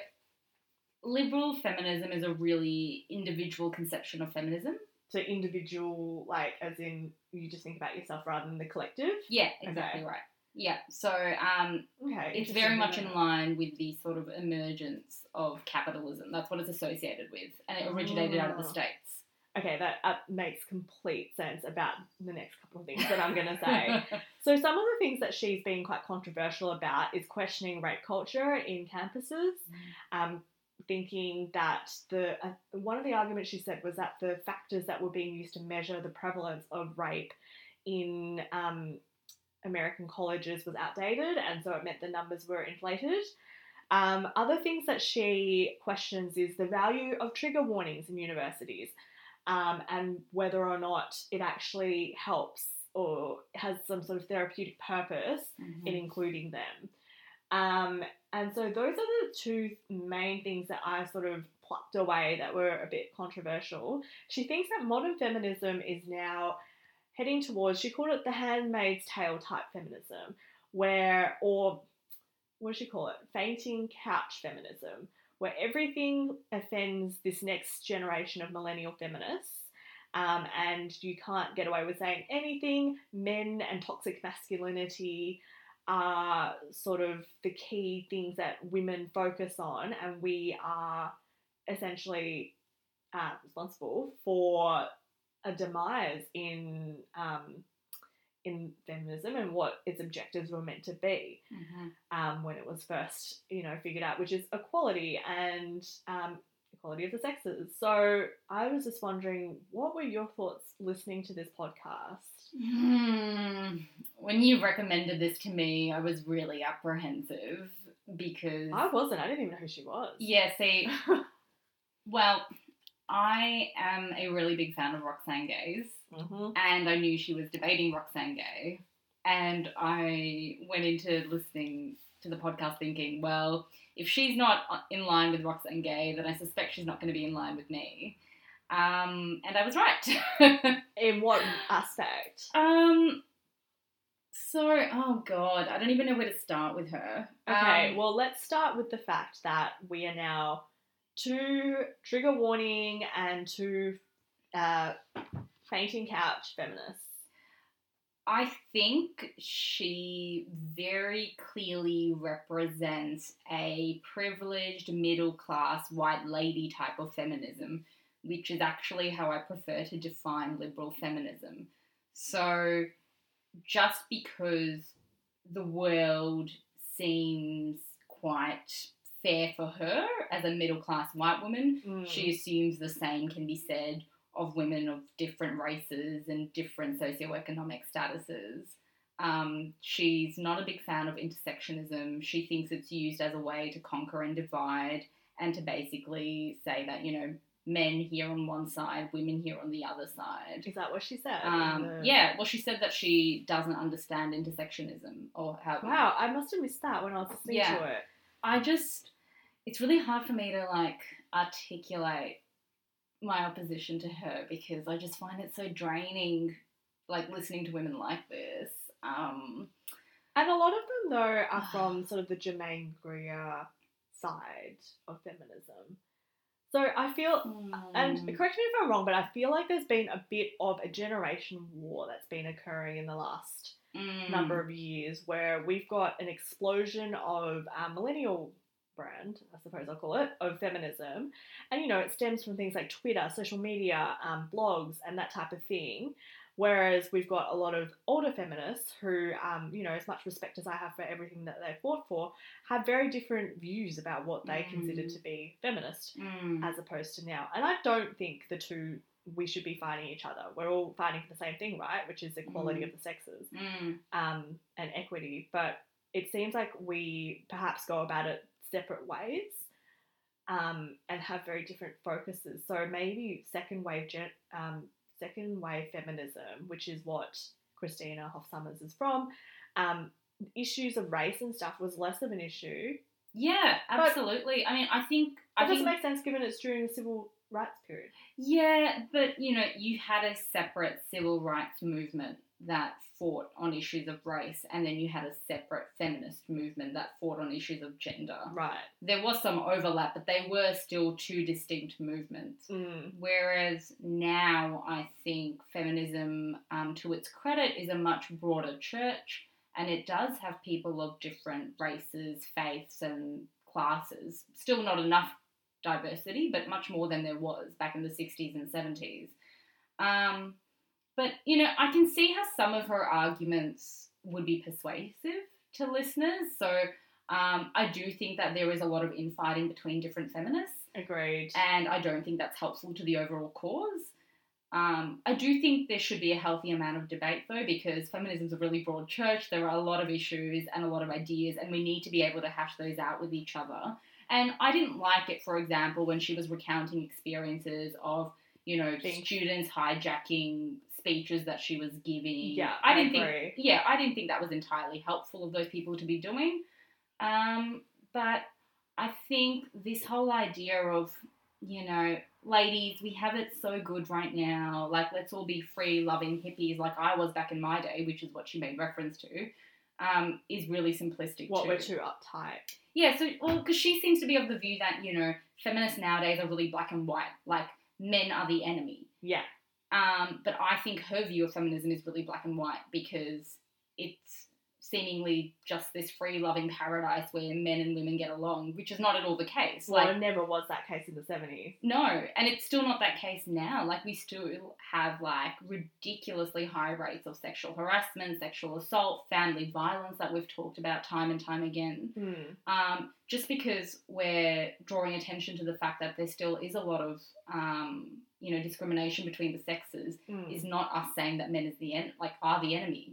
liberal 1.04 1.56
feminism 1.62 2.12
is 2.12 2.22
a 2.22 2.32
really 2.34 3.06
individual 3.08 3.70
conception 3.70 4.20
of 4.22 4.32
feminism. 4.32 4.76
So 5.12 5.18
individual, 5.18 6.24
like 6.28 6.54
as 6.62 6.78
in 6.78 7.12
you 7.32 7.50
just 7.50 7.62
think 7.62 7.76
about 7.76 7.96
yourself 7.96 8.26
rather 8.26 8.48
than 8.48 8.58
the 8.58 8.64
collective. 8.64 9.10
Yeah, 9.28 9.50
exactly 9.60 10.04
right. 10.04 10.20
Yeah, 10.54 10.78
so 10.90 11.08
um, 11.10 11.84
Okay, 12.04 12.32
it's 12.34 12.50
very 12.52 12.76
much 12.76 12.98
in 12.98 13.12
line 13.14 13.56
with 13.56 13.74
the 13.78 13.96
sort 14.02 14.18
of 14.18 14.28
emergence 14.36 15.22
of 15.34 15.64
capitalism. 15.64 16.30
That's 16.32 16.50
what 16.50 16.60
it's 16.60 16.68
associated 16.68 17.28
with, 17.32 17.52
and 17.68 17.78
it 17.78 17.90
originated 17.90 18.38
out 18.38 18.50
of 18.50 18.56
the 18.58 18.64
Oh. 18.64 18.72
states. 18.72 19.22
Okay, 19.56 19.76
that 19.78 19.96
uh, 20.02 20.14
makes 20.30 20.64
complete 20.64 21.36
sense 21.36 21.62
about 21.66 21.92
the 22.24 22.32
next 22.32 22.58
couple 22.62 22.80
of 22.80 22.86
things 22.86 23.02
that 23.10 23.18
I'm 23.20 23.34
going 23.34 23.48
to 23.48 23.58
say. 23.62 24.02
so, 24.42 24.56
some 24.56 24.78
of 24.78 24.84
the 24.84 24.96
things 24.98 25.20
that 25.20 25.34
she's 25.34 25.62
been 25.62 25.84
quite 25.84 26.02
controversial 26.04 26.70
about 26.72 27.14
is 27.14 27.26
questioning 27.28 27.82
rape 27.82 27.98
culture 28.06 28.54
in 28.56 28.86
campuses, 28.86 29.52
um, 30.10 30.42
thinking 30.88 31.50
that 31.54 31.90
the 32.10 32.32
uh, 32.44 32.52
one 32.72 32.98
of 32.98 33.04
the 33.04 33.12
arguments 33.12 33.50
she 33.50 33.58
said 33.62 33.82
was 33.84 33.96
that 33.96 34.14
the 34.20 34.40
factors 34.46 34.86
that 34.86 35.00
were 35.00 35.10
being 35.10 35.34
used 35.34 35.54
to 35.54 35.60
measure 35.60 36.00
the 36.00 36.08
prevalence 36.10 36.64
of 36.70 36.98
rape 36.98 37.32
in 37.86 38.40
um, 38.52 38.98
American 39.64 40.08
colleges 40.08 40.64
was 40.66 40.74
outdated, 40.76 41.36
and 41.38 41.62
so 41.62 41.72
it 41.72 41.84
meant 41.84 42.00
the 42.00 42.08
numbers 42.08 42.46
were 42.48 42.62
inflated. 42.62 43.22
Um, 43.90 44.28
other 44.36 44.56
things 44.62 44.86
that 44.86 45.02
she 45.02 45.76
questions 45.82 46.36
is 46.36 46.56
the 46.56 46.64
value 46.66 47.14
of 47.20 47.34
trigger 47.34 47.62
warnings 47.62 48.08
in 48.08 48.16
universities 48.16 48.88
um, 49.46 49.82
and 49.90 50.18
whether 50.30 50.66
or 50.66 50.78
not 50.78 51.14
it 51.30 51.40
actually 51.42 52.16
helps 52.18 52.64
or 52.94 53.38
has 53.54 53.76
some 53.86 54.02
sort 54.02 54.20
of 54.20 54.28
therapeutic 54.28 54.78
purpose 54.78 55.42
Mhm. 55.60 55.86
in 55.86 55.94
including 55.94 56.50
them. 56.50 56.88
Um, 57.52 58.02
and 58.32 58.50
so 58.54 58.62
those 58.62 58.94
are 58.94 58.94
the 58.94 59.34
two 59.38 59.70
main 59.90 60.42
things 60.42 60.68
that 60.68 60.80
I 60.84 61.04
sort 61.04 61.26
of 61.26 61.44
plucked 61.64 61.94
away 61.94 62.36
that 62.40 62.54
were 62.54 62.70
a 62.82 62.88
bit 62.90 63.14
controversial. 63.14 64.02
She 64.28 64.44
thinks 64.44 64.70
that 64.70 64.86
modern 64.86 65.18
feminism 65.18 65.82
is 65.86 66.02
now 66.08 66.56
heading 67.12 67.42
towards, 67.42 67.78
she 67.78 67.90
called 67.90 68.08
it 68.08 68.24
the 68.24 68.32
handmaid's 68.32 69.04
tale 69.04 69.38
type 69.38 69.64
feminism, 69.74 70.34
where, 70.72 71.36
or 71.42 71.82
what 72.58 72.70
does 72.70 72.78
she 72.78 72.86
call 72.86 73.08
it? 73.08 73.16
Fainting 73.34 73.90
couch 74.02 74.40
feminism, 74.40 75.08
where 75.38 75.52
everything 75.60 76.34
offends 76.52 77.16
this 77.22 77.42
next 77.42 77.86
generation 77.86 78.40
of 78.40 78.50
millennial 78.50 78.94
feminists. 78.98 79.50
Um, 80.14 80.46
and 80.58 80.92
you 81.02 81.16
can't 81.16 81.54
get 81.56 81.66
away 81.66 81.84
with 81.84 81.98
saying 81.98 82.24
anything. 82.30 82.96
Men 83.12 83.62
and 83.70 83.82
toxic 83.82 84.22
masculinity 84.22 85.40
are 85.88 86.54
sort 86.70 87.00
of 87.00 87.24
the 87.42 87.50
key 87.50 88.06
things 88.10 88.36
that 88.36 88.56
women 88.64 89.10
focus 89.14 89.54
on, 89.58 89.92
and 90.02 90.20
we 90.22 90.56
are 90.64 91.12
essentially 91.68 92.54
uh, 93.14 93.32
responsible 93.44 94.14
for 94.24 94.86
a 95.44 95.52
demise 95.52 96.22
in 96.34 96.96
um, 97.16 97.62
in 98.44 98.72
feminism 98.88 99.36
and 99.36 99.52
what 99.52 99.74
its 99.86 100.00
objectives 100.00 100.50
were 100.50 100.62
meant 100.62 100.82
to 100.82 100.94
be 100.94 101.40
Mhm. 101.52 101.92
um, 102.10 102.42
when 102.42 102.56
it 102.56 102.66
was 102.66 102.82
first, 102.84 103.42
you 103.48 103.62
know, 103.62 103.78
figured 103.84 104.02
out, 104.02 104.18
which 104.18 104.32
is 104.32 104.44
equality 104.52 105.18
and 105.18 105.86
um, 106.08 106.38
equality 106.72 107.04
of 107.04 107.12
the 107.12 107.18
sexes. 107.20 107.70
So 107.78 108.26
I 108.50 108.66
was 108.66 108.82
just 108.84 109.00
wondering, 109.02 109.60
what 109.70 109.94
were 109.94 110.02
your 110.02 110.26
thoughts 110.36 110.74
listening 110.80 111.22
to 111.24 111.34
this 111.34 111.50
podcast? 111.56 112.50
Hmm. 112.60 113.01
When 114.32 114.42
you 114.42 114.62
recommended 114.62 115.20
this 115.20 115.38
to 115.40 115.50
me, 115.50 115.92
I 115.92 116.00
was 116.00 116.26
really 116.26 116.62
apprehensive 116.62 117.68
because 118.16 118.70
I 118.72 118.88
wasn't. 118.88 119.20
I 119.20 119.26
didn't 119.28 119.40
even 119.44 119.52
know 119.52 119.58
who 119.60 119.68
she 119.68 119.84
was. 119.84 120.14
yeah, 120.18 120.50
see, 120.56 120.88
well, 122.06 122.46
I 123.08 123.68
am 123.78 124.10
a 124.18 124.28
really 124.28 124.56
big 124.56 124.74
fan 124.74 124.94
of 124.94 125.02
Roxane 125.02 125.46
Gay's, 125.48 125.86
hmm 126.14 126.50
and 126.56 126.88
I 126.88 126.96
knew 126.96 127.18
she 127.18 127.34
was 127.34 127.50
debating 127.50 127.92
Roxane 127.92 128.36
Gay, 128.36 128.80
and 129.24 129.68
I 129.76 130.58
went 130.68 130.84
into 130.84 131.28
listening 131.28 131.96
to 132.22 132.28
the 132.30 132.36
podcast 132.36 132.78
thinking, 132.78 133.20
well, 133.20 133.66
if 133.96 134.08
she's 134.08 134.36
not 134.36 134.62
in 134.90 135.04
line 135.04 135.32
with 135.32 135.42
Roxane 135.44 135.82
Gay, 135.82 136.14
then 136.16 136.24
I 136.24 136.34
suspect 136.36 136.74
she's 136.74 136.86
not 136.86 137.00
going 137.00 137.12
to 137.12 137.18
be 137.18 137.26
in 137.26 137.34
line 137.34 137.56
with 137.56 137.68
me. 137.68 138.16
Um, 138.70 139.42
and 139.46 139.56
I 139.58 139.66
was 139.66 139.76
right. 139.76 140.78
In 140.96 141.20
what 141.20 141.42
aspect? 141.68 142.44
Um. 142.54 143.22
So, 144.52 144.68
oh 144.92 145.22
god, 145.24 145.68
I 145.68 145.78
don't 145.78 145.88
even 145.88 146.04
know 146.04 146.14
where 146.14 146.30
to 146.30 146.38
start 146.38 146.76
with 146.76 146.90
her. 146.90 147.26
Okay, 147.48 147.88
Um, 147.88 147.96
well, 147.96 148.14
let's 148.14 148.44
start 148.44 148.76
with 148.76 148.90
the 148.90 148.98
fact 148.98 149.42
that 149.44 149.72
we 149.88 150.04
are 150.04 150.14
now 150.14 150.64
two 151.16 151.76
trigger 152.04 152.34
warning 152.34 153.02
and 153.16 153.48
two 153.48 153.96
uh, 154.52 154.92
fainting 155.70 156.06
couch 156.06 156.52
feminists. 156.54 157.00
I 158.26 158.52
think 158.74 159.32
she 159.38 160.48
very 160.74 161.34
clearly 161.38 162.12
represents 162.14 163.32
a 163.50 164.02
privileged 164.12 164.92
middle 164.92 165.32
class 165.32 165.90
white 165.90 166.26
lady 166.26 166.70
type 166.76 166.98
of 166.98 167.14
feminism, 167.14 167.86
which 168.22 168.50
is 168.50 168.60
actually 168.60 169.08
how 169.08 169.30
I 169.30 169.38
prefer 169.38 169.84
to 169.84 169.96
define 169.96 170.58
liberal 170.58 170.90
feminism. 170.90 171.68
So, 172.12 172.84
just 173.66 174.02
because 174.10 174.94
the 175.52 175.64
world 175.64 176.50
seems 176.96 177.80
quite 178.08 178.70
fair 179.22 179.52
for 179.56 179.66
her 179.66 180.06
as 180.30 180.44
a 180.44 180.50
middle 180.50 180.80
class 180.80 181.08
white 181.14 181.42
woman, 181.42 181.82
Mm. 181.86 182.06
she 182.06 182.30
assumes 182.34 182.78
the 182.78 182.88
same 182.88 183.28
can 183.28 183.46
be 183.46 183.56
said 183.56 184.04
of 184.34 184.56
women 184.56 184.88
of 184.88 185.00
different 185.18 185.60
races 185.60 186.28
and 186.28 186.52
different 186.52 186.98
socioeconomic 187.00 187.82
statuses. 187.94 188.74
Um, 189.18 189.74
she's 189.80 190.38
not 190.38 190.60
a 190.60 190.64
big 190.64 190.82
fan 190.82 191.06
of 191.06 191.16
intersectionism. 191.16 192.22
She 192.22 192.46
thinks 192.46 192.72
it's 192.72 192.90
used 192.90 193.20
as 193.20 193.34
a 193.34 193.38
way 193.38 193.70
to 193.70 193.80
conquer 193.80 194.22
and 194.22 194.34
divide 194.34 195.04
and 195.38 195.54
to 195.54 195.60
basically 195.60 196.58
say 196.64 196.86
that, 196.86 197.04
you 197.04 197.12
know, 197.12 197.34
men 197.66 198.00
here 198.00 198.28
on 198.28 198.46
one 198.46 198.68
side, 198.68 199.08
women 199.12 199.40
here 199.44 199.56
on 199.62 199.70
the 199.70 199.84
other 199.84 200.08
side. 200.08 200.64
Is 200.66 200.74
that 200.74 200.90
what 200.90 201.02
she 201.02 201.16
said? 201.16 201.40
Um, 201.44 201.82
the- 201.86 202.00
yeah, 202.04 202.34
well, 202.36 202.44
she 202.44 202.58
said 202.58 202.78
that 202.80 202.92
she 202.92 203.44
doesn't 203.46 203.76
understand 203.76 204.34
intersectionism 204.34 205.26
or 205.34 205.58
how. 205.62 205.78
Wow, 205.82 206.14
I 206.18 206.32
must 206.32 206.52
have 206.52 206.60
missed 206.60 206.82
that 206.82 207.02
when 207.04 207.12
I 207.14 207.18
was 207.18 207.30
listening 207.30 207.56
Yeah. 207.56 207.78
to 207.78 207.84
it. 207.84 208.02
I 208.42 208.58
just, 208.60 209.10
it's 209.66 209.80
really 209.80 209.98
hard 210.00 210.26
for 210.26 210.32
me 210.32 210.50
to 210.52 210.64
like 210.66 211.00
articulate 211.32 212.38
my 213.22 213.44
opposition 213.44 214.00
to 214.00 214.08
her 214.08 214.46
because 214.48 214.88
I 214.88 214.96
just 214.96 215.16
find 215.18 215.40
it 215.40 215.54
so 215.54 215.68
draining, 215.68 216.56
like 217.08 217.30
listening 217.30 217.64
to 217.66 217.70
women 217.72 217.96
like 217.98 218.28
this. 218.28 218.70
Um, 219.04 219.68
And 220.34 220.48
a 220.50 220.56
lot 220.56 220.72
of 220.72 220.80
them, 220.80 221.10
though, 221.10 221.44
are 221.50 221.62
from 221.72 222.06
sort 222.06 222.20
of 222.20 222.28
the 222.28 222.34
Germaine 222.36 222.94
Greer 223.02 223.66
side 224.12 224.78
of 225.06 225.20
feminism. 225.22 225.96
So 226.72 226.86
I 226.96 227.12
feel, 227.12 227.42
and 227.94 228.18
mm, 228.18 228.36
correct 228.36 228.56
me 228.56 228.64
if 228.64 228.82
I'm 228.82 228.90
wrong, 228.90 229.04
but 229.04 229.12
I 229.12 229.28
feel 229.34 229.50
like 229.50 229.68
there's 229.68 229.84
been 229.84 230.08
a 230.08 230.24
bit 230.30 230.52
of 230.58 230.80
a 230.82 230.88
generation 230.88 231.66
war 231.74 232.06
that's 232.08 232.26
been 232.30 232.46
occurring 232.46 232.96
in 232.96 233.04
the 233.04 233.14
last 233.14 233.74
mm, 233.94 234.30
number 234.30 234.58
of 234.58 234.70
years 234.70 235.20
where 235.26 235.62
we've 235.66 235.86
got 235.88 236.20
an 236.20 236.28
explosion 236.28 237.14
of 237.14 237.68
um, 237.76 237.94
millennial 237.94 238.52
brand, 238.96 239.40
I 239.54 239.58
suppose 239.62 239.86
I'll 239.86 239.96
call 239.96 240.16
it, 240.16 240.30
of 240.40 240.60
feminism. 240.60 241.32
And, 241.70 241.82
you 241.82 241.88
know, 241.88 241.98
it 241.98 242.10
stems 242.10 242.42
from 242.42 242.56
things 242.56 242.74
like 242.74 242.88
Twitter, 242.88 243.30
social 243.34 243.58
media, 243.58 244.16
um, 244.24 244.48
blogs, 244.52 244.96
and 245.06 245.18
that 245.18 245.30
type 245.30 245.52
of 245.52 245.62
thing. 245.64 246.14
Whereas 246.56 247.10
we've 247.12 247.28
got 247.28 247.52
a 247.52 247.56
lot 247.56 247.74
of 247.74 247.92
older 248.06 248.30
feminists 248.32 248.92
who, 249.00 249.32
um, 249.42 249.70
you 249.72 249.82
know, 249.82 249.92
as 249.92 250.06
much 250.06 250.26
respect 250.26 250.58
as 250.58 250.66
I 250.66 250.76
have 250.76 250.94
for 250.94 251.02
everything 251.02 251.44
that 251.46 251.58
they 251.60 251.76
fought 251.80 252.06
for, 252.08 252.32
have 252.68 252.84
very 252.84 253.08
different 253.10 253.58
views 253.58 253.98
about 253.98 254.26
what 254.26 254.44
they 254.46 254.66
consider 254.70 255.02
Mm. 255.02 255.14
to 255.14 255.18
be 255.20 255.56
feminist 255.62 256.18
mm, 256.18 256.62
as 256.62 256.78
opposed 256.78 257.14
to 257.16 257.24
now. 257.26 257.48
And 257.54 257.64
I 257.64 257.76
don't 257.82 258.16
think 258.18 258.42
the 258.50 258.58
two 258.58 259.00
we 259.36 259.46
should 259.46 259.62
be 259.64 259.76
fighting 259.76 260.08
each 260.08 260.24
other. 260.26 260.42
We're 260.56 260.68
all 260.68 260.94
fighting 260.98 261.22
for 261.22 261.28
the 261.32 261.38
same 261.38 261.54
thing, 261.56 261.78
right? 261.78 262.06
Which 262.08 262.22
is 262.24 262.36
equality 262.36 262.80
Mm. 262.80 262.84
of 262.84 262.92
the 262.92 262.98
sexes 262.98 263.46
mm, 263.54 263.98
um, 264.12 264.58
and 264.76 264.90
equity. 264.94 265.48
But 265.52 265.78
it 266.12 266.30
seems 266.32 266.54
like 266.54 266.72
we 266.80 267.44
perhaps 267.48 267.86
go 267.86 268.00
about 268.00 268.26
it 268.26 268.44
separate 268.70 269.06
ways 269.06 269.52
um, 270.48 270.98
and 271.08 271.20
have 271.20 271.44
very 271.46 271.64
different 271.64 271.94
focuses. 272.04 272.62
So 272.66 272.86
maybe 272.90 273.44
second 273.50 273.84
wave 273.84 274.08
gen- 274.08 274.30
um, 274.52 274.88
second 275.22 275.60
wave 275.60 275.88
feminism, 275.92 276.66
which 276.66 276.88
is 276.88 277.04
what 277.04 277.38
Christina 277.76 278.28
Hoff 278.28 278.48
Sommers 278.50 278.82
is 278.82 278.94
from. 278.94 279.28
Um, 279.76 280.10
issues 280.56 280.96
of 280.96 281.12
race 281.12 281.40
and 281.40 281.54
stuff 281.54 281.74
was 281.80 281.96
less 281.98 282.22
of 282.22 282.32
an 282.32 282.40
issue. 282.40 282.96
yeah, 283.34 283.78
But- 283.88 284.08
absolutely. 284.08 284.66
I 284.66 284.74
mean, 284.74 284.88
I 284.92 285.02
think 285.04 285.38
That 285.56 285.64
I 285.64 285.68
doesn't 285.68 285.84
think 285.84 285.96
make 285.96 286.02
sense 286.02 286.22
given 286.22 286.42
it's 286.42 286.58
during 286.58 286.86
the 286.86 286.92
civil 286.92 287.32
rights 287.50 287.78
period. 287.86 288.10
Yeah, 288.36 289.04
but 289.12 289.38
you 289.38 289.54
know, 289.54 289.64
you 289.76 289.98
had 289.98 290.24
a 290.24 290.34
separate 290.36 291.00
civil 291.10 291.40
rights 291.40 291.80
movement 291.82 292.38
that 292.66 292.94
fought 293.18 293.50
on 293.56 293.72
issues 293.72 294.08
of 294.08 294.18
race, 294.24 294.64
and 294.72 294.84
then 294.84 294.96
you 294.96 295.08
had 295.08 295.24
a 295.24 295.34
separate 295.46 295.86
feminist 295.96 296.48
movement 296.48 296.94
that 296.94 297.10
fought 297.20 297.38
on 297.38 297.52
issues 297.52 297.82
of 297.82 297.98
gender. 297.98 298.38
Right. 298.52 298.78
There 299.00 299.22
was 299.22 299.40
some 299.42 299.60
overlap, 299.60 300.14
but 300.14 300.26
they 300.26 300.48
were 300.50 300.74
still 300.74 301.16
two 301.16 301.46
distinct 301.46 302.00
movements. 302.00 302.64
Mm. 302.68 303.12
Whereas 303.18 303.92
now, 304.02 304.84
I 304.88 305.08
think 305.22 305.60
feminism, 305.72 306.56
um, 306.70 306.94
to 306.96 307.12
its 307.12 307.28
credit, 307.28 307.80
is 307.80 307.90
a 307.90 307.94
much 307.94 308.30
broader 308.40 308.76
church, 308.78 309.46
and 309.76 309.88
it 309.88 310.06
does 310.06 310.36
have 310.40 310.62
people 310.64 311.00
of 311.00 311.20
different 311.20 311.74
races, 311.78 312.44
faiths, 312.54 313.02
and 313.02 313.42
classes. 313.72 314.44
Still 314.54 314.82
not 314.82 314.98
enough 314.98 315.30
diversity, 315.82 316.50
but 316.52 316.68
much 316.68 316.90
more 316.90 317.08
than 317.08 317.22
there 317.22 317.38
was 317.38 317.72
back 317.78 317.94
in 317.94 318.02
the 318.02 318.08
60s 318.08 318.54
and 318.54 318.70
70s. 318.70 319.28
Um, 319.98 320.54
but, 321.16 321.32
you 321.44 321.58
know, 321.58 321.68
I 321.78 321.92
can 321.92 322.10
see 322.10 322.34
how 322.34 322.42
some 322.56 322.74
of 322.74 322.88
her 322.88 323.04
arguments 323.04 324.08
would 324.24 324.46
be 324.46 324.62
persuasive 324.64 325.42
to 325.74 325.90
listeners. 325.90 326.48
So 326.58 326.68
um, 327.28 327.70
I 327.74 327.90
do 327.92 328.10
think 328.12 328.38
that 328.38 328.54
there 328.54 328.70
is 328.70 328.80
a 328.80 328.86
lot 328.86 329.04
of 329.04 329.12
infighting 329.12 329.68
between 329.68 330.00
different 330.00 330.32
feminists 330.32 330.76
Agreed. 330.94 331.50
and 331.54 331.88
I 331.88 332.00
don't 332.00 332.24
think 332.24 332.38
that's 332.38 332.58
helpful 332.58 332.94
to 332.94 333.04
the 333.04 333.16
overall 333.18 333.50
cause. 333.50 334.00
Um, 334.72 335.20
I 335.26 335.34
do 335.34 335.60
think 335.60 335.88
there 335.88 335.98
should 335.98 336.20
be 336.20 336.32
a 336.32 336.38
healthy 336.38 336.70
amount 336.70 336.96
of 336.96 337.08
debate 337.08 337.42
though, 337.48 337.64
because 337.66 338.08
feminism 338.08 338.46
is 338.46 338.52
a 338.54 338.56
really 338.56 338.82
broad 338.84 339.06
church. 339.06 339.50
There 339.50 339.68
are 339.68 339.76
a 339.76 339.80
lot 339.80 340.02
of 340.02 340.08
issues 340.08 340.66
and 340.74 340.82
a 340.82 340.88
lot 340.88 341.02
of 341.02 341.10
ideas, 341.10 341.56
and 341.60 341.70
we 341.70 341.84
need 341.84 342.02
to 342.04 342.10
be 342.10 342.22
able 342.22 342.40
to 342.40 342.48
hash 342.48 342.76
those 342.78 342.98
out 342.98 343.20
with 343.20 343.34
each 343.34 343.54
other. 343.54 343.96
And 344.30 344.52
I 344.60 344.72
didn't 344.72 344.98
like 344.98 345.28
it, 345.28 345.42
for 345.42 345.58
example, 345.58 346.06
when 346.06 346.20
she 346.20 346.34
was 346.34 346.48
recounting 346.48 347.02
experiences 347.02 347.94
of, 348.02 348.32
you 348.64 348.78
know, 348.78 348.96
Being- 349.02 349.24
students 349.24 349.70
hijacking 349.70 350.76
speeches 351.02 351.44
that 351.46 351.60
she 351.60 351.78
was 351.78 351.90
giving. 352.04 352.52
Yeah, 352.54 352.72
I 352.82 352.92
I 352.92 352.94
didn't 352.94 353.16
agree. 353.22 353.40
think. 353.40 353.54
Yeah, 353.68 353.80
I 353.86 353.96
didn't 353.96 354.14
think 354.14 354.28
that 354.28 354.40
was 354.40 354.50
entirely 354.52 355.00
helpful 355.06 355.44
of 355.44 355.52
those 355.52 355.68
people 355.68 355.96
to 355.96 356.04
be 356.04 356.18
doing. 356.20 356.62
Um, 357.20 357.82
but 358.12 358.40
I 358.98 359.10
think 359.28 359.64
this 359.74 360.04
whole 360.04 360.30
idea 360.32 360.82
of, 360.82 361.12
you 361.60 361.84
know, 361.84 362.16
ladies, 362.44 363.00
we 363.02 363.12
have 363.14 363.34
it 363.36 363.48
so 363.60 363.80
good 363.80 364.08
right 364.10 364.34
now. 364.34 364.88
Like, 364.90 365.08
let's 365.12 365.32
all 365.32 365.46
be 365.46 365.60
free, 365.74 366.02
loving 366.04 366.42
hippies 366.42 366.78
like 366.78 366.96
I 366.98 367.16
was 367.16 367.32
back 367.32 367.52
in 367.52 367.60
my 367.60 367.80
day, 367.80 368.04
which 368.06 368.22
is 368.22 368.32
what 368.32 368.48
she 368.48 368.58
made 368.58 368.78
reference 368.78 369.16
to. 369.18 369.48
um, 370.00 370.40
is 370.48 370.68
really 370.68 370.92
simplistic 370.96 371.48
What 371.48 371.62
too. 371.62 371.68
we're 371.68 371.78
too 371.78 371.98
uptight. 371.98 372.62
Yeah, 372.94 373.16
so 373.16 373.28
well, 373.40 373.58
because 373.60 373.76
she 373.76 374.00
seems 374.00 374.18
to 374.20 374.26
be 374.26 374.36
of 374.36 374.48
the 374.48 374.58
view 374.58 374.78
that 374.80 375.04
you 375.04 375.12
know 375.18 375.32
feminists 375.62 375.98
nowadays 375.98 376.40
are 376.40 376.48
really 376.48 376.68
black 376.68 376.90
and 376.92 377.06
white, 377.06 377.32
like 377.46 377.66
men 378.00 378.32
are 378.32 378.46
the 378.48 378.64
enemy. 378.64 379.06
Yeah. 379.22 379.42
Um, 379.92 380.40
but 380.44 380.54
I 380.58 380.78
think 380.82 381.00
her 381.00 381.26
view 381.26 381.44
of 381.44 381.52
feminism 381.52 381.92
is 381.92 382.06
really 382.06 382.22
black 382.22 382.46
and 382.46 382.56
white 382.56 382.80
because 382.90 383.58
it's 383.98 384.48
seemingly 384.84 385.54
just 385.64 385.86
this 385.94 386.10
free 386.10 386.38
loving 386.40 386.68
paradise 386.68 387.28
where 387.32 387.54
men 387.54 387.80
and 387.80 387.94
women 387.96 388.16
get 388.18 388.30
along, 388.30 388.72
which 388.74 388.90
is 388.90 388.98
not 388.98 389.14
at 389.16 389.24
all 389.24 389.36
the 389.36 389.44
case. 389.44 389.86
Well, 389.88 390.04
Like 390.04 390.16
it 390.16 390.18
never 390.18 390.44
was 390.44 390.64
that 390.68 390.86
case 390.88 391.08
in 391.08 391.14
the 391.14 391.22
70s. 391.22 391.76
no, 391.82 392.04
and 392.36 392.48
it's 392.48 392.64
still 392.66 392.82
not 392.82 392.98
that 393.00 393.18
case 393.20 393.42
now. 393.46 393.86
Like 393.86 394.04
we 394.04 394.14
still 394.14 394.50
have 394.92 395.20
like 395.22 395.52
ridiculously 395.66 396.64
high 396.64 396.92
rates 396.92 397.26
of 397.26 397.36
sexual 397.36 397.74
harassment, 397.74 398.38
sexual 398.38 398.76
assault, 398.78 399.26
family 399.30 399.70
violence 399.72 400.18
that 400.18 400.32
we've 400.32 400.48
talked 400.54 400.78
about 400.78 401.04
time 401.04 401.30
and 401.30 401.44
time 401.44 401.62
again. 401.62 402.10
Hmm. 402.16 402.32
Um, 402.72 403.10
just 403.28 403.48
because 403.48 404.00
we're 404.08 404.70
drawing 404.84 405.14
attention 405.14 405.56
to 405.58 405.64
the 405.64 405.76
fact 405.78 406.00
that 406.00 406.16
there 406.16 406.26
still 406.26 406.56
is 406.56 406.74
a 406.74 406.80
lot 406.80 407.00
of 407.00 407.20
um, 407.52 408.18
you 408.40 408.54
know 408.56 408.62
discrimination 408.62 409.24
between 409.24 409.52
the 409.52 409.62
sexes 409.62 410.16
Hmm. 410.28 410.50
is 410.50 410.64
not 410.64 410.90
us 410.94 411.06
saying 411.14 411.38
that 411.38 411.50
men 411.52 411.64
is 411.66 411.78
the 411.78 411.94
en- 411.94 412.12
like 412.20 412.32
are 412.42 412.60
the 412.60 412.74
enemy. 412.74 413.12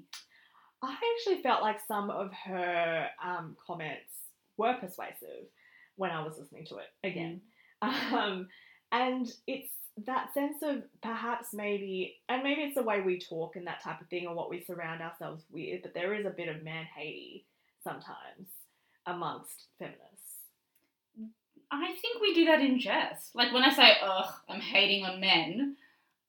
I 0.82 0.96
actually 1.14 1.42
felt 1.42 1.62
like 1.62 1.80
some 1.88 2.10
of 2.10 2.32
her 2.46 3.08
um, 3.24 3.58
comments 3.66 4.12
were 4.58 4.76
persuasive 4.76 5.48
when 5.96 6.12
I 6.12 6.24
was 6.24 6.38
listening 6.38 6.66
to 6.68 6.78
it 6.78 6.88
again. 7.04 7.42
Um, 7.82 8.48
and 8.92 9.28
it's 9.48 9.72
that 10.06 10.34
sense 10.34 10.58
of 10.64 10.84
perhaps 11.02 11.48
maybe, 11.54 12.16
and 12.30 12.44
maybe 12.44 12.62
it's 12.62 12.76
the 12.76 12.84
way 12.84 13.02
we 13.02 13.20
talk 13.20 13.56
and 13.56 13.68
that 13.68 13.84
type 13.84 14.00
of 14.02 14.08
thing, 14.08 14.28
or 14.28 14.36
what 14.36 14.50
we 14.50 14.64
surround 14.64 15.02
ourselves 15.02 15.44
with, 15.52 15.82
but 15.82 15.94
there 15.94 16.14
is 16.14 16.26
a 16.26 16.30
bit 16.30 16.48
of 16.48 16.64
man 16.64 16.86
hatey 16.98 17.44
sometimes 17.84 18.48
amongst 19.06 19.66
feminists. 19.78 20.06
I 21.72 21.94
think 22.02 22.22
we 22.22 22.34
do 22.34 22.46
that 22.46 22.62
in 22.62 22.80
jest. 22.80 23.36
Like 23.36 23.54
when 23.54 23.64
I 23.64 23.74
say, 23.74 23.98
ugh, 24.04 24.34
I'm 24.48 24.62
hating 24.62 25.06
on 25.06 25.20
men, 25.20 25.76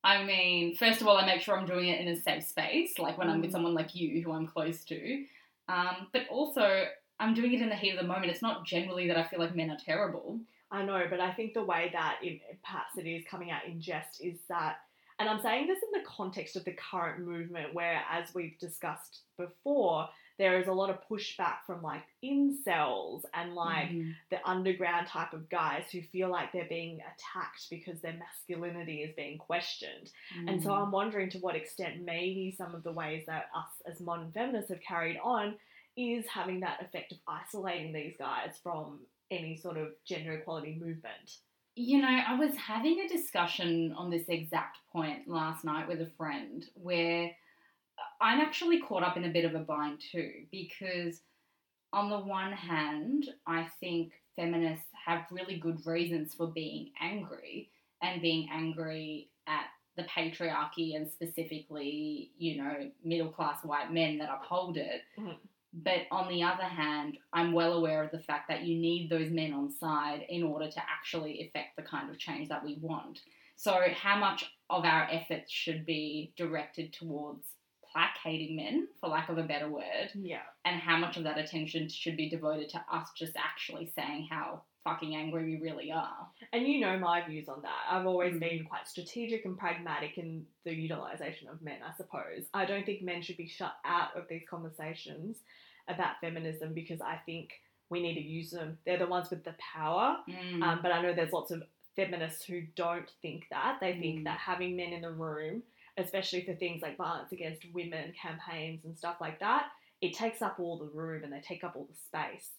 I 0.02 0.24
mean, 0.24 0.74
first 0.76 1.00
of 1.00 1.06
all, 1.06 1.16
I 1.18 1.26
make 1.26 1.42
sure 1.42 1.58
I'm 1.58 1.66
doing 1.66 1.88
it 1.88 2.00
in 2.00 2.08
a 2.08 2.16
safe 2.16 2.44
space, 2.44 2.98
like 2.98 3.18
when 3.18 3.28
I'm 3.28 3.40
with 3.40 3.50
Mm. 3.50 3.52
someone 3.52 3.74
like 3.74 3.94
you 3.94 4.22
who 4.22 4.32
I'm 4.32 4.46
close 4.46 4.84
to. 4.86 5.24
Um, 5.68 6.08
but 6.12 6.26
also, 6.28 6.86
I'm 7.18 7.34
doing 7.34 7.52
it 7.52 7.60
in 7.60 7.68
the 7.68 7.76
heat 7.76 7.90
of 7.92 7.98
the 8.00 8.06
moment. 8.06 8.32
It's 8.32 8.42
not 8.42 8.64
generally 8.64 9.06
that 9.08 9.18
I 9.18 9.24
feel 9.24 9.38
like 9.38 9.54
men 9.54 9.70
are 9.70 9.76
terrible. 9.78 10.40
I 10.70 10.84
know, 10.84 11.04
but 11.10 11.20
I 11.20 11.32
think 11.32 11.52
the 11.52 11.64
way 11.64 11.90
that 11.92 12.18
it, 12.22 12.40
perhaps 12.64 12.96
it 12.96 13.06
is 13.06 13.24
coming 13.30 13.50
out 13.50 13.66
in 13.66 13.80
jest 13.80 14.20
is 14.22 14.38
that, 14.48 14.78
and 15.18 15.28
I'm 15.28 15.42
saying 15.42 15.66
this 15.66 15.82
in 15.82 16.00
the 16.00 16.06
context 16.06 16.56
of 16.56 16.64
the 16.64 16.72
current 16.72 17.20
movement, 17.26 17.74
where, 17.74 18.00
as 18.10 18.34
we've 18.34 18.58
discussed 18.58 19.22
before, 19.36 20.08
there 20.40 20.58
is 20.58 20.68
a 20.68 20.72
lot 20.72 20.88
of 20.88 20.96
pushback 21.06 21.56
from 21.66 21.82
like 21.82 22.02
incels 22.24 23.24
and 23.34 23.54
like 23.54 23.90
Mhm. 23.90 24.14
the 24.30 24.48
underground 24.48 25.06
type 25.06 25.34
of 25.34 25.48
guys 25.50 25.84
who 25.92 26.00
feel 26.00 26.30
like 26.30 26.50
they're 26.50 26.64
being 26.64 27.00
attacked 27.02 27.68
because 27.68 28.00
their 28.00 28.14
masculinity 28.14 29.02
is 29.02 29.14
being 29.14 29.36
questioned. 29.36 30.10
And 30.48 30.62
so 30.62 30.70
Mm. 30.70 30.78
I'm 30.82 30.90
wondering 30.92 31.28
to 31.30 31.38
what 31.40 31.56
extent 31.56 32.00
maybe 32.02 32.52
some 32.52 32.74
of 32.74 32.82
the 32.82 32.92
ways 32.92 33.26
that 33.26 33.50
us 33.54 33.82
as 33.84 34.00
modern 34.00 34.32
feminists 34.32 34.70
have 34.70 34.80
carried 34.80 35.18
on 35.18 35.58
is 35.96 36.26
having 36.26 36.60
that 36.60 36.80
effect 36.80 37.12
of 37.12 37.18
isolating 37.28 37.92
these 37.92 38.16
guys 38.16 38.56
from 38.62 39.06
any 39.30 39.56
sort 39.56 39.76
of 39.76 39.94
gender 40.06 40.32
equality 40.32 40.74
movement. 40.76 41.38
You 41.76 42.00
know, 42.00 42.08
I 42.08 42.34
was 42.36 42.56
having 42.56 43.00
a 43.00 43.08
discussion 43.08 43.92
on 43.92 44.08
this 44.08 44.26
exact 44.30 44.78
point 44.90 45.28
last 45.28 45.64
night 45.64 45.86
with 45.86 46.00
a 46.00 46.10
friend 46.16 46.66
where 46.74 47.36
I'm 48.20 48.40
actually 48.40 48.80
caught 48.80 49.02
up 49.02 49.16
in 49.16 49.24
a 49.24 49.30
bit 49.30 49.44
of 49.44 49.54
a 49.54 49.60
bind 49.60 50.00
too, 50.12 50.46
because 50.50 51.20
on 51.92 52.10
the 52.10 52.18
one 52.18 52.52
hand, 52.52 53.28
I 53.46 53.68
think 53.80 54.12
feminists 54.36 54.86
have 55.04 55.26
really 55.30 55.58
good 55.58 55.84
reasons 55.86 56.34
for 56.34 56.46
being 56.46 56.90
angry 57.00 57.70
and 58.02 58.22
being 58.22 58.48
angry 58.52 59.30
at 59.46 59.66
the 59.96 60.04
patriarchy 60.04 60.96
and 60.96 61.10
specifically, 61.10 62.30
you 62.38 62.62
know, 62.62 62.90
middle 63.04 63.30
class 63.30 63.64
white 63.64 63.92
men 63.92 64.18
that 64.18 64.30
uphold 64.30 64.76
it. 64.76 65.02
Mhm. 65.18 65.36
But 65.72 66.06
on 66.10 66.28
the 66.28 66.42
other 66.42 66.64
hand, 66.64 67.18
I'm 67.32 67.52
well 67.52 67.74
aware 67.74 68.02
of 68.02 68.10
the 68.10 68.22
fact 68.22 68.48
that 68.48 68.64
you 68.64 68.76
need 68.76 69.08
those 69.08 69.30
men 69.30 69.52
on 69.52 69.70
side 69.70 70.26
in 70.28 70.42
order 70.42 70.70
to 70.70 70.80
actually 70.80 71.40
effect 71.42 71.76
the 71.76 71.82
kind 71.82 72.10
of 72.10 72.18
change 72.18 72.48
that 72.48 72.64
we 72.64 72.76
want. 72.76 73.22
So, 73.56 73.78
how 73.92 74.16
much 74.16 74.52
of 74.68 74.84
our 74.84 75.06
efforts 75.10 75.52
should 75.52 75.84
be 75.84 76.32
directed 76.36 76.92
towards 76.92 77.56
placating 77.92 78.56
men, 78.56 78.88
for 79.00 79.08
lack 79.08 79.28
of 79.28 79.38
a 79.38 79.42
better 79.42 79.68
word, 79.68 80.10
Yeah. 80.14 80.42
and 80.64 80.80
how 80.80 80.96
much 80.96 81.16
of 81.16 81.24
that 81.24 81.38
attention 81.38 81.88
should 81.88 82.16
be 82.16 82.28
devoted 82.30 82.68
to 82.70 82.84
us 82.90 83.08
just 83.16 83.36
actually 83.36 83.86
saying 83.86 84.28
how 84.30 84.62
fucking 84.84 85.14
angry 85.14 85.44
we 85.44 85.60
really 85.60 85.92
are? 85.92 86.28
And 86.52 86.66
you 86.66 86.80
know 86.80 86.98
my 86.98 87.20
views 87.26 87.48
on 87.48 87.62
that. 87.62 87.82
I've 87.90 88.06
always 88.06 88.34
Mm. 88.34 88.40
been 88.40 88.64
quite 88.64 88.88
strategic 88.88 89.44
and 89.44 89.58
pragmatic 89.58 90.16
in 90.18 90.46
the 90.64 90.74
utilization 90.74 91.48
of 91.48 91.60
men, 91.62 91.82
I 91.82 91.92
suppose. 91.92 92.48
I 92.54 92.64
don't 92.64 92.86
think 92.86 93.02
men 93.02 93.20
should 93.22 93.36
be 93.36 93.46
shut 93.48 93.74
out 93.84 94.16
of 94.16 94.26
these 94.28 94.46
conversations 94.48 95.42
about 95.88 96.20
feminism 96.20 96.72
because 96.72 97.00
I 97.00 97.16
think 97.26 97.60
we 97.90 98.00
need 98.00 98.14
to 98.14 98.20
use 98.22 98.50
them. 98.52 98.78
They're 98.84 98.98
the 98.98 99.06
ones 99.06 99.30
with 99.30 99.42
the 99.44 99.54
power. 99.58 100.18
Mm. 100.28 100.62
Um, 100.62 100.78
but 100.82 100.92
I 100.92 101.02
know 101.02 101.12
there's 101.12 101.32
lots 101.32 101.50
of 101.50 101.62
feminists 101.96 102.44
who 102.44 102.62
don't 102.76 103.10
think 103.20 103.48
that. 103.50 103.78
They 103.80 103.98
think 103.98 104.20
Mm. 104.20 104.24
that 104.24 104.38
having 104.38 104.76
men 104.76 104.92
in 104.92 105.02
the 105.02 105.10
room, 105.10 105.62
especially 106.00 106.44
for 106.44 106.54
things 106.54 106.82
like 106.82 106.96
violence 106.96 107.32
against 107.32 107.62
women 107.72 108.12
campaigns 108.20 108.84
and 108.84 108.96
stuff 108.96 109.16
like 109.20 109.38
that, 109.40 109.66
it 110.00 110.14
takes 110.14 110.42
up 110.42 110.56
all 110.58 110.78
the 110.78 110.96
room 110.98 111.24
and 111.24 111.32
they 111.32 111.40
take 111.40 111.62
up 111.64 111.76
all 111.76 111.86
the 111.88 111.96
space. 111.96 112.50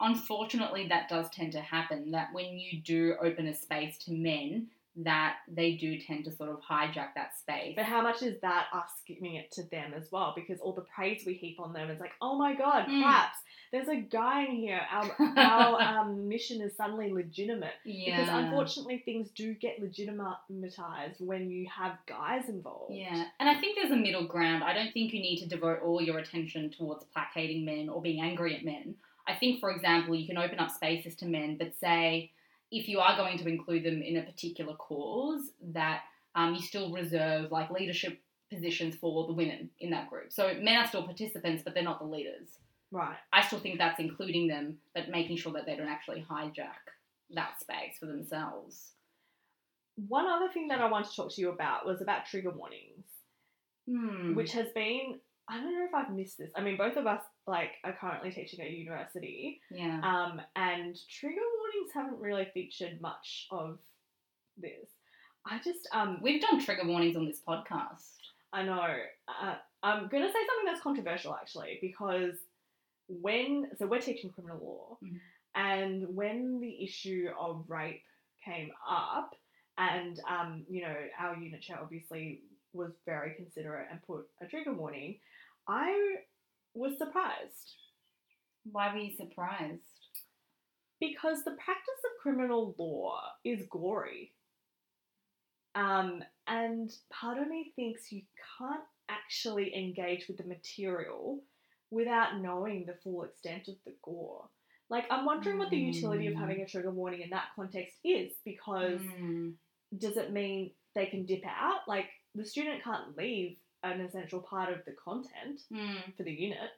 unfortunately 0.00 0.88
that 0.88 1.08
does 1.08 1.28
tend 1.30 1.52
to 1.52 1.60
happen 1.60 2.10
that 2.10 2.28
when 2.32 2.58
you 2.58 2.80
do 2.82 3.14
open 3.22 3.46
a 3.46 3.54
space 3.54 3.96
to 3.98 4.12
men 4.12 4.68
that 4.96 5.36
they 5.48 5.72
do 5.74 5.98
tend 5.98 6.24
to 6.24 6.30
sort 6.30 6.50
of 6.50 6.60
hijack 6.62 7.08
that 7.16 7.36
space 7.36 7.74
But 7.74 7.84
how 7.84 8.00
much 8.00 8.22
is 8.22 8.40
that 8.42 8.66
us 8.72 8.90
giving 9.08 9.34
it 9.34 9.50
to 9.52 9.64
them 9.70 9.92
as 9.96 10.12
well? 10.12 10.32
Because 10.36 10.60
all 10.60 10.72
the 10.72 10.82
praise 10.94 11.24
we 11.26 11.34
heap 11.34 11.58
on 11.58 11.72
them 11.72 11.90
is 11.90 11.98
like, 11.98 12.12
oh 12.22 12.38
my 12.38 12.54
god, 12.54 12.86
Mm. 12.86 13.02
claps! 13.02 13.38
There's 13.72 13.88
a 13.88 13.96
guy 13.96 14.44
in 14.44 14.54
here. 14.54 14.80
Our 14.90 15.10
our 15.36 15.82
um, 15.82 16.28
mission 16.28 16.60
is 16.60 16.76
suddenly 16.76 17.12
legitimate. 17.12 17.72
yeah 17.84 18.20
Because 18.20 18.44
unfortunately, 18.44 19.02
things 19.04 19.30
do 19.30 19.52
get 19.54 19.80
legitimatized 20.50 21.20
when 21.20 21.50
you 21.50 21.66
have 21.76 21.92
guys 22.06 22.48
involved. 22.48 22.94
yeah 22.94 23.24
and 23.40 23.48
i 23.48 23.54
think 23.60 23.76
there's 23.76 23.90
a 23.90 23.96
middle 23.96 24.26
ground 24.26 24.62
i 24.64 24.72
don't 24.72 24.92
think 24.92 25.12
you 25.12 25.20
need 25.20 25.38
to 25.40 25.48
devote 25.48 25.80
all 25.82 26.00
your 26.00 26.18
attention 26.18 26.70
towards 26.70 27.04
placating 27.12 27.64
men 27.64 27.88
or 27.88 28.00
being 28.00 28.20
angry 28.20 28.54
at 28.56 28.64
men 28.64 28.94
i 29.26 29.34
think 29.34 29.60
for 29.60 29.70
example 29.70 30.14
you 30.14 30.26
can 30.26 30.38
open 30.38 30.58
up 30.58 30.70
spaces 30.70 31.14
to 31.16 31.26
men 31.26 31.56
but 31.58 31.72
say 31.80 32.30
if 32.70 32.88
you 32.88 32.98
are 33.00 33.16
going 33.16 33.38
to 33.38 33.48
include 33.48 33.84
them 33.84 34.02
in 34.02 34.16
a 34.16 34.22
particular 34.22 34.74
cause 34.74 35.50
that 35.72 36.02
um, 36.34 36.54
you 36.54 36.60
still 36.62 36.92
reserve 36.92 37.50
like 37.52 37.70
leadership 37.70 38.20
positions 38.52 38.94
for 38.96 39.26
the 39.26 39.32
women 39.32 39.70
in 39.80 39.90
that 39.90 40.08
group 40.10 40.32
so 40.32 40.54
men 40.60 40.76
are 40.76 40.86
still 40.86 41.02
participants 41.04 41.62
but 41.64 41.74
they're 41.74 41.82
not 41.82 41.98
the 41.98 42.06
leaders 42.06 42.48
Right. 42.92 43.16
I 43.32 43.42
still 43.42 43.58
think 43.58 43.78
that's 43.78 43.98
including 43.98 44.46
them, 44.46 44.78
but 44.94 45.08
making 45.10 45.38
sure 45.38 45.52
that 45.54 45.66
they 45.66 45.74
don't 45.74 45.88
actually 45.88 46.24
hijack 46.30 46.84
that 47.30 47.58
space 47.58 47.98
for 47.98 48.06
themselves. 48.06 48.92
One 50.06 50.26
other 50.26 50.48
thing 50.52 50.68
that 50.68 50.80
I 50.80 50.88
wanted 50.88 51.10
to 51.10 51.16
talk 51.16 51.32
to 51.34 51.40
you 51.40 51.50
about 51.50 51.86
was 51.86 52.00
about 52.00 52.26
trigger 52.26 52.50
warnings, 52.50 53.04
Hmm. 53.88 54.34
which 54.36 54.52
has 54.52 54.68
been. 54.76 55.18
I 55.48 55.58
don't 55.58 55.74
know 55.74 55.84
if 55.86 55.92
I've 55.94 56.12
missed 56.14 56.38
this. 56.38 56.52
I 56.54 56.60
mean, 56.60 56.76
both 56.76 56.96
of 56.96 57.06
us 57.06 57.20
like 57.46 57.72
are 57.84 57.92
currently 58.00 58.30
teaching 58.30 58.60
at 58.60 58.70
university, 58.70 59.60
yeah. 59.70 60.00
Um, 60.02 60.40
and 60.56 60.96
trigger 61.08 61.40
warnings 61.58 61.92
haven't 61.94 62.20
really 62.20 62.48
featured 62.54 63.00
much 63.00 63.46
of 63.50 63.78
this. 64.56 64.88
I 65.46 65.58
just, 65.58 65.86
um, 65.92 66.18
We've 66.22 66.40
done 66.40 66.64
trigger 66.64 66.86
warnings 66.86 67.16
on 67.16 67.26
this 67.26 67.40
podcast. 67.46 68.12
I 68.52 68.62
know. 68.62 68.96
Uh, 69.28 69.56
I'm 69.82 70.08
going 70.08 70.22
to 70.22 70.28
say 70.28 70.38
something 70.46 70.64
that's 70.66 70.80
controversial 70.80 71.34
actually, 71.34 71.78
because 71.82 72.36
when, 73.08 73.68
so 73.78 73.86
we're 73.86 74.00
teaching 74.00 74.30
criminal 74.30 74.58
law, 74.64 74.96
Mhm. 75.06 75.20
and 75.54 76.16
when 76.16 76.60
the 76.60 76.82
issue 76.82 77.28
of 77.38 77.68
rape 77.68 78.02
came 78.42 78.70
up, 78.88 79.34
and, 79.76 80.18
um, 80.26 80.64
you 80.70 80.80
know, 80.82 80.96
our 81.18 81.36
unit 81.36 81.60
chair 81.60 81.78
obviously 81.82 82.40
was 82.72 82.92
very 83.04 83.34
considerate 83.34 83.88
and 83.90 84.02
put 84.06 84.26
a 84.40 84.46
trigger 84.46 84.72
warning, 84.72 85.18
I 85.68 86.22
was 86.74 86.98
surprised. 86.98 87.74
Why 88.70 88.92
were 88.92 89.00
you 89.00 89.16
surprised? 89.16 89.80
because 91.00 91.44
the 91.44 91.50
practice 91.50 92.00
of 92.06 92.22
criminal 92.22 92.74
law 92.78 93.20
is 93.44 93.66
gory. 93.68 94.32
Um, 95.74 96.22
and 96.46 96.90
part 97.12 97.36
of 97.36 97.48
me 97.48 97.72
thinks 97.76 98.10
you 98.12 98.22
can't 98.58 98.80
actually 99.10 99.74
engage 99.76 100.28
with 100.28 100.38
the 100.38 100.44
material 100.44 101.40
without 101.90 102.40
knowing 102.40 102.86
the 102.86 102.94
full 103.02 103.24
extent 103.24 103.68
of 103.68 103.74
the 103.84 103.92
gore. 104.02 104.48
Like, 104.88 105.04
I'm 105.10 105.26
wondering 105.26 105.58
what 105.58 105.68
the 105.70 105.76
utility 105.76 106.26
of 106.28 106.34
Mm. 106.34 106.38
having 106.40 106.60
a 106.62 106.66
trigger 106.66 106.90
warning 106.90 107.20
in 107.22 107.30
that 107.30 107.48
context 107.54 107.98
is 108.04 108.32
because 108.44 109.02
Hmm. 109.02 109.50
does 109.98 110.16
it 110.16 110.32
mean 110.32 110.74
they 110.94 111.06
can 111.06 111.26
dip 111.26 111.44
out? 111.44 111.86
Like, 111.88 112.08
the 112.34 112.44
student 112.46 112.82
can't 112.82 113.14
leave 113.16 113.58
an 113.84 114.00
essential 114.00 114.40
part 114.40 114.72
of 114.72 114.84
the 114.84 114.92
content 114.92 115.60
Hmm. 115.72 116.10
for 116.16 116.22
the 116.24 116.32
unit. 116.32 116.70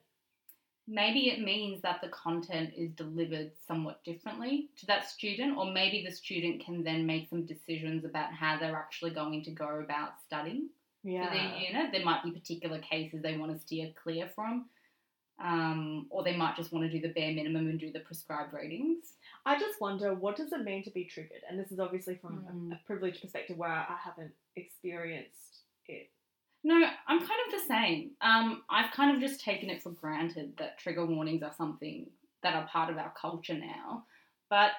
maybe 0.88 1.30
it 1.30 1.40
means 1.40 1.82
that 1.82 2.00
the 2.00 2.08
content 2.10 2.72
is 2.76 2.92
delivered 2.92 3.50
somewhat 3.66 4.04
differently 4.04 4.68
to 4.76 4.86
that 4.86 5.04
student, 5.10 5.56
or 5.58 5.64
maybe 5.72 6.04
the 6.04 6.12
student 6.12 6.64
can 6.64 6.84
then 6.84 7.04
make 7.04 7.28
some 7.28 7.44
decisions 7.44 8.04
about 8.04 8.32
how 8.32 8.56
they're 8.56 8.76
actually 8.76 9.10
going 9.10 9.42
to 9.42 9.50
go 9.50 9.80
about 9.80 10.20
studying 10.20 10.70
Yeah. 11.02 11.26
for 11.28 11.34
their 11.34 11.56
unit. 11.58 11.90
There 11.90 12.04
might 12.04 12.22
be 12.22 12.30
particular 12.30 12.78
cases 12.78 13.20
they 13.20 13.36
want 13.36 13.50
to 13.52 13.58
steer 13.58 13.92
clear 14.00 14.28
from, 14.28 14.70
um, 15.40 16.06
or 16.08 16.22
they 16.22 16.36
might 16.36 16.54
just 16.54 16.70
want 16.72 16.84
to 16.88 16.92
do 16.92 17.00
the 17.04 17.12
bare 17.12 17.32
minimum 17.32 17.66
and 17.68 17.80
do 17.80 17.90
the 17.90 17.98
prescribed 18.00 18.52
readings. 18.52 19.16
I 19.44 19.58
just 19.58 19.80
wonder 19.80 20.14
what 20.14 20.36
does 20.36 20.52
it 20.52 20.62
mean 20.62 20.84
to 20.84 20.90
be 20.90 21.04
triggered? 21.04 21.42
And 21.48 21.58
this 21.58 21.72
is 21.72 21.80
obviously 21.80 22.14
from 22.14 22.44
Mm. 22.44 22.70
a, 22.70 22.74
a 22.76 22.78
privileged 22.86 23.22
perspective 23.22 23.56
where 23.58 23.70
I 23.72 23.96
haven't 24.00 24.34
experienced 24.54 25.62
it. 25.88 26.10
No, 26.66 26.74
I'm 27.06 27.18
kind 27.20 27.40
of 27.46 27.52
the 27.60 27.66
same. 27.68 28.10
Um, 28.20 28.62
I've 28.68 28.90
kind 28.92 29.14
of 29.14 29.22
just 29.22 29.40
taken 29.40 29.70
it 29.70 29.82
for 29.82 29.90
granted 29.90 30.54
that 30.58 30.78
trigger 30.78 31.06
warnings 31.06 31.42
are 31.44 31.52
something 31.56 32.06
that 32.42 32.54
are 32.54 32.66
part 32.66 32.90
of 32.90 32.98
our 32.98 33.12
culture 33.20 33.54
now. 33.54 34.04
But 34.50 34.70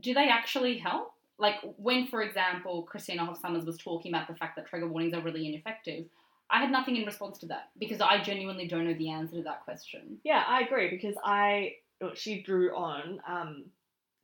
do 0.00 0.14
they 0.14 0.28
actually 0.28 0.78
help? 0.78 1.12
Like 1.38 1.56
when, 1.76 2.06
for 2.06 2.22
example, 2.22 2.84
Christina 2.84 3.26
Hoff 3.26 3.40
Sommers 3.42 3.66
was 3.66 3.76
talking 3.76 4.12
about 4.12 4.28
the 4.28 4.34
fact 4.34 4.56
that 4.56 4.66
trigger 4.66 4.88
warnings 4.88 5.12
are 5.12 5.20
really 5.20 5.46
ineffective, 5.46 6.06
I 6.48 6.60
had 6.62 6.70
nothing 6.70 6.96
in 6.96 7.04
response 7.04 7.36
to 7.40 7.46
that 7.48 7.68
because 7.78 8.00
I 8.00 8.22
genuinely 8.22 8.66
don't 8.66 8.84
know 8.86 8.94
the 8.94 9.10
answer 9.10 9.36
to 9.36 9.42
that 9.42 9.64
question. 9.64 10.16
Yeah, 10.24 10.42
I 10.46 10.60
agree 10.62 10.88
because 10.88 11.16
I 11.22 11.74
she 12.14 12.42
drew 12.42 12.74
on 12.74 13.20
um, 13.28 13.64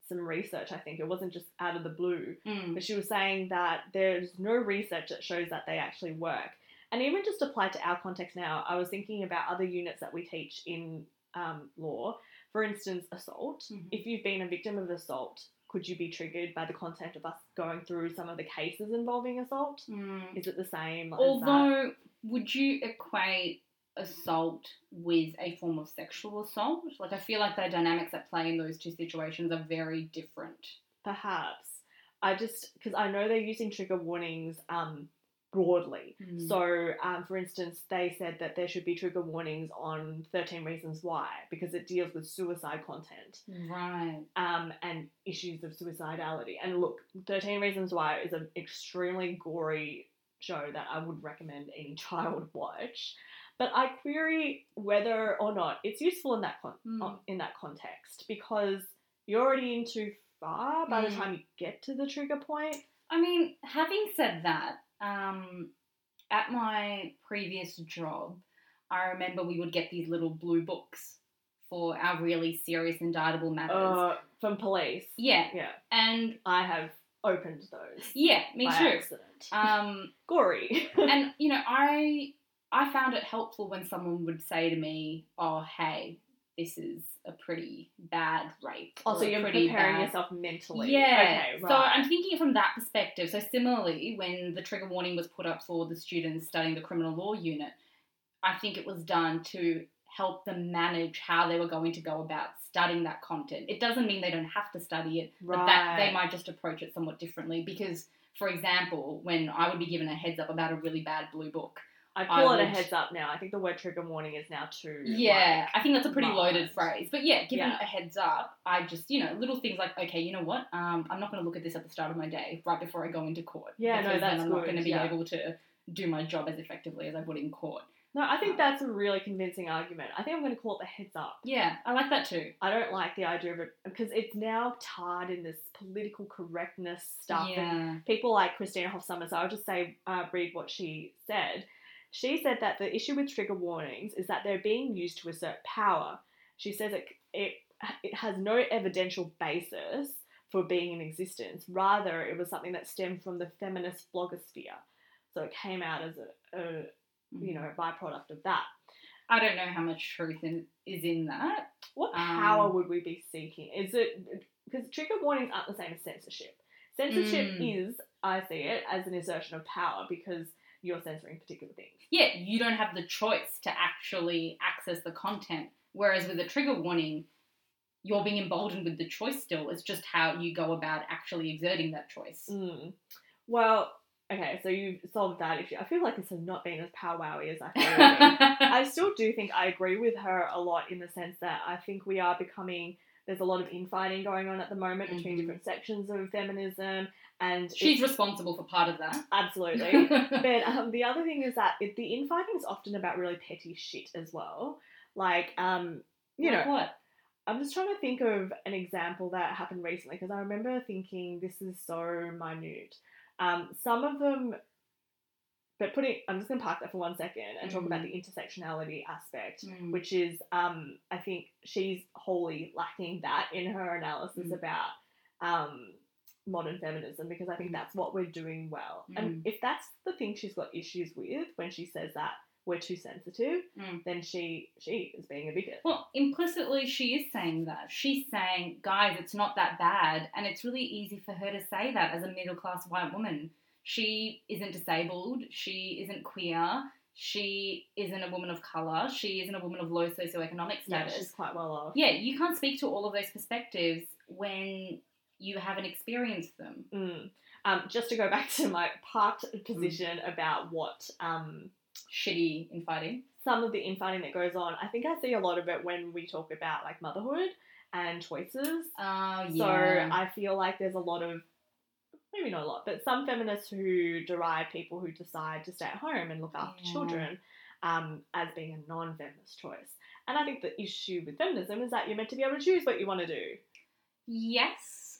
some 0.09 0.27
research. 0.27 0.73
I 0.73 0.79
think 0.79 1.01
it 1.01 1.07
wasn't 1.09 1.33
just 1.35 1.47
out 1.61 1.77
of 1.77 1.83
the 1.83 1.89
blue, 1.91 2.37
Mm. 2.47 2.73
but 2.75 2.83
she 2.83 2.95
was 2.95 3.07
saying 3.09 3.49
that 3.51 3.81
there's 3.93 4.31
no 4.39 4.53
research 4.55 5.09
that 5.11 5.23
shows 5.23 5.49
that 5.51 5.65
they 5.67 5.77
actually 5.79 6.13
work. 6.13 6.51
And 6.93 7.03
even 7.03 7.23
just 7.25 7.43
applied 7.43 7.73
to 7.73 7.81
our 7.81 7.99
context 8.01 8.37
now, 8.37 8.65
I 8.69 8.77
was 8.77 8.89
thinking 8.91 9.25
about 9.25 9.49
other 9.51 9.65
units 9.65 10.01
that 10.01 10.13
we 10.13 10.25
teach 10.27 10.63
in 10.67 11.07
um, 11.35 11.71
law. 11.79 12.19
For 12.53 12.63
instance, 12.63 13.07
assault. 13.13 13.65
Mhm. 13.73 13.87
If 13.91 14.07
you've 14.07 14.23
been 14.23 14.43
a 14.43 14.49
victim 14.49 14.77
of 14.79 14.91
assault, 14.91 15.43
could 15.69 15.89
you 15.89 15.97
be 15.97 16.11
triggered 16.11 16.53
by 16.55 16.67
the 16.67 16.75
content 16.75 17.17
of 17.17 17.25
us 17.25 17.39
going 17.57 17.81
through 17.87 18.15
some 18.15 18.29
of 18.29 18.37
the 18.37 18.45
cases 18.45 18.93
involving 18.93 19.41
assault? 19.41 19.83
Mm. 19.89 20.37
Is 20.37 20.47
it 20.47 20.57
the 20.59 20.67
same? 20.67 21.15
Although, 21.15 21.95
would 22.25 22.55
you 22.55 22.81
equate 22.83 23.63
assault 23.97 24.69
with 24.91 25.35
a 25.39 25.57
form 25.57 25.79
of 25.79 25.89
sexual 25.89 26.43
assault? 26.45 26.85
Like, 27.01 27.15
I 27.15 27.19
feel 27.19 27.41
like 27.41 27.57
the 27.57 27.69
dynamics 27.71 28.13
at 28.13 28.29
play 28.29 28.51
in 28.51 28.59
those 28.59 28.77
two 28.79 28.91
situations 28.91 29.51
are 29.51 29.65
very 29.67 30.03
different. 30.05 30.67
perhaps 31.05 31.81
I 32.23 32.37
just 32.37 32.73
because 32.75 32.95
I 32.95 33.11
know 33.11 33.27
they're 33.27 33.37
using 33.39 33.71
trigger 33.73 33.97
warnings 33.97 34.61
um, 34.69 35.09
broadly. 35.53 36.17
Mm. 36.21 36.49
So, 36.49 36.93
um, 37.03 37.25
for 37.29 37.37
instance, 37.37 37.81
they 37.91 38.15
said 38.19 38.39
that 38.41 38.57
there 38.57 38.67
should 38.67 38.85
be 38.85 38.95
trigger 38.95 39.21
warnings 39.23 39.71
on 39.79 40.25
13 40.33 40.65
Reasons 40.65 41.03
Why 41.03 41.29
because 41.51 41.75
it 41.75 41.87
deals 41.87 42.15
with 42.15 42.27
suicide 42.27 42.81
content 42.87 43.41
Right. 43.71 44.23
um, 44.37 44.73
and 44.83 45.09
issues 45.27 45.63
of 45.63 45.73
suicidality. 45.73 46.55
And 46.63 46.81
look, 46.81 47.01
13 47.27 47.61
Reasons 47.61 47.93
Why 47.93 48.21
is 48.21 48.33
an 48.33 48.49
extremely 48.57 49.39
gory 49.43 50.09
show 50.41 50.71
that 50.73 50.87
I 50.91 50.99
would 51.05 51.23
recommend 51.23 51.71
any 51.79 51.95
child 51.99 52.49
watch. 52.53 53.15
But 53.59 53.71
I 53.75 53.89
query 54.01 54.67
whether 54.75 55.37
or 55.41 55.55
not 55.55 55.79
it's 55.85 56.01
useful 56.01 56.35
in 56.35 56.41
that 56.41 56.61
con- 56.63 56.75
Mm. 56.87 57.03
uh, 57.03 57.17
in 57.27 57.39
that 57.39 57.55
context 57.61 58.25
because 58.27 58.81
you're 59.27 59.43
already 59.43 59.75
in 59.77 59.85
too 59.85 60.13
far 60.41 60.89
by 60.89 61.03
the 61.03 61.09
Mm. 61.09 61.17
time 61.17 61.33
you 61.35 61.41
get 61.59 61.83
to 61.83 61.95
the 61.95 62.07
trigger 62.09 62.39
point. 62.39 62.77
I 63.11 63.21
mean, 63.21 63.55
having 63.63 64.07
said 64.17 64.41
that, 64.45 64.79
um, 65.03 65.71
at 66.31 66.51
my 66.51 67.13
previous 67.27 67.77
job, 67.77 68.39
I 68.91 69.07
remember 69.11 69.43
we 69.43 69.59
would 69.61 69.73
get 69.73 69.91
these 69.91 70.09
little 70.09 70.31
blue 70.31 70.63
books 70.63 71.19
for 71.69 71.97
our 71.97 72.23
really 72.23 72.61
serious 72.65 73.01
indictable 73.01 73.53
matters. 73.53 73.97
Uh, 73.97 74.17
from 74.41 74.57
police. 74.57 75.07
yeah, 75.17 75.47
Yeah, 75.55 75.71
and 75.91 76.39
I 76.45 76.67
have 76.67 76.91
opened 77.25 77.63
those. 77.71 78.05
yeah, 78.15 78.43
me 78.57 78.67
by 78.67 78.79
too. 78.79 78.87
Accident. 78.99 79.49
Um, 79.53 80.13
Gory. 80.29 80.91
and 80.97 81.33
you 81.39 81.49
know, 81.49 81.61
I 81.67 82.33
I 82.73 82.93
found 82.93 83.15
it 83.15 83.23
helpful 83.23 83.69
when 83.69 83.87
someone 83.87 84.25
would 84.25 84.43
say 84.49 84.71
to 84.71 84.77
me, 84.77 85.27
"Oh, 85.39 85.65
hey, 85.77 86.19
this 86.59 86.79
is 86.79 87.03
a 87.27 87.33
pretty 87.33 87.91
bad 87.99 88.47
rape." 88.63 89.01
also, 89.07 89.25
you're 89.25 89.41
preparing 89.41 89.73
bad- 89.73 90.01
yourself 90.03 90.31
mentally. 90.31 90.93
Yeah. 90.93 90.99
Okay, 91.07 91.63
right. 91.63 91.71
So 91.71 91.75
I'm 91.75 92.09
thinking 92.09 92.39
from 92.39 92.55
that 92.55 92.73
perspective. 92.75 93.31
So 93.31 93.41
similarly, 93.41 94.15
when 94.17 94.55
the 94.55 94.63
trigger 94.63 94.89
warning 94.89 95.17
was 95.17 95.29
put 95.29 95.47
up 95.47 95.63
for 95.63 95.87
the 95.87 95.97
students 95.97 96.47
studying 96.49 96.75
the 96.75 96.81
criminal 96.81 97.15
law 97.15 97.35
unit, 97.35 97.73
I 98.43 98.59
think 98.59 98.77
it 98.77 98.87
was 98.87 99.03
done 99.05 99.43
to 99.45 99.85
help 100.07 100.45
them 100.45 100.71
manage 100.71 101.21
how 101.21 101.49
they 101.49 101.59
were 101.59 101.69
going 101.69 101.93
to 101.93 102.01
go 102.01 102.21
about 102.21 102.49
studying 102.69 103.05
that 103.05 103.23
content. 103.23 103.65
It 103.69 103.81
doesn't 103.81 104.07
mean 104.07 104.21
they 104.21 104.31
don't 104.31 104.45
have 104.45 104.71
to 104.73 104.81
study 104.81 105.21
it, 105.21 105.33
but 105.41 105.65
that 105.67 105.97
they 105.97 106.13
might 106.13 106.31
just 106.31 106.49
approach 106.49 106.83
it 106.83 106.93
somewhat 106.93 107.19
differently 107.19 107.63
because 107.65 108.07
for 108.39 108.49
example, 108.49 109.21
when 109.23 109.49
I 109.49 109.69
would 109.69 109.79
be 109.79 109.87
given 109.87 110.09
a 110.09 110.15
heads 110.15 110.41
up 110.41 110.51
about 110.51 110.73
a 110.73 110.77
really 110.77 111.03
bad 111.03 111.27
blue 111.33 111.51
book, 111.51 111.81
I 112.15 112.23
I 112.23 112.27
call 112.27 112.53
it 112.53 112.63
a 112.63 112.67
heads 112.67 112.93
up 112.93 113.13
now. 113.13 113.31
I 113.31 113.39
think 113.39 113.53
the 113.53 113.59
word 113.59 113.79
trigger 113.79 114.03
warning 114.03 114.35
is 114.35 114.51
now 114.51 114.69
too. 114.71 115.03
Yeah, 115.05 115.67
like, 115.67 115.69
I 115.75 115.83
think 115.83 115.95
that's 115.95 116.07
a 116.07 116.11
pretty 116.11 116.29
loaded 116.29 116.71
phrase. 116.73 117.09
But 117.11 117.25
yeah, 117.25 117.45
given 117.47 117.69
Yeah. 117.69 117.79
a 117.81 117.85
heads 117.85 118.17
up, 118.17 118.59
I 118.67 118.83
just, 118.83 119.11
you 119.11 119.25
know, 119.25 119.33
little 119.39 119.57
things 119.57 119.79
like, 119.79 119.99
okay, 119.99 120.21
you 120.21 120.33
know 120.33 120.43
what? 120.43 120.67
Um, 120.73 121.07
I'm 121.11 121.21
not 121.21 121.31
going 121.31 121.43
to 121.43 121.47
look 121.47 121.57
at 121.57 121.63
this 121.63 121.75
at 121.75 121.85
the 121.85 121.91
start 121.91 122.11
of 122.11 122.17
my 122.17 122.29
day, 122.29 122.63
right 122.67 122.79
before 122.79 123.05
I 123.07 123.09
go 123.09 123.25
into 123.25 123.43
court. 123.43 123.73
Yeah, 123.79 123.97
no, 123.97 124.09
because 124.09 124.21
that's 124.21 124.37
then 124.37 124.47
I'm 124.47 124.51
not 124.51 124.65
going 124.65 124.77
to 124.77 124.83
be 124.83 124.91
yeah. 124.91 125.05
able 125.05 125.25
to 125.27 125.57
do 125.93 126.07
my 126.07 126.25
job 126.25 126.49
as 126.49 126.59
effectively 126.59 127.09
as 127.09 127.15
I 127.15 127.21
would 127.21 127.37
in 127.39 127.51
court. 127.51 127.83
No, 128.15 128.21
I 128.21 128.37
think 128.37 128.59
that's 128.59 128.83
a 128.83 128.93
really 128.93 129.21
convincing 129.21 129.71
argument. 129.71 130.11
I 130.19 130.23
think 130.23 130.37
I'm 130.37 130.43
going 130.43 130.55
to 130.55 130.61
call 130.61 130.79
it 130.79 130.81
the 130.81 130.87
heads 130.87 131.17
up. 131.17 131.39
Yeah, 131.45 131.77
I 131.87 131.95
like 131.95 132.11
that 132.11 132.27
too. 132.27 132.53
I 132.61 132.71
don't 132.71 132.93
like 132.93 133.17
the 133.17 133.25
idea 133.25 133.55
of 133.55 133.61
it 133.61 133.71
because 133.85 134.11
it's 134.13 134.35
now 134.35 134.77
tarred 134.81 135.31
in 135.31 135.43
this 135.43 135.57
political 135.79 136.27
correctness 136.27 137.03
stuff. 137.23 137.49
And 137.57 137.57
yeah. 137.57 137.95
people 138.07 138.35
like 138.35 138.59
Christina 138.59 138.91
Hoff 138.91 139.07
Sommers, 139.07 139.33
I'll 139.33 139.49
just 139.49 139.65
say, 139.65 139.97
uh, 140.07 140.25
read 140.31 140.51
what 140.53 140.71
she 140.71 141.15
said. 141.27 141.65
She 142.13 142.41
said 142.43 142.59
that 142.61 142.79
the 142.79 142.95
issue 142.95 143.15
with 143.17 143.35
trigger 143.35 143.55
warnings 143.55 144.13
is 144.15 144.27
that 144.29 144.43
they're 144.45 144.59
being 144.61 144.95
used 144.97 145.19
to 145.23 145.31
assert 145.31 145.65
power. 145.65 146.19
She 146.59 146.73
says 146.73 146.93
it, 146.93 147.07
it, 147.33 147.55
it 148.05 148.15
has 148.15 148.37
no 148.39 148.63
evidential 148.71 149.33
basis 149.41 150.09
for 150.51 150.63
being 150.63 150.93
in 150.93 151.01
existence. 151.01 151.65
Rather, 151.69 152.23
it 152.23 152.39
was 152.39 152.51
something 152.51 152.73
that 152.73 152.87
stemmed 152.87 153.23
from 153.25 153.39
the 153.39 153.51
feminist 153.59 154.07
blogosphere. 154.15 154.79
So 155.33 155.43
it 155.43 155.55
came 155.61 155.83
out 155.83 156.03
as 156.03 156.15
a, 156.19 156.59
a 156.61 156.83
you 157.41 157.55
know, 157.55 157.63
a 157.63 157.81
byproduct 157.81 158.31
of 158.31 158.43
that. 158.45 158.65
I 159.31 159.41
don't 159.41 159.57
know 159.57 159.73
how 159.75 159.81
much 159.81 160.15
truth 160.15 160.45
in, 160.45 160.67
is 160.85 161.03
in 161.05 161.25
that. 161.27 161.71
What 161.95 162.13
Um, 162.15 162.21
power 162.21 162.71
would 162.71 162.89
we 162.91 163.01
be 163.01 163.25
seeking? 163.33 163.73
Is 163.75 163.95
it 163.95 164.45
because 164.71 164.87
trigger 164.91 165.15
warnings 165.23 165.51
aren't 165.55 165.69
the 165.69 165.83
same 165.83 165.95
as 165.95 166.03
censorship? 166.03 166.55
Censorship 166.99 167.53
Mm. 167.59 167.89
is, 167.89 168.01
I 168.23 168.43
see 168.47 168.65
it 168.65 168.85
as 168.93 169.07
an 169.07 169.15
assertion 169.15 169.57
of 169.57 169.65
power 169.65 170.05
because 170.11 170.47
you're 170.83 171.01
censoring 171.03 171.39
particular 171.39 171.73
things. 171.75 171.89
Yeah, 172.11 172.29
you 172.37 172.59
don't 172.59 172.75
have 172.75 172.95
the 172.95 173.07
choice 173.07 173.59
to 173.63 173.71
actually 173.71 174.59
access 174.61 175.03
the 175.05 175.13
content. 175.13 175.69
Whereas 175.93 176.27
with 176.27 176.39
a 176.41 176.45
trigger 176.45 176.75
warning, 176.75 177.25
you're 178.03 178.25
being 178.25 178.39
emboldened 178.43 178.85
with 178.85 178.99
the 178.99 179.07
choice 179.09 179.41
still. 179.43 179.71
It's 179.71 179.83
just 179.83 180.03
how 180.05 180.35
you 180.41 180.55
go 180.55 180.73
about 180.73 181.03
actually 181.09 181.51
exerting 181.51 181.93
that 181.93 182.09
choice. 182.09 182.43
Mm. 182.51 182.93
Well, 183.47 183.93
okay, 184.33 184.59
so 184.63 184.69
you've 184.71 185.01
solved 185.13 185.41
that 185.41 185.61
issue. 185.61 185.77
I 185.79 185.85
feel 185.85 186.03
like 186.03 186.17
this 186.17 186.31
has 186.31 186.41
not 186.41 186.65
been 186.65 186.81
as 186.81 186.91
powwowy 186.95 187.51
as 187.51 187.59
I 187.63 187.71
thought. 187.71 188.57
I 188.61 188.85
still 188.85 189.13
do 189.17 189.33
think 189.33 189.53
I 189.55 189.67
agree 189.67 189.99
with 189.99 190.17
her 190.17 190.49
a 190.53 190.61
lot 190.61 190.91
in 190.91 190.99
the 190.99 191.09
sense 191.09 191.37
that 191.41 191.61
I 191.67 191.77
think 191.77 192.07
we 192.07 192.19
are 192.19 192.37
becoming. 192.37 192.97
There's 193.27 193.41
a 193.41 193.45
lot 193.45 193.61
of 193.61 193.69
infighting 193.69 194.25
going 194.25 194.49
on 194.49 194.61
at 194.61 194.69
the 194.69 194.75
moment 194.75 195.11
between 195.11 195.37
Mhm. 195.37 195.41
different 195.43 195.65
sections 195.65 196.11
of 196.11 196.29
feminism, 196.31 197.07
and 197.43 197.71
She's 197.77 198.01
responsible 198.01 198.57
for 198.57 198.63
part 198.65 198.89
of 198.89 198.99
that. 198.99 199.23
absolutely. 199.33 200.07
but 200.31 200.63
um, 200.65 200.91
the 200.93 201.05
other 201.05 201.23
thing 201.25 201.43
is 201.43 201.55
that 201.57 201.73
it, 201.81 201.97
the 201.97 202.15
infighting 202.15 202.55
is 202.57 202.65
often 202.65 202.95
about 202.95 203.19
really 203.19 203.37
petty 203.47 203.75
shit 203.77 204.09
as 204.15 204.33
well. 204.33 204.79
Like, 205.15 205.53
um, 205.59 206.03
you 206.39 206.51
Like 206.53 206.65
know, 206.67 206.73
what? 206.73 206.97
I'm 207.47 207.59
just 207.59 207.75
trying 207.75 207.89
to 207.93 208.01
think 208.01 208.21
of 208.21 208.53
an 208.65 208.73
example 208.73 209.31
that 209.31 209.55
happened 209.55 209.83
recently 209.83 210.17
because 210.17 210.31
I 210.31 210.39
remember 210.39 210.81
thinking 210.87 211.41
this 211.41 211.61
is 211.61 211.77
so 211.87 212.31
minute. 212.39 212.95
Um, 213.41 213.71
some 213.83 214.05
of 214.05 214.21
them, 214.21 214.55
but 215.81 215.95
putting, 215.95 216.17
I'm 216.29 216.39
just 216.39 216.49
going 216.49 216.61
to 216.61 216.65
park 216.65 216.79
that 216.81 216.93
for 216.93 216.99
one 216.99 217.17
second 217.17 217.43
and 217.61 217.69
talk 217.71 217.85
about 217.85 218.03
the 218.03 218.09
intersectionality 218.13 219.03
aspect, 219.09 219.65
Mm. 219.67 219.91
which 219.91 220.13
is, 220.13 220.41
um, 220.53 220.99
I 221.11 221.19
think 221.19 221.47
she's 221.65 222.03
wholly 222.15 222.73
lacking 222.77 223.23
that 223.23 223.49
in 223.53 223.73
her 223.73 223.97
analysis 223.97 224.47
Mm. 224.47 224.55
about 224.59 224.91
um, 225.41 225.89
modern 226.47 226.79
feminism 226.79 227.29
because 227.29 227.49
I 227.49 227.57
think 227.57 227.73
that's 227.73 227.95
what 227.95 228.15
we're 228.15 228.27
doing 228.27 228.69
well. 228.71 229.05
And 229.17 229.37
Mm. 229.37 229.43
if 229.47 229.61
that's 229.61 229.87
the 230.05 230.13
thing 230.15 230.35
she's 230.35 230.55
got 230.55 230.75
issues 230.75 231.15
with 231.17 231.47
when 231.57 231.71
she 231.71 231.87
says 231.87 232.15
that 232.15 232.33
we're 232.65 232.79
too 232.79 232.97
sensitive, 232.97 233.63
Mm. 233.77 234.05
then 234.05 234.23
she 234.23 234.71
she 234.79 235.13
is 235.19 235.27
being 235.27 235.49
a 235.49 235.53
bigot. 235.53 235.81
Well, 235.85 236.09
implicitly, 236.15 236.87
she 236.87 237.15
is 237.17 237.33
saying 237.33 237.65
that. 237.67 237.91
She's 237.91 238.29
saying, 238.31 238.79
guys, 238.83 239.17
it's 239.19 239.35
not 239.35 239.57
that 239.57 239.79
bad. 239.79 240.31
And 240.37 240.47
it's 240.47 240.65
really 240.65 240.83
easy 240.83 241.19
for 241.21 241.33
her 241.33 241.51
to 241.51 241.61
say 241.67 241.93
that 241.93 242.15
as 242.15 242.23
a 242.23 242.29
middle 242.33 242.55
class 242.57 242.87
white 242.89 243.13
woman. 243.13 243.51
She 243.85 244.43
isn't 244.49 244.73
disabled. 244.73 245.43
She 245.51 246.01
isn't 246.03 246.23
queer. 246.25 246.85
she 247.15 247.89
isn't 247.95 248.23
a 248.23 248.31
woman 248.31 248.49
of 248.49 248.63
color, 248.63 249.07
she 249.11 249.43
isn't 249.43 249.55
a 249.55 249.59
woman 249.59 249.79
of 249.81 249.93
low 249.93 250.09
socioeconomic 250.09 250.83
status. 250.83 251.13
Yeah, 251.13 251.19
she's 251.19 251.31
quite 251.31 251.55
well 251.55 251.71
off. 251.71 251.93
Yeah, 251.95 252.09
you 252.13 252.39
can't 252.39 252.57
speak 252.57 252.81
to 252.81 252.87
all 252.89 253.05
of 253.05 253.13
those 253.13 253.29
perspectives 253.31 254.07
when 254.29 254.99
you 255.43 255.59
haven't 255.59 255.85
experienced 255.85 256.57
them. 256.59 256.85
Mm. 256.95 257.31
Um, 257.65 257.83
just 257.89 258.09
to 258.11 258.17
go 258.17 258.29
back 258.37 258.51
to 258.57 258.69
my 258.69 258.89
parked 259.13 259.45
position 259.65 260.19
about 260.21 260.73
what 260.73 261.09
um, 261.21 261.71
Shitty 262.11 262.71
infighting. 262.73 263.23
some 263.45 263.63
of 263.65 263.73
the 263.73 263.79
infighting 263.79 264.23
that 264.23 264.33
goes 264.35 264.55
on, 264.57 264.75
I 264.83 264.87
think 264.89 265.05
I 265.07 265.21
see 265.21 265.35
a 265.35 265.41
lot 265.41 265.59
of 265.59 265.69
it 265.69 265.85
when 265.85 266.13
we 266.13 266.27
talk 266.27 266.53
about 266.53 266.85
like 266.85 267.01
motherhood 267.03 267.51
and 267.93 268.23
choices. 268.23 268.87
So 268.97 269.55
yeah. 269.55 270.09
I 270.13 270.31
feel 270.35 270.57
like 270.57 270.79
there's 270.79 270.95
a 270.95 270.99
lot 271.01 271.23
of, 271.23 271.41
maybe 272.33 272.51
not 272.51 272.63
a 272.63 272.67
lot, 272.67 272.85
but 272.87 273.05
some 273.05 273.27
feminists 273.27 273.69
who 273.71 274.25
deride 274.25 274.67
people 274.73 275.01
who 275.01 275.13
decide 275.13 275.65
to 275.67 275.73
stay 275.73 275.87
at 275.87 275.97
home 275.97 276.31
and 276.31 276.41
look 276.41 276.55
after 276.55 276.81
Yeah. 276.85 276.93
children 276.93 277.39
um, 277.83 278.21
as 278.33 278.49
being 278.55 278.75
a 278.75 278.89
non 278.89 279.17
feminist 279.17 279.59
choice. 279.59 279.91
And 280.29 280.39
I 280.39 280.45
think 280.45 280.63
the 280.63 280.81
issue 280.81 281.23
with 281.27 281.37
feminism 281.37 281.83
is 281.83 281.91
that 281.91 282.07
you're 282.09 282.17
meant 282.17 282.29
to 282.31 282.37
be 282.37 282.43
able 282.43 282.57
to 282.59 282.65
choose 282.65 282.85
what 282.85 282.99
you 283.01 283.07
want 283.07 283.21
to 283.21 283.27
do. 283.27 283.43
Yes, 284.27 285.12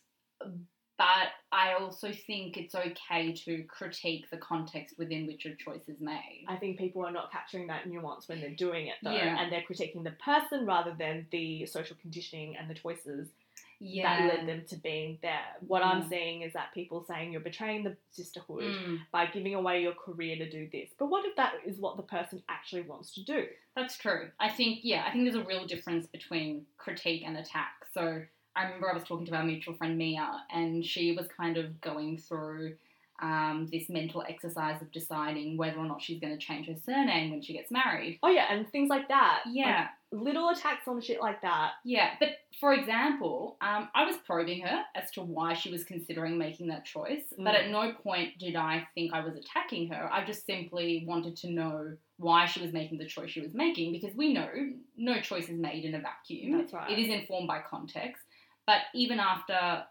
but 0.99 1.29
I 1.51 1.73
also 1.75 2.13
think 2.13 2.57
it's 2.57 2.75
okay 2.75 3.33
to 3.45 3.65
critique 3.65 4.27
the 4.31 4.37
context 4.37 4.95
within 4.99 5.27
which 5.27 5.47
a 5.47 5.55
choice 5.57 5.89
is 5.89 6.01
made. 6.01 6.45
I 6.49 6.57
think 6.57 6.79
people 6.79 7.05
are 7.05 7.11
not 7.11 7.33
capturing 7.33 7.67
that 7.69 7.89
nuance 7.89 8.29
when 8.29 8.41
they're 8.41 8.51
doing 8.51 8.87
it 8.87 8.95
though, 9.03 9.11
Yeah. 9.11 9.41
and 9.41 9.51
they're 9.51 9.63
critiquing 9.69 10.05
the 10.05 10.13
person 10.25 10.65
rather 10.67 10.95
than 10.97 11.27
the 11.31 11.67
social 11.67 11.97
conditioning 12.01 12.57
and 12.57 12.69
the 12.71 12.75
choices 12.75 13.29
yeah. 13.81 14.29
that 14.29 14.37
led 14.39 14.47
them 14.49 14.65
to 14.69 14.77
being 14.77 15.19
there. 15.23 15.57
What 15.67 15.83
I'm 15.83 16.03
Mm. 16.05 16.09
seeing 16.09 16.43
is 16.43 16.53
that 16.53 16.73
people 16.73 17.03
saying 17.05 17.33
you're 17.33 17.41
betraying 17.41 17.83
the 17.83 17.97
sisterhood 18.13 18.63
Mm, 18.63 19.01
by 19.11 19.27
giving 19.27 19.55
away 19.55 19.83
your 19.83 19.95
career 19.95 20.37
to 20.37 20.49
do 20.49 20.69
this. 20.71 20.91
But 20.99 21.07
what 21.07 21.25
if 21.27 21.35
that 21.35 21.55
is 21.67 21.79
what 21.79 21.97
the 21.97 22.05
person 22.05 22.45
actually 22.49 22.83
wants 22.83 23.13
to 23.15 23.25
do? 23.25 23.49
that's 23.75 23.97
true. 23.97 24.31
I 24.39 24.51
think, 24.51 24.81
yeah, 24.85 25.05
I 25.07 25.11
think 25.13 25.25
there's 25.25 25.35
a 25.43 25.49
real 25.49 25.67
difference 25.67 26.07
between 26.07 26.67
critique 26.77 27.23
and 27.27 27.37
attack. 27.39 27.87
So 27.93 28.23
I 28.57 28.65
remember 28.65 28.91
I 28.91 28.95
was 28.95 29.05
talking 29.05 29.27
to 29.27 29.35
our 29.35 29.45
mutual 29.45 29.75
friend 29.75 29.97
Mia, 29.97 30.43
and 30.53 30.85
she 30.85 31.15
was 31.17 31.27
kind 31.37 31.57
of 31.57 31.81
going 31.81 32.19
through 32.19 32.75
um, 33.21 33.69
this 33.71 33.89
mental 33.89 34.25
exercise 34.29 34.83
of 34.83 34.91
deciding 34.91 35.57
whether 35.57 35.79
or 35.79 35.87
not 35.87 36.03
she's 36.03 36.19
going 36.19 36.37
to 36.37 36.45
change 36.45 36.67
her 36.67 36.75
surname 36.85 37.31
when 37.31 37.41
she 37.41 37.53
gets 37.53 37.71
married. 37.71 38.19
Oh 38.23 38.29
yeah, 38.29 38.47
and 38.51 38.69
things 38.73 38.89
like 38.91 39.07
that. 39.09 39.43
Yeah. 39.47 39.87
Like, 40.11 40.25
little 40.25 40.51
attacks 40.51 40.87
on 40.89 41.01
shit 41.01 41.21
like 41.21 41.41
that. 41.43 41.71
Yeah, 41.85 42.11
but 42.19 42.31
for 42.61 42.75
example, 42.75 43.57
um, 43.63 43.89
I 43.95 44.05
was 44.05 44.17
probing 44.27 44.61
her 44.63 44.83
as 44.97 45.11
to 45.13 45.23
why 45.23 45.55
she 45.55 45.71
was 45.71 45.85
considering 45.85 46.37
making 46.37 46.67
that 46.69 46.85
choice, 46.85 47.23
but 47.39 47.55
Mm. 47.55 47.65
at 47.65 47.71
no 47.71 47.93
point 47.95 48.39
did 48.39 48.57
I 48.57 48.87
think 48.95 49.15
I 49.15 49.21
was 49.21 49.37
attacking 49.37 49.89
her. 49.89 50.13
I 50.13 50.25
just 50.25 50.45
simply 50.45 51.05
wanted 51.07 51.37
to 51.37 51.51
know 51.51 51.97
why 52.19 52.47
she 52.47 52.61
was 52.61 52.73
making 52.73 52.99
the 52.99 53.07
choice 53.07 53.31
she 53.31 53.41
was 53.41 53.55
making 53.55 53.93
because 53.93 54.15
we 54.17 54.33
know 54.35 54.49
no 54.97 55.21
choice 55.21 55.49
is 55.49 55.59
made 55.59 55.85
in 55.85 55.95
a 55.95 56.01
vacuum. 56.01 56.59
That's 56.59 56.73
right. 56.73 56.91
It 56.91 56.99
is 56.99 57.09
informed 57.09 57.49
by 57.49 57.61
context, 57.61 58.23
but 58.73 58.85
even 58.95 59.21
after, 59.21 59.85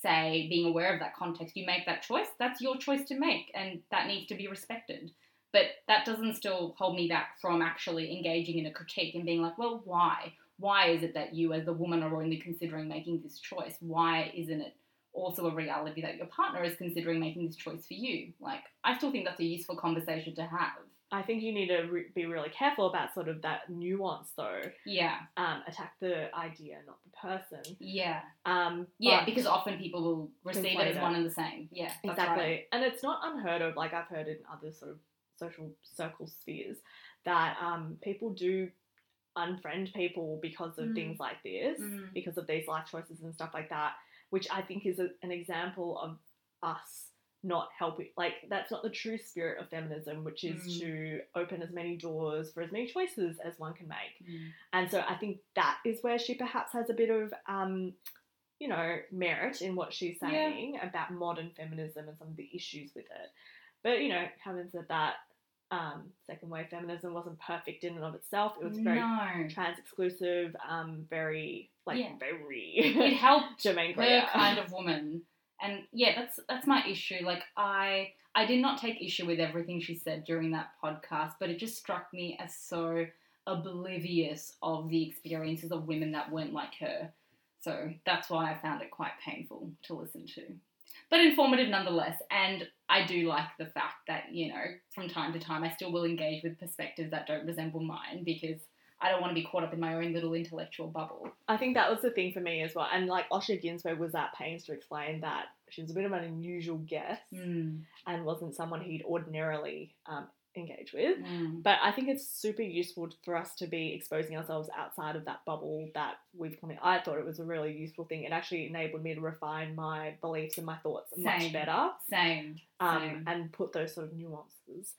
say, 0.00 0.46
being 0.48 0.68
aware 0.68 0.94
of 0.94 1.00
that 1.00 1.16
context, 1.16 1.56
you 1.56 1.66
make 1.66 1.84
that 1.86 2.02
choice, 2.02 2.28
that's 2.38 2.60
your 2.60 2.76
choice 2.76 3.04
to 3.06 3.18
make, 3.18 3.50
and 3.52 3.80
that 3.90 4.06
needs 4.06 4.28
to 4.28 4.36
be 4.36 4.46
respected. 4.46 5.10
But 5.52 5.62
that 5.88 6.06
doesn't 6.06 6.36
still 6.36 6.76
hold 6.78 6.94
me 6.94 7.08
back 7.08 7.40
from 7.40 7.62
actually 7.62 8.16
engaging 8.16 8.58
in 8.58 8.66
a 8.66 8.70
critique 8.70 9.16
and 9.16 9.24
being 9.24 9.42
like, 9.42 9.58
well, 9.58 9.82
why? 9.84 10.34
Why 10.60 10.90
is 10.90 11.02
it 11.02 11.14
that 11.14 11.34
you, 11.34 11.52
as 11.52 11.64
the 11.64 11.72
woman, 11.72 12.04
are 12.04 12.22
only 12.22 12.36
considering 12.36 12.86
making 12.86 13.22
this 13.22 13.40
choice? 13.40 13.74
Why 13.80 14.30
isn't 14.36 14.60
it 14.60 14.76
also 15.12 15.48
a 15.48 15.54
reality 15.54 16.00
that 16.02 16.16
your 16.16 16.26
partner 16.26 16.62
is 16.62 16.76
considering 16.76 17.18
making 17.18 17.44
this 17.44 17.56
choice 17.56 17.88
for 17.88 17.94
you? 17.94 18.34
Like, 18.38 18.62
I 18.84 18.96
still 18.98 19.10
think 19.10 19.24
that's 19.24 19.40
a 19.40 19.44
useful 19.44 19.74
conversation 19.74 20.36
to 20.36 20.42
have. 20.42 20.78
I 21.10 21.22
think 21.22 21.42
you 21.42 21.52
need 21.54 21.68
to 21.68 21.82
re- 21.84 22.10
be 22.14 22.26
really 22.26 22.50
careful 22.50 22.88
about 22.90 23.14
sort 23.14 23.28
of 23.28 23.40
that 23.42 23.70
nuance 23.70 24.30
though. 24.36 24.60
Yeah, 24.84 25.16
Um, 25.38 25.62
attack 25.66 25.94
the 26.00 26.34
idea, 26.36 26.80
not 26.86 26.98
the 27.04 27.10
person. 27.28 27.76
yeah, 27.80 28.20
Um, 28.44 28.86
yeah. 28.98 29.24
Because 29.24 29.46
often 29.46 29.78
people 29.78 30.02
will 30.02 30.30
receive 30.44 30.78
it 30.78 30.86
as 30.96 31.00
one 31.00 31.14
and 31.14 31.24
the 31.24 31.30
same. 31.30 31.68
Yeah, 31.72 31.92
Exactly. 32.04 32.42
right. 32.44 32.68
And 32.72 32.84
it's 32.84 33.02
not 33.02 33.20
unheard 33.24 33.62
of, 33.62 33.74
like 33.76 33.94
I've 33.94 34.06
heard 34.08 34.28
in 34.28 34.38
other 34.52 34.70
sort 34.70 34.90
of 34.90 34.98
social 35.36 35.70
circle 35.82 36.26
spheres, 36.26 36.76
that 37.24 37.56
um, 37.62 37.96
people 38.02 38.30
do 38.30 38.70
unfriend 39.36 39.94
people 39.94 40.38
because 40.42 40.78
of 40.78 40.88
Mm. 40.88 40.94
things 40.94 41.20
like 41.20 41.42
this, 41.42 41.80
Mm. 41.80 42.12
because 42.12 42.36
of 42.36 42.46
these 42.46 42.66
life 42.68 42.86
choices 42.90 43.22
and 43.22 43.32
stuff 43.34 43.54
like 43.54 43.68
that, 43.70 43.94
which 44.30 44.46
I 44.50 44.62
think 44.62 44.84
is 44.84 44.98
a, 44.98 45.08
an 45.22 45.30
example 45.30 45.98
of 45.98 46.18
us 46.62 47.12
not 47.44 47.68
helping. 47.78 48.08
Like, 48.16 48.34
that's 48.50 48.70
not 48.70 48.82
the 48.82 48.90
true 48.90 49.16
spirit 49.18 49.60
of 49.60 49.68
feminism, 49.70 50.24
which 50.24 50.42
is 50.44 50.60
Mm. 50.66 50.80
to 50.80 51.20
open 51.36 51.62
as 51.62 51.70
many 51.70 51.96
doors 51.96 52.52
for 52.52 52.62
as 52.62 52.72
many 52.72 52.86
choices 52.86 53.38
as 53.38 53.58
one 53.58 53.74
can 53.74 53.86
make. 53.88 54.28
Mm. 54.28 54.52
And 54.72 54.90
so 54.90 55.04
I 55.08 55.14
think 55.16 55.38
that 55.54 55.78
is 55.84 56.02
where 56.02 56.18
she 56.18 56.34
perhaps 56.34 56.72
has 56.72 56.90
a 56.90 56.94
bit 56.94 57.10
of, 57.10 57.32
um, 57.46 57.94
you 58.58 58.66
know, 58.66 58.98
merit 59.12 59.62
in 59.62 59.76
what 59.76 59.92
she's 59.92 60.18
Yeah. 60.20 60.28
saying 60.30 60.80
about 60.82 61.12
modern 61.12 61.50
feminism 61.50 62.08
and 62.08 62.18
some 62.18 62.28
of 62.28 62.36
the 62.36 62.50
issues 62.52 62.92
with 62.94 63.06
it. 63.06 63.30
But, 63.84 64.02
you 64.02 64.08
know, 64.08 64.26
having 64.42 64.68
said 64.70 64.88
that, 64.88 65.16
um, 65.70 66.12
second 66.26 66.48
wave 66.48 66.68
feminism 66.70 67.12
wasn't 67.14 67.38
perfect 67.40 67.84
in 67.84 67.94
and 67.94 68.04
of 68.04 68.14
itself. 68.14 68.56
It 68.60 68.64
was 68.64 68.78
very 68.78 68.98
no. 69.00 69.46
trans 69.48 69.78
exclusive, 69.78 70.56
um, 70.66 71.06
very, 71.08 71.70
like, 71.86 71.98
Yeah. 71.98 72.16
very 72.18 72.72
It 72.78 73.12
helped 73.14 73.58
Jermaine 73.62 73.94
her 73.94 74.26
kind 74.26 74.58
of 74.58 74.72
woman. 74.72 75.24
And 75.60 75.82
yeah, 75.92 76.20
that's 76.20 76.40
that's 76.48 76.66
my 76.66 76.84
issue. 76.86 77.24
Like 77.24 77.42
I 77.56 78.12
I 78.34 78.46
did 78.46 78.60
not 78.60 78.80
take 78.80 79.02
issue 79.02 79.26
with 79.26 79.40
everything 79.40 79.80
she 79.80 79.96
said 79.96 80.24
during 80.24 80.52
that 80.52 80.70
podcast, 80.82 81.34
but 81.40 81.50
it 81.50 81.58
just 81.58 81.76
struck 81.76 82.12
me 82.12 82.38
as 82.40 82.54
so 82.54 83.06
oblivious 83.46 84.52
of 84.62 84.88
the 84.88 85.08
experiences 85.08 85.72
of 85.72 85.88
women 85.88 86.12
that 86.12 86.30
weren't 86.30 86.52
like 86.52 86.74
her. 86.80 87.12
So 87.60 87.90
that's 88.06 88.30
why 88.30 88.52
I 88.52 88.58
found 88.58 88.82
it 88.82 88.90
quite 88.90 89.12
painful 89.24 89.72
to 89.84 89.94
listen 89.94 90.26
to. 90.34 90.42
But 91.10 91.20
informative 91.20 91.68
nonetheless, 91.68 92.20
and 92.30 92.68
I 92.88 93.06
do 93.06 93.26
like 93.26 93.48
the 93.58 93.66
fact 93.66 94.06
that, 94.06 94.32
you 94.32 94.48
know, 94.48 94.64
from 94.94 95.08
time 95.08 95.32
to 95.32 95.38
time 95.38 95.64
I 95.64 95.70
still 95.70 95.90
will 95.90 96.04
engage 96.04 96.42
with 96.42 96.60
perspectives 96.60 97.10
that 97.10 97.26
don't 97.26 97.46
resemble 97.46 97.80
mine 97.80 98.22
because 98.24 98.60
I 99.00 99.10
don't 99.10 99.20
want 99.20 99.30
to 99.30 99.34
be 99.40 99.44
caught 99.46 99.62
up 99.62 99.72
in 99.72 99.80
my 99.80 99.94
own 99.94 100.12
little 100.12 100.34
intellectual 100.34 100.88
bubble. 100.88 101.28
I 101.46 101.56
think 101.56 101.74
that 101.74 101.90
was 101.90 102.00
the 102.02 102.10
thing 102.10 102.32
for 102.32 102.40
me 102.40 102.62
as 102.62 102.74
well. 102.74 102.88
And, 102.92 103.06
like, 103.06 103.28
Osha 103.30 103.60
Ginsberg 103.60 103.98
was 103.98 104.14
at 104.14 104.34
pains 104.34 104.64
to 104.64 104.72
explain 104.72 105.20
that 105.20 105.46
she 105.70 105.82
was 105.82 105.90
a 105.90 105.94
bit 105.94 106.04
of 106.04 106.12
an 106.12 106.24
unusual 106.24 106.78
guest 106.78 107.22
Mm. 107.32 107.82
and 108.06 108.24
wasn't 108.24 108.56
someone 108.56 108.80
he'd 108.80 109.04
ordinarily 109.04 109.94
um, 110.06 110.26
engage 110.56 110.92
with. 110.92 111.18
Mm. 111.18 111.62
But 111.62 111.78
I 111.82 111.92
think 111.92 112.08
it's 112.08 112.26
super 112.26 112.62
useful 112.62 113.10
for 113.24 113.36
us 113.36 113.54
to 113.56 113.68
be 113.68 113.92
exposing 113.94 114.36
ourselves 114.36 114.68
outside 114.76 115.14
of 115.14 115.24
that 115.26 115.44
bubble 115.46 115.88
that 115.94 116.14
we've 116.36 116.60
come 116.60 116.72
in. 116.72 116.78
I 116.82 116.98
thought 116.98 117.18
it 117.18 117.24
was 117.24 117.38
a 117.38 117.44
really 117.44 117.72
useful 117.76 118.04
thing. 118.06 118.24
It 118.24 118.32
actually 118.32 118.66
enabled 118.66 119.04
me 119.04 119.14
to 119.14 119.20
refine 119.20 119.76
my 119.76 120.14
beliefs 120.20 120.56
and 120.58 120.66
my 120.66 120.76
thoughts 120.78 121.12
much 121.16 121.52
better 121.52 121.90
Same. 122.10 122.56
um, 122.80 123.00
Same. 123.00 123.24
and 123.28 123.52
put 123.52 123.72
those 123.72 123.94
sort 123.94 124.08
of 124.08 124.14
nuances. 124.14 124.94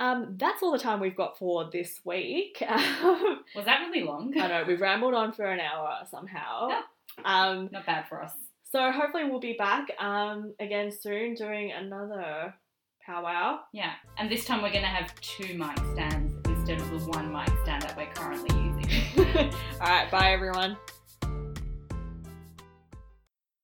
Um, 0.00 0.34
that's 0.38 0.62
all 0.62 0.72
the 0.72 0.78
time 0.78 0.98
we've 0.98 1.14
got 1.16 1.38
for 1.38 1.68
this 1.70 2.00
week. 2.04 2.62
I 2.66 3.36
Was 3.54 3.66
that 3.66 3.80
really 3.88 4.02
long? 4.04 4.32
I 4.40 4.48
know 4.48 4.64
we've 4.66 4.80
rambled 4.80 5.14
on 5.14 5.32
for 5.32 5.44
an 5.44 5.60
hour 5.60 5.98
somehow. 6.10 6.68
Yeah. 6.68 6.80
Um, 7.24 7.68
Not 7.70 7.84
bad 7.86 8.08
for 8.08 8.22
us. 8.22 8.32
so 8.64 8.90
hopefully 8.90 9.24
we'll 9.24 9.40
be 9.40 9.52
back 9.58 9.88
um, 9.98 10.54
again 10.58 10.90
soon 10.90 11.34
doing 11.34 11.70
another 11.72 12.54
powwow. 13.04 13.60
Yeah. 13.74 13.92
And 14.18 14.30
this 14.30 14.44
time 14.46 14.62
we're 14.62 14.70
going 14.72 14.82
to 14.82 14.88
have 14.88 15.14
two 15.20 15.56
mic 15.58 15.76
stands 15.92 16.32
instead 16.48 16.80
of 16.80 16.90
the 16.90 17.10
one 17.10 17.30
mic 17.30 17.50
stand 17.62 17.82
that 17.82 17.96
we're 17.96 18.10
currently 18.14 18.56
using. 18.58 19.26
all 19.80 19.86
right, 19.86 20.10
bye 20.10 20.32
everyone. 20.32 20.76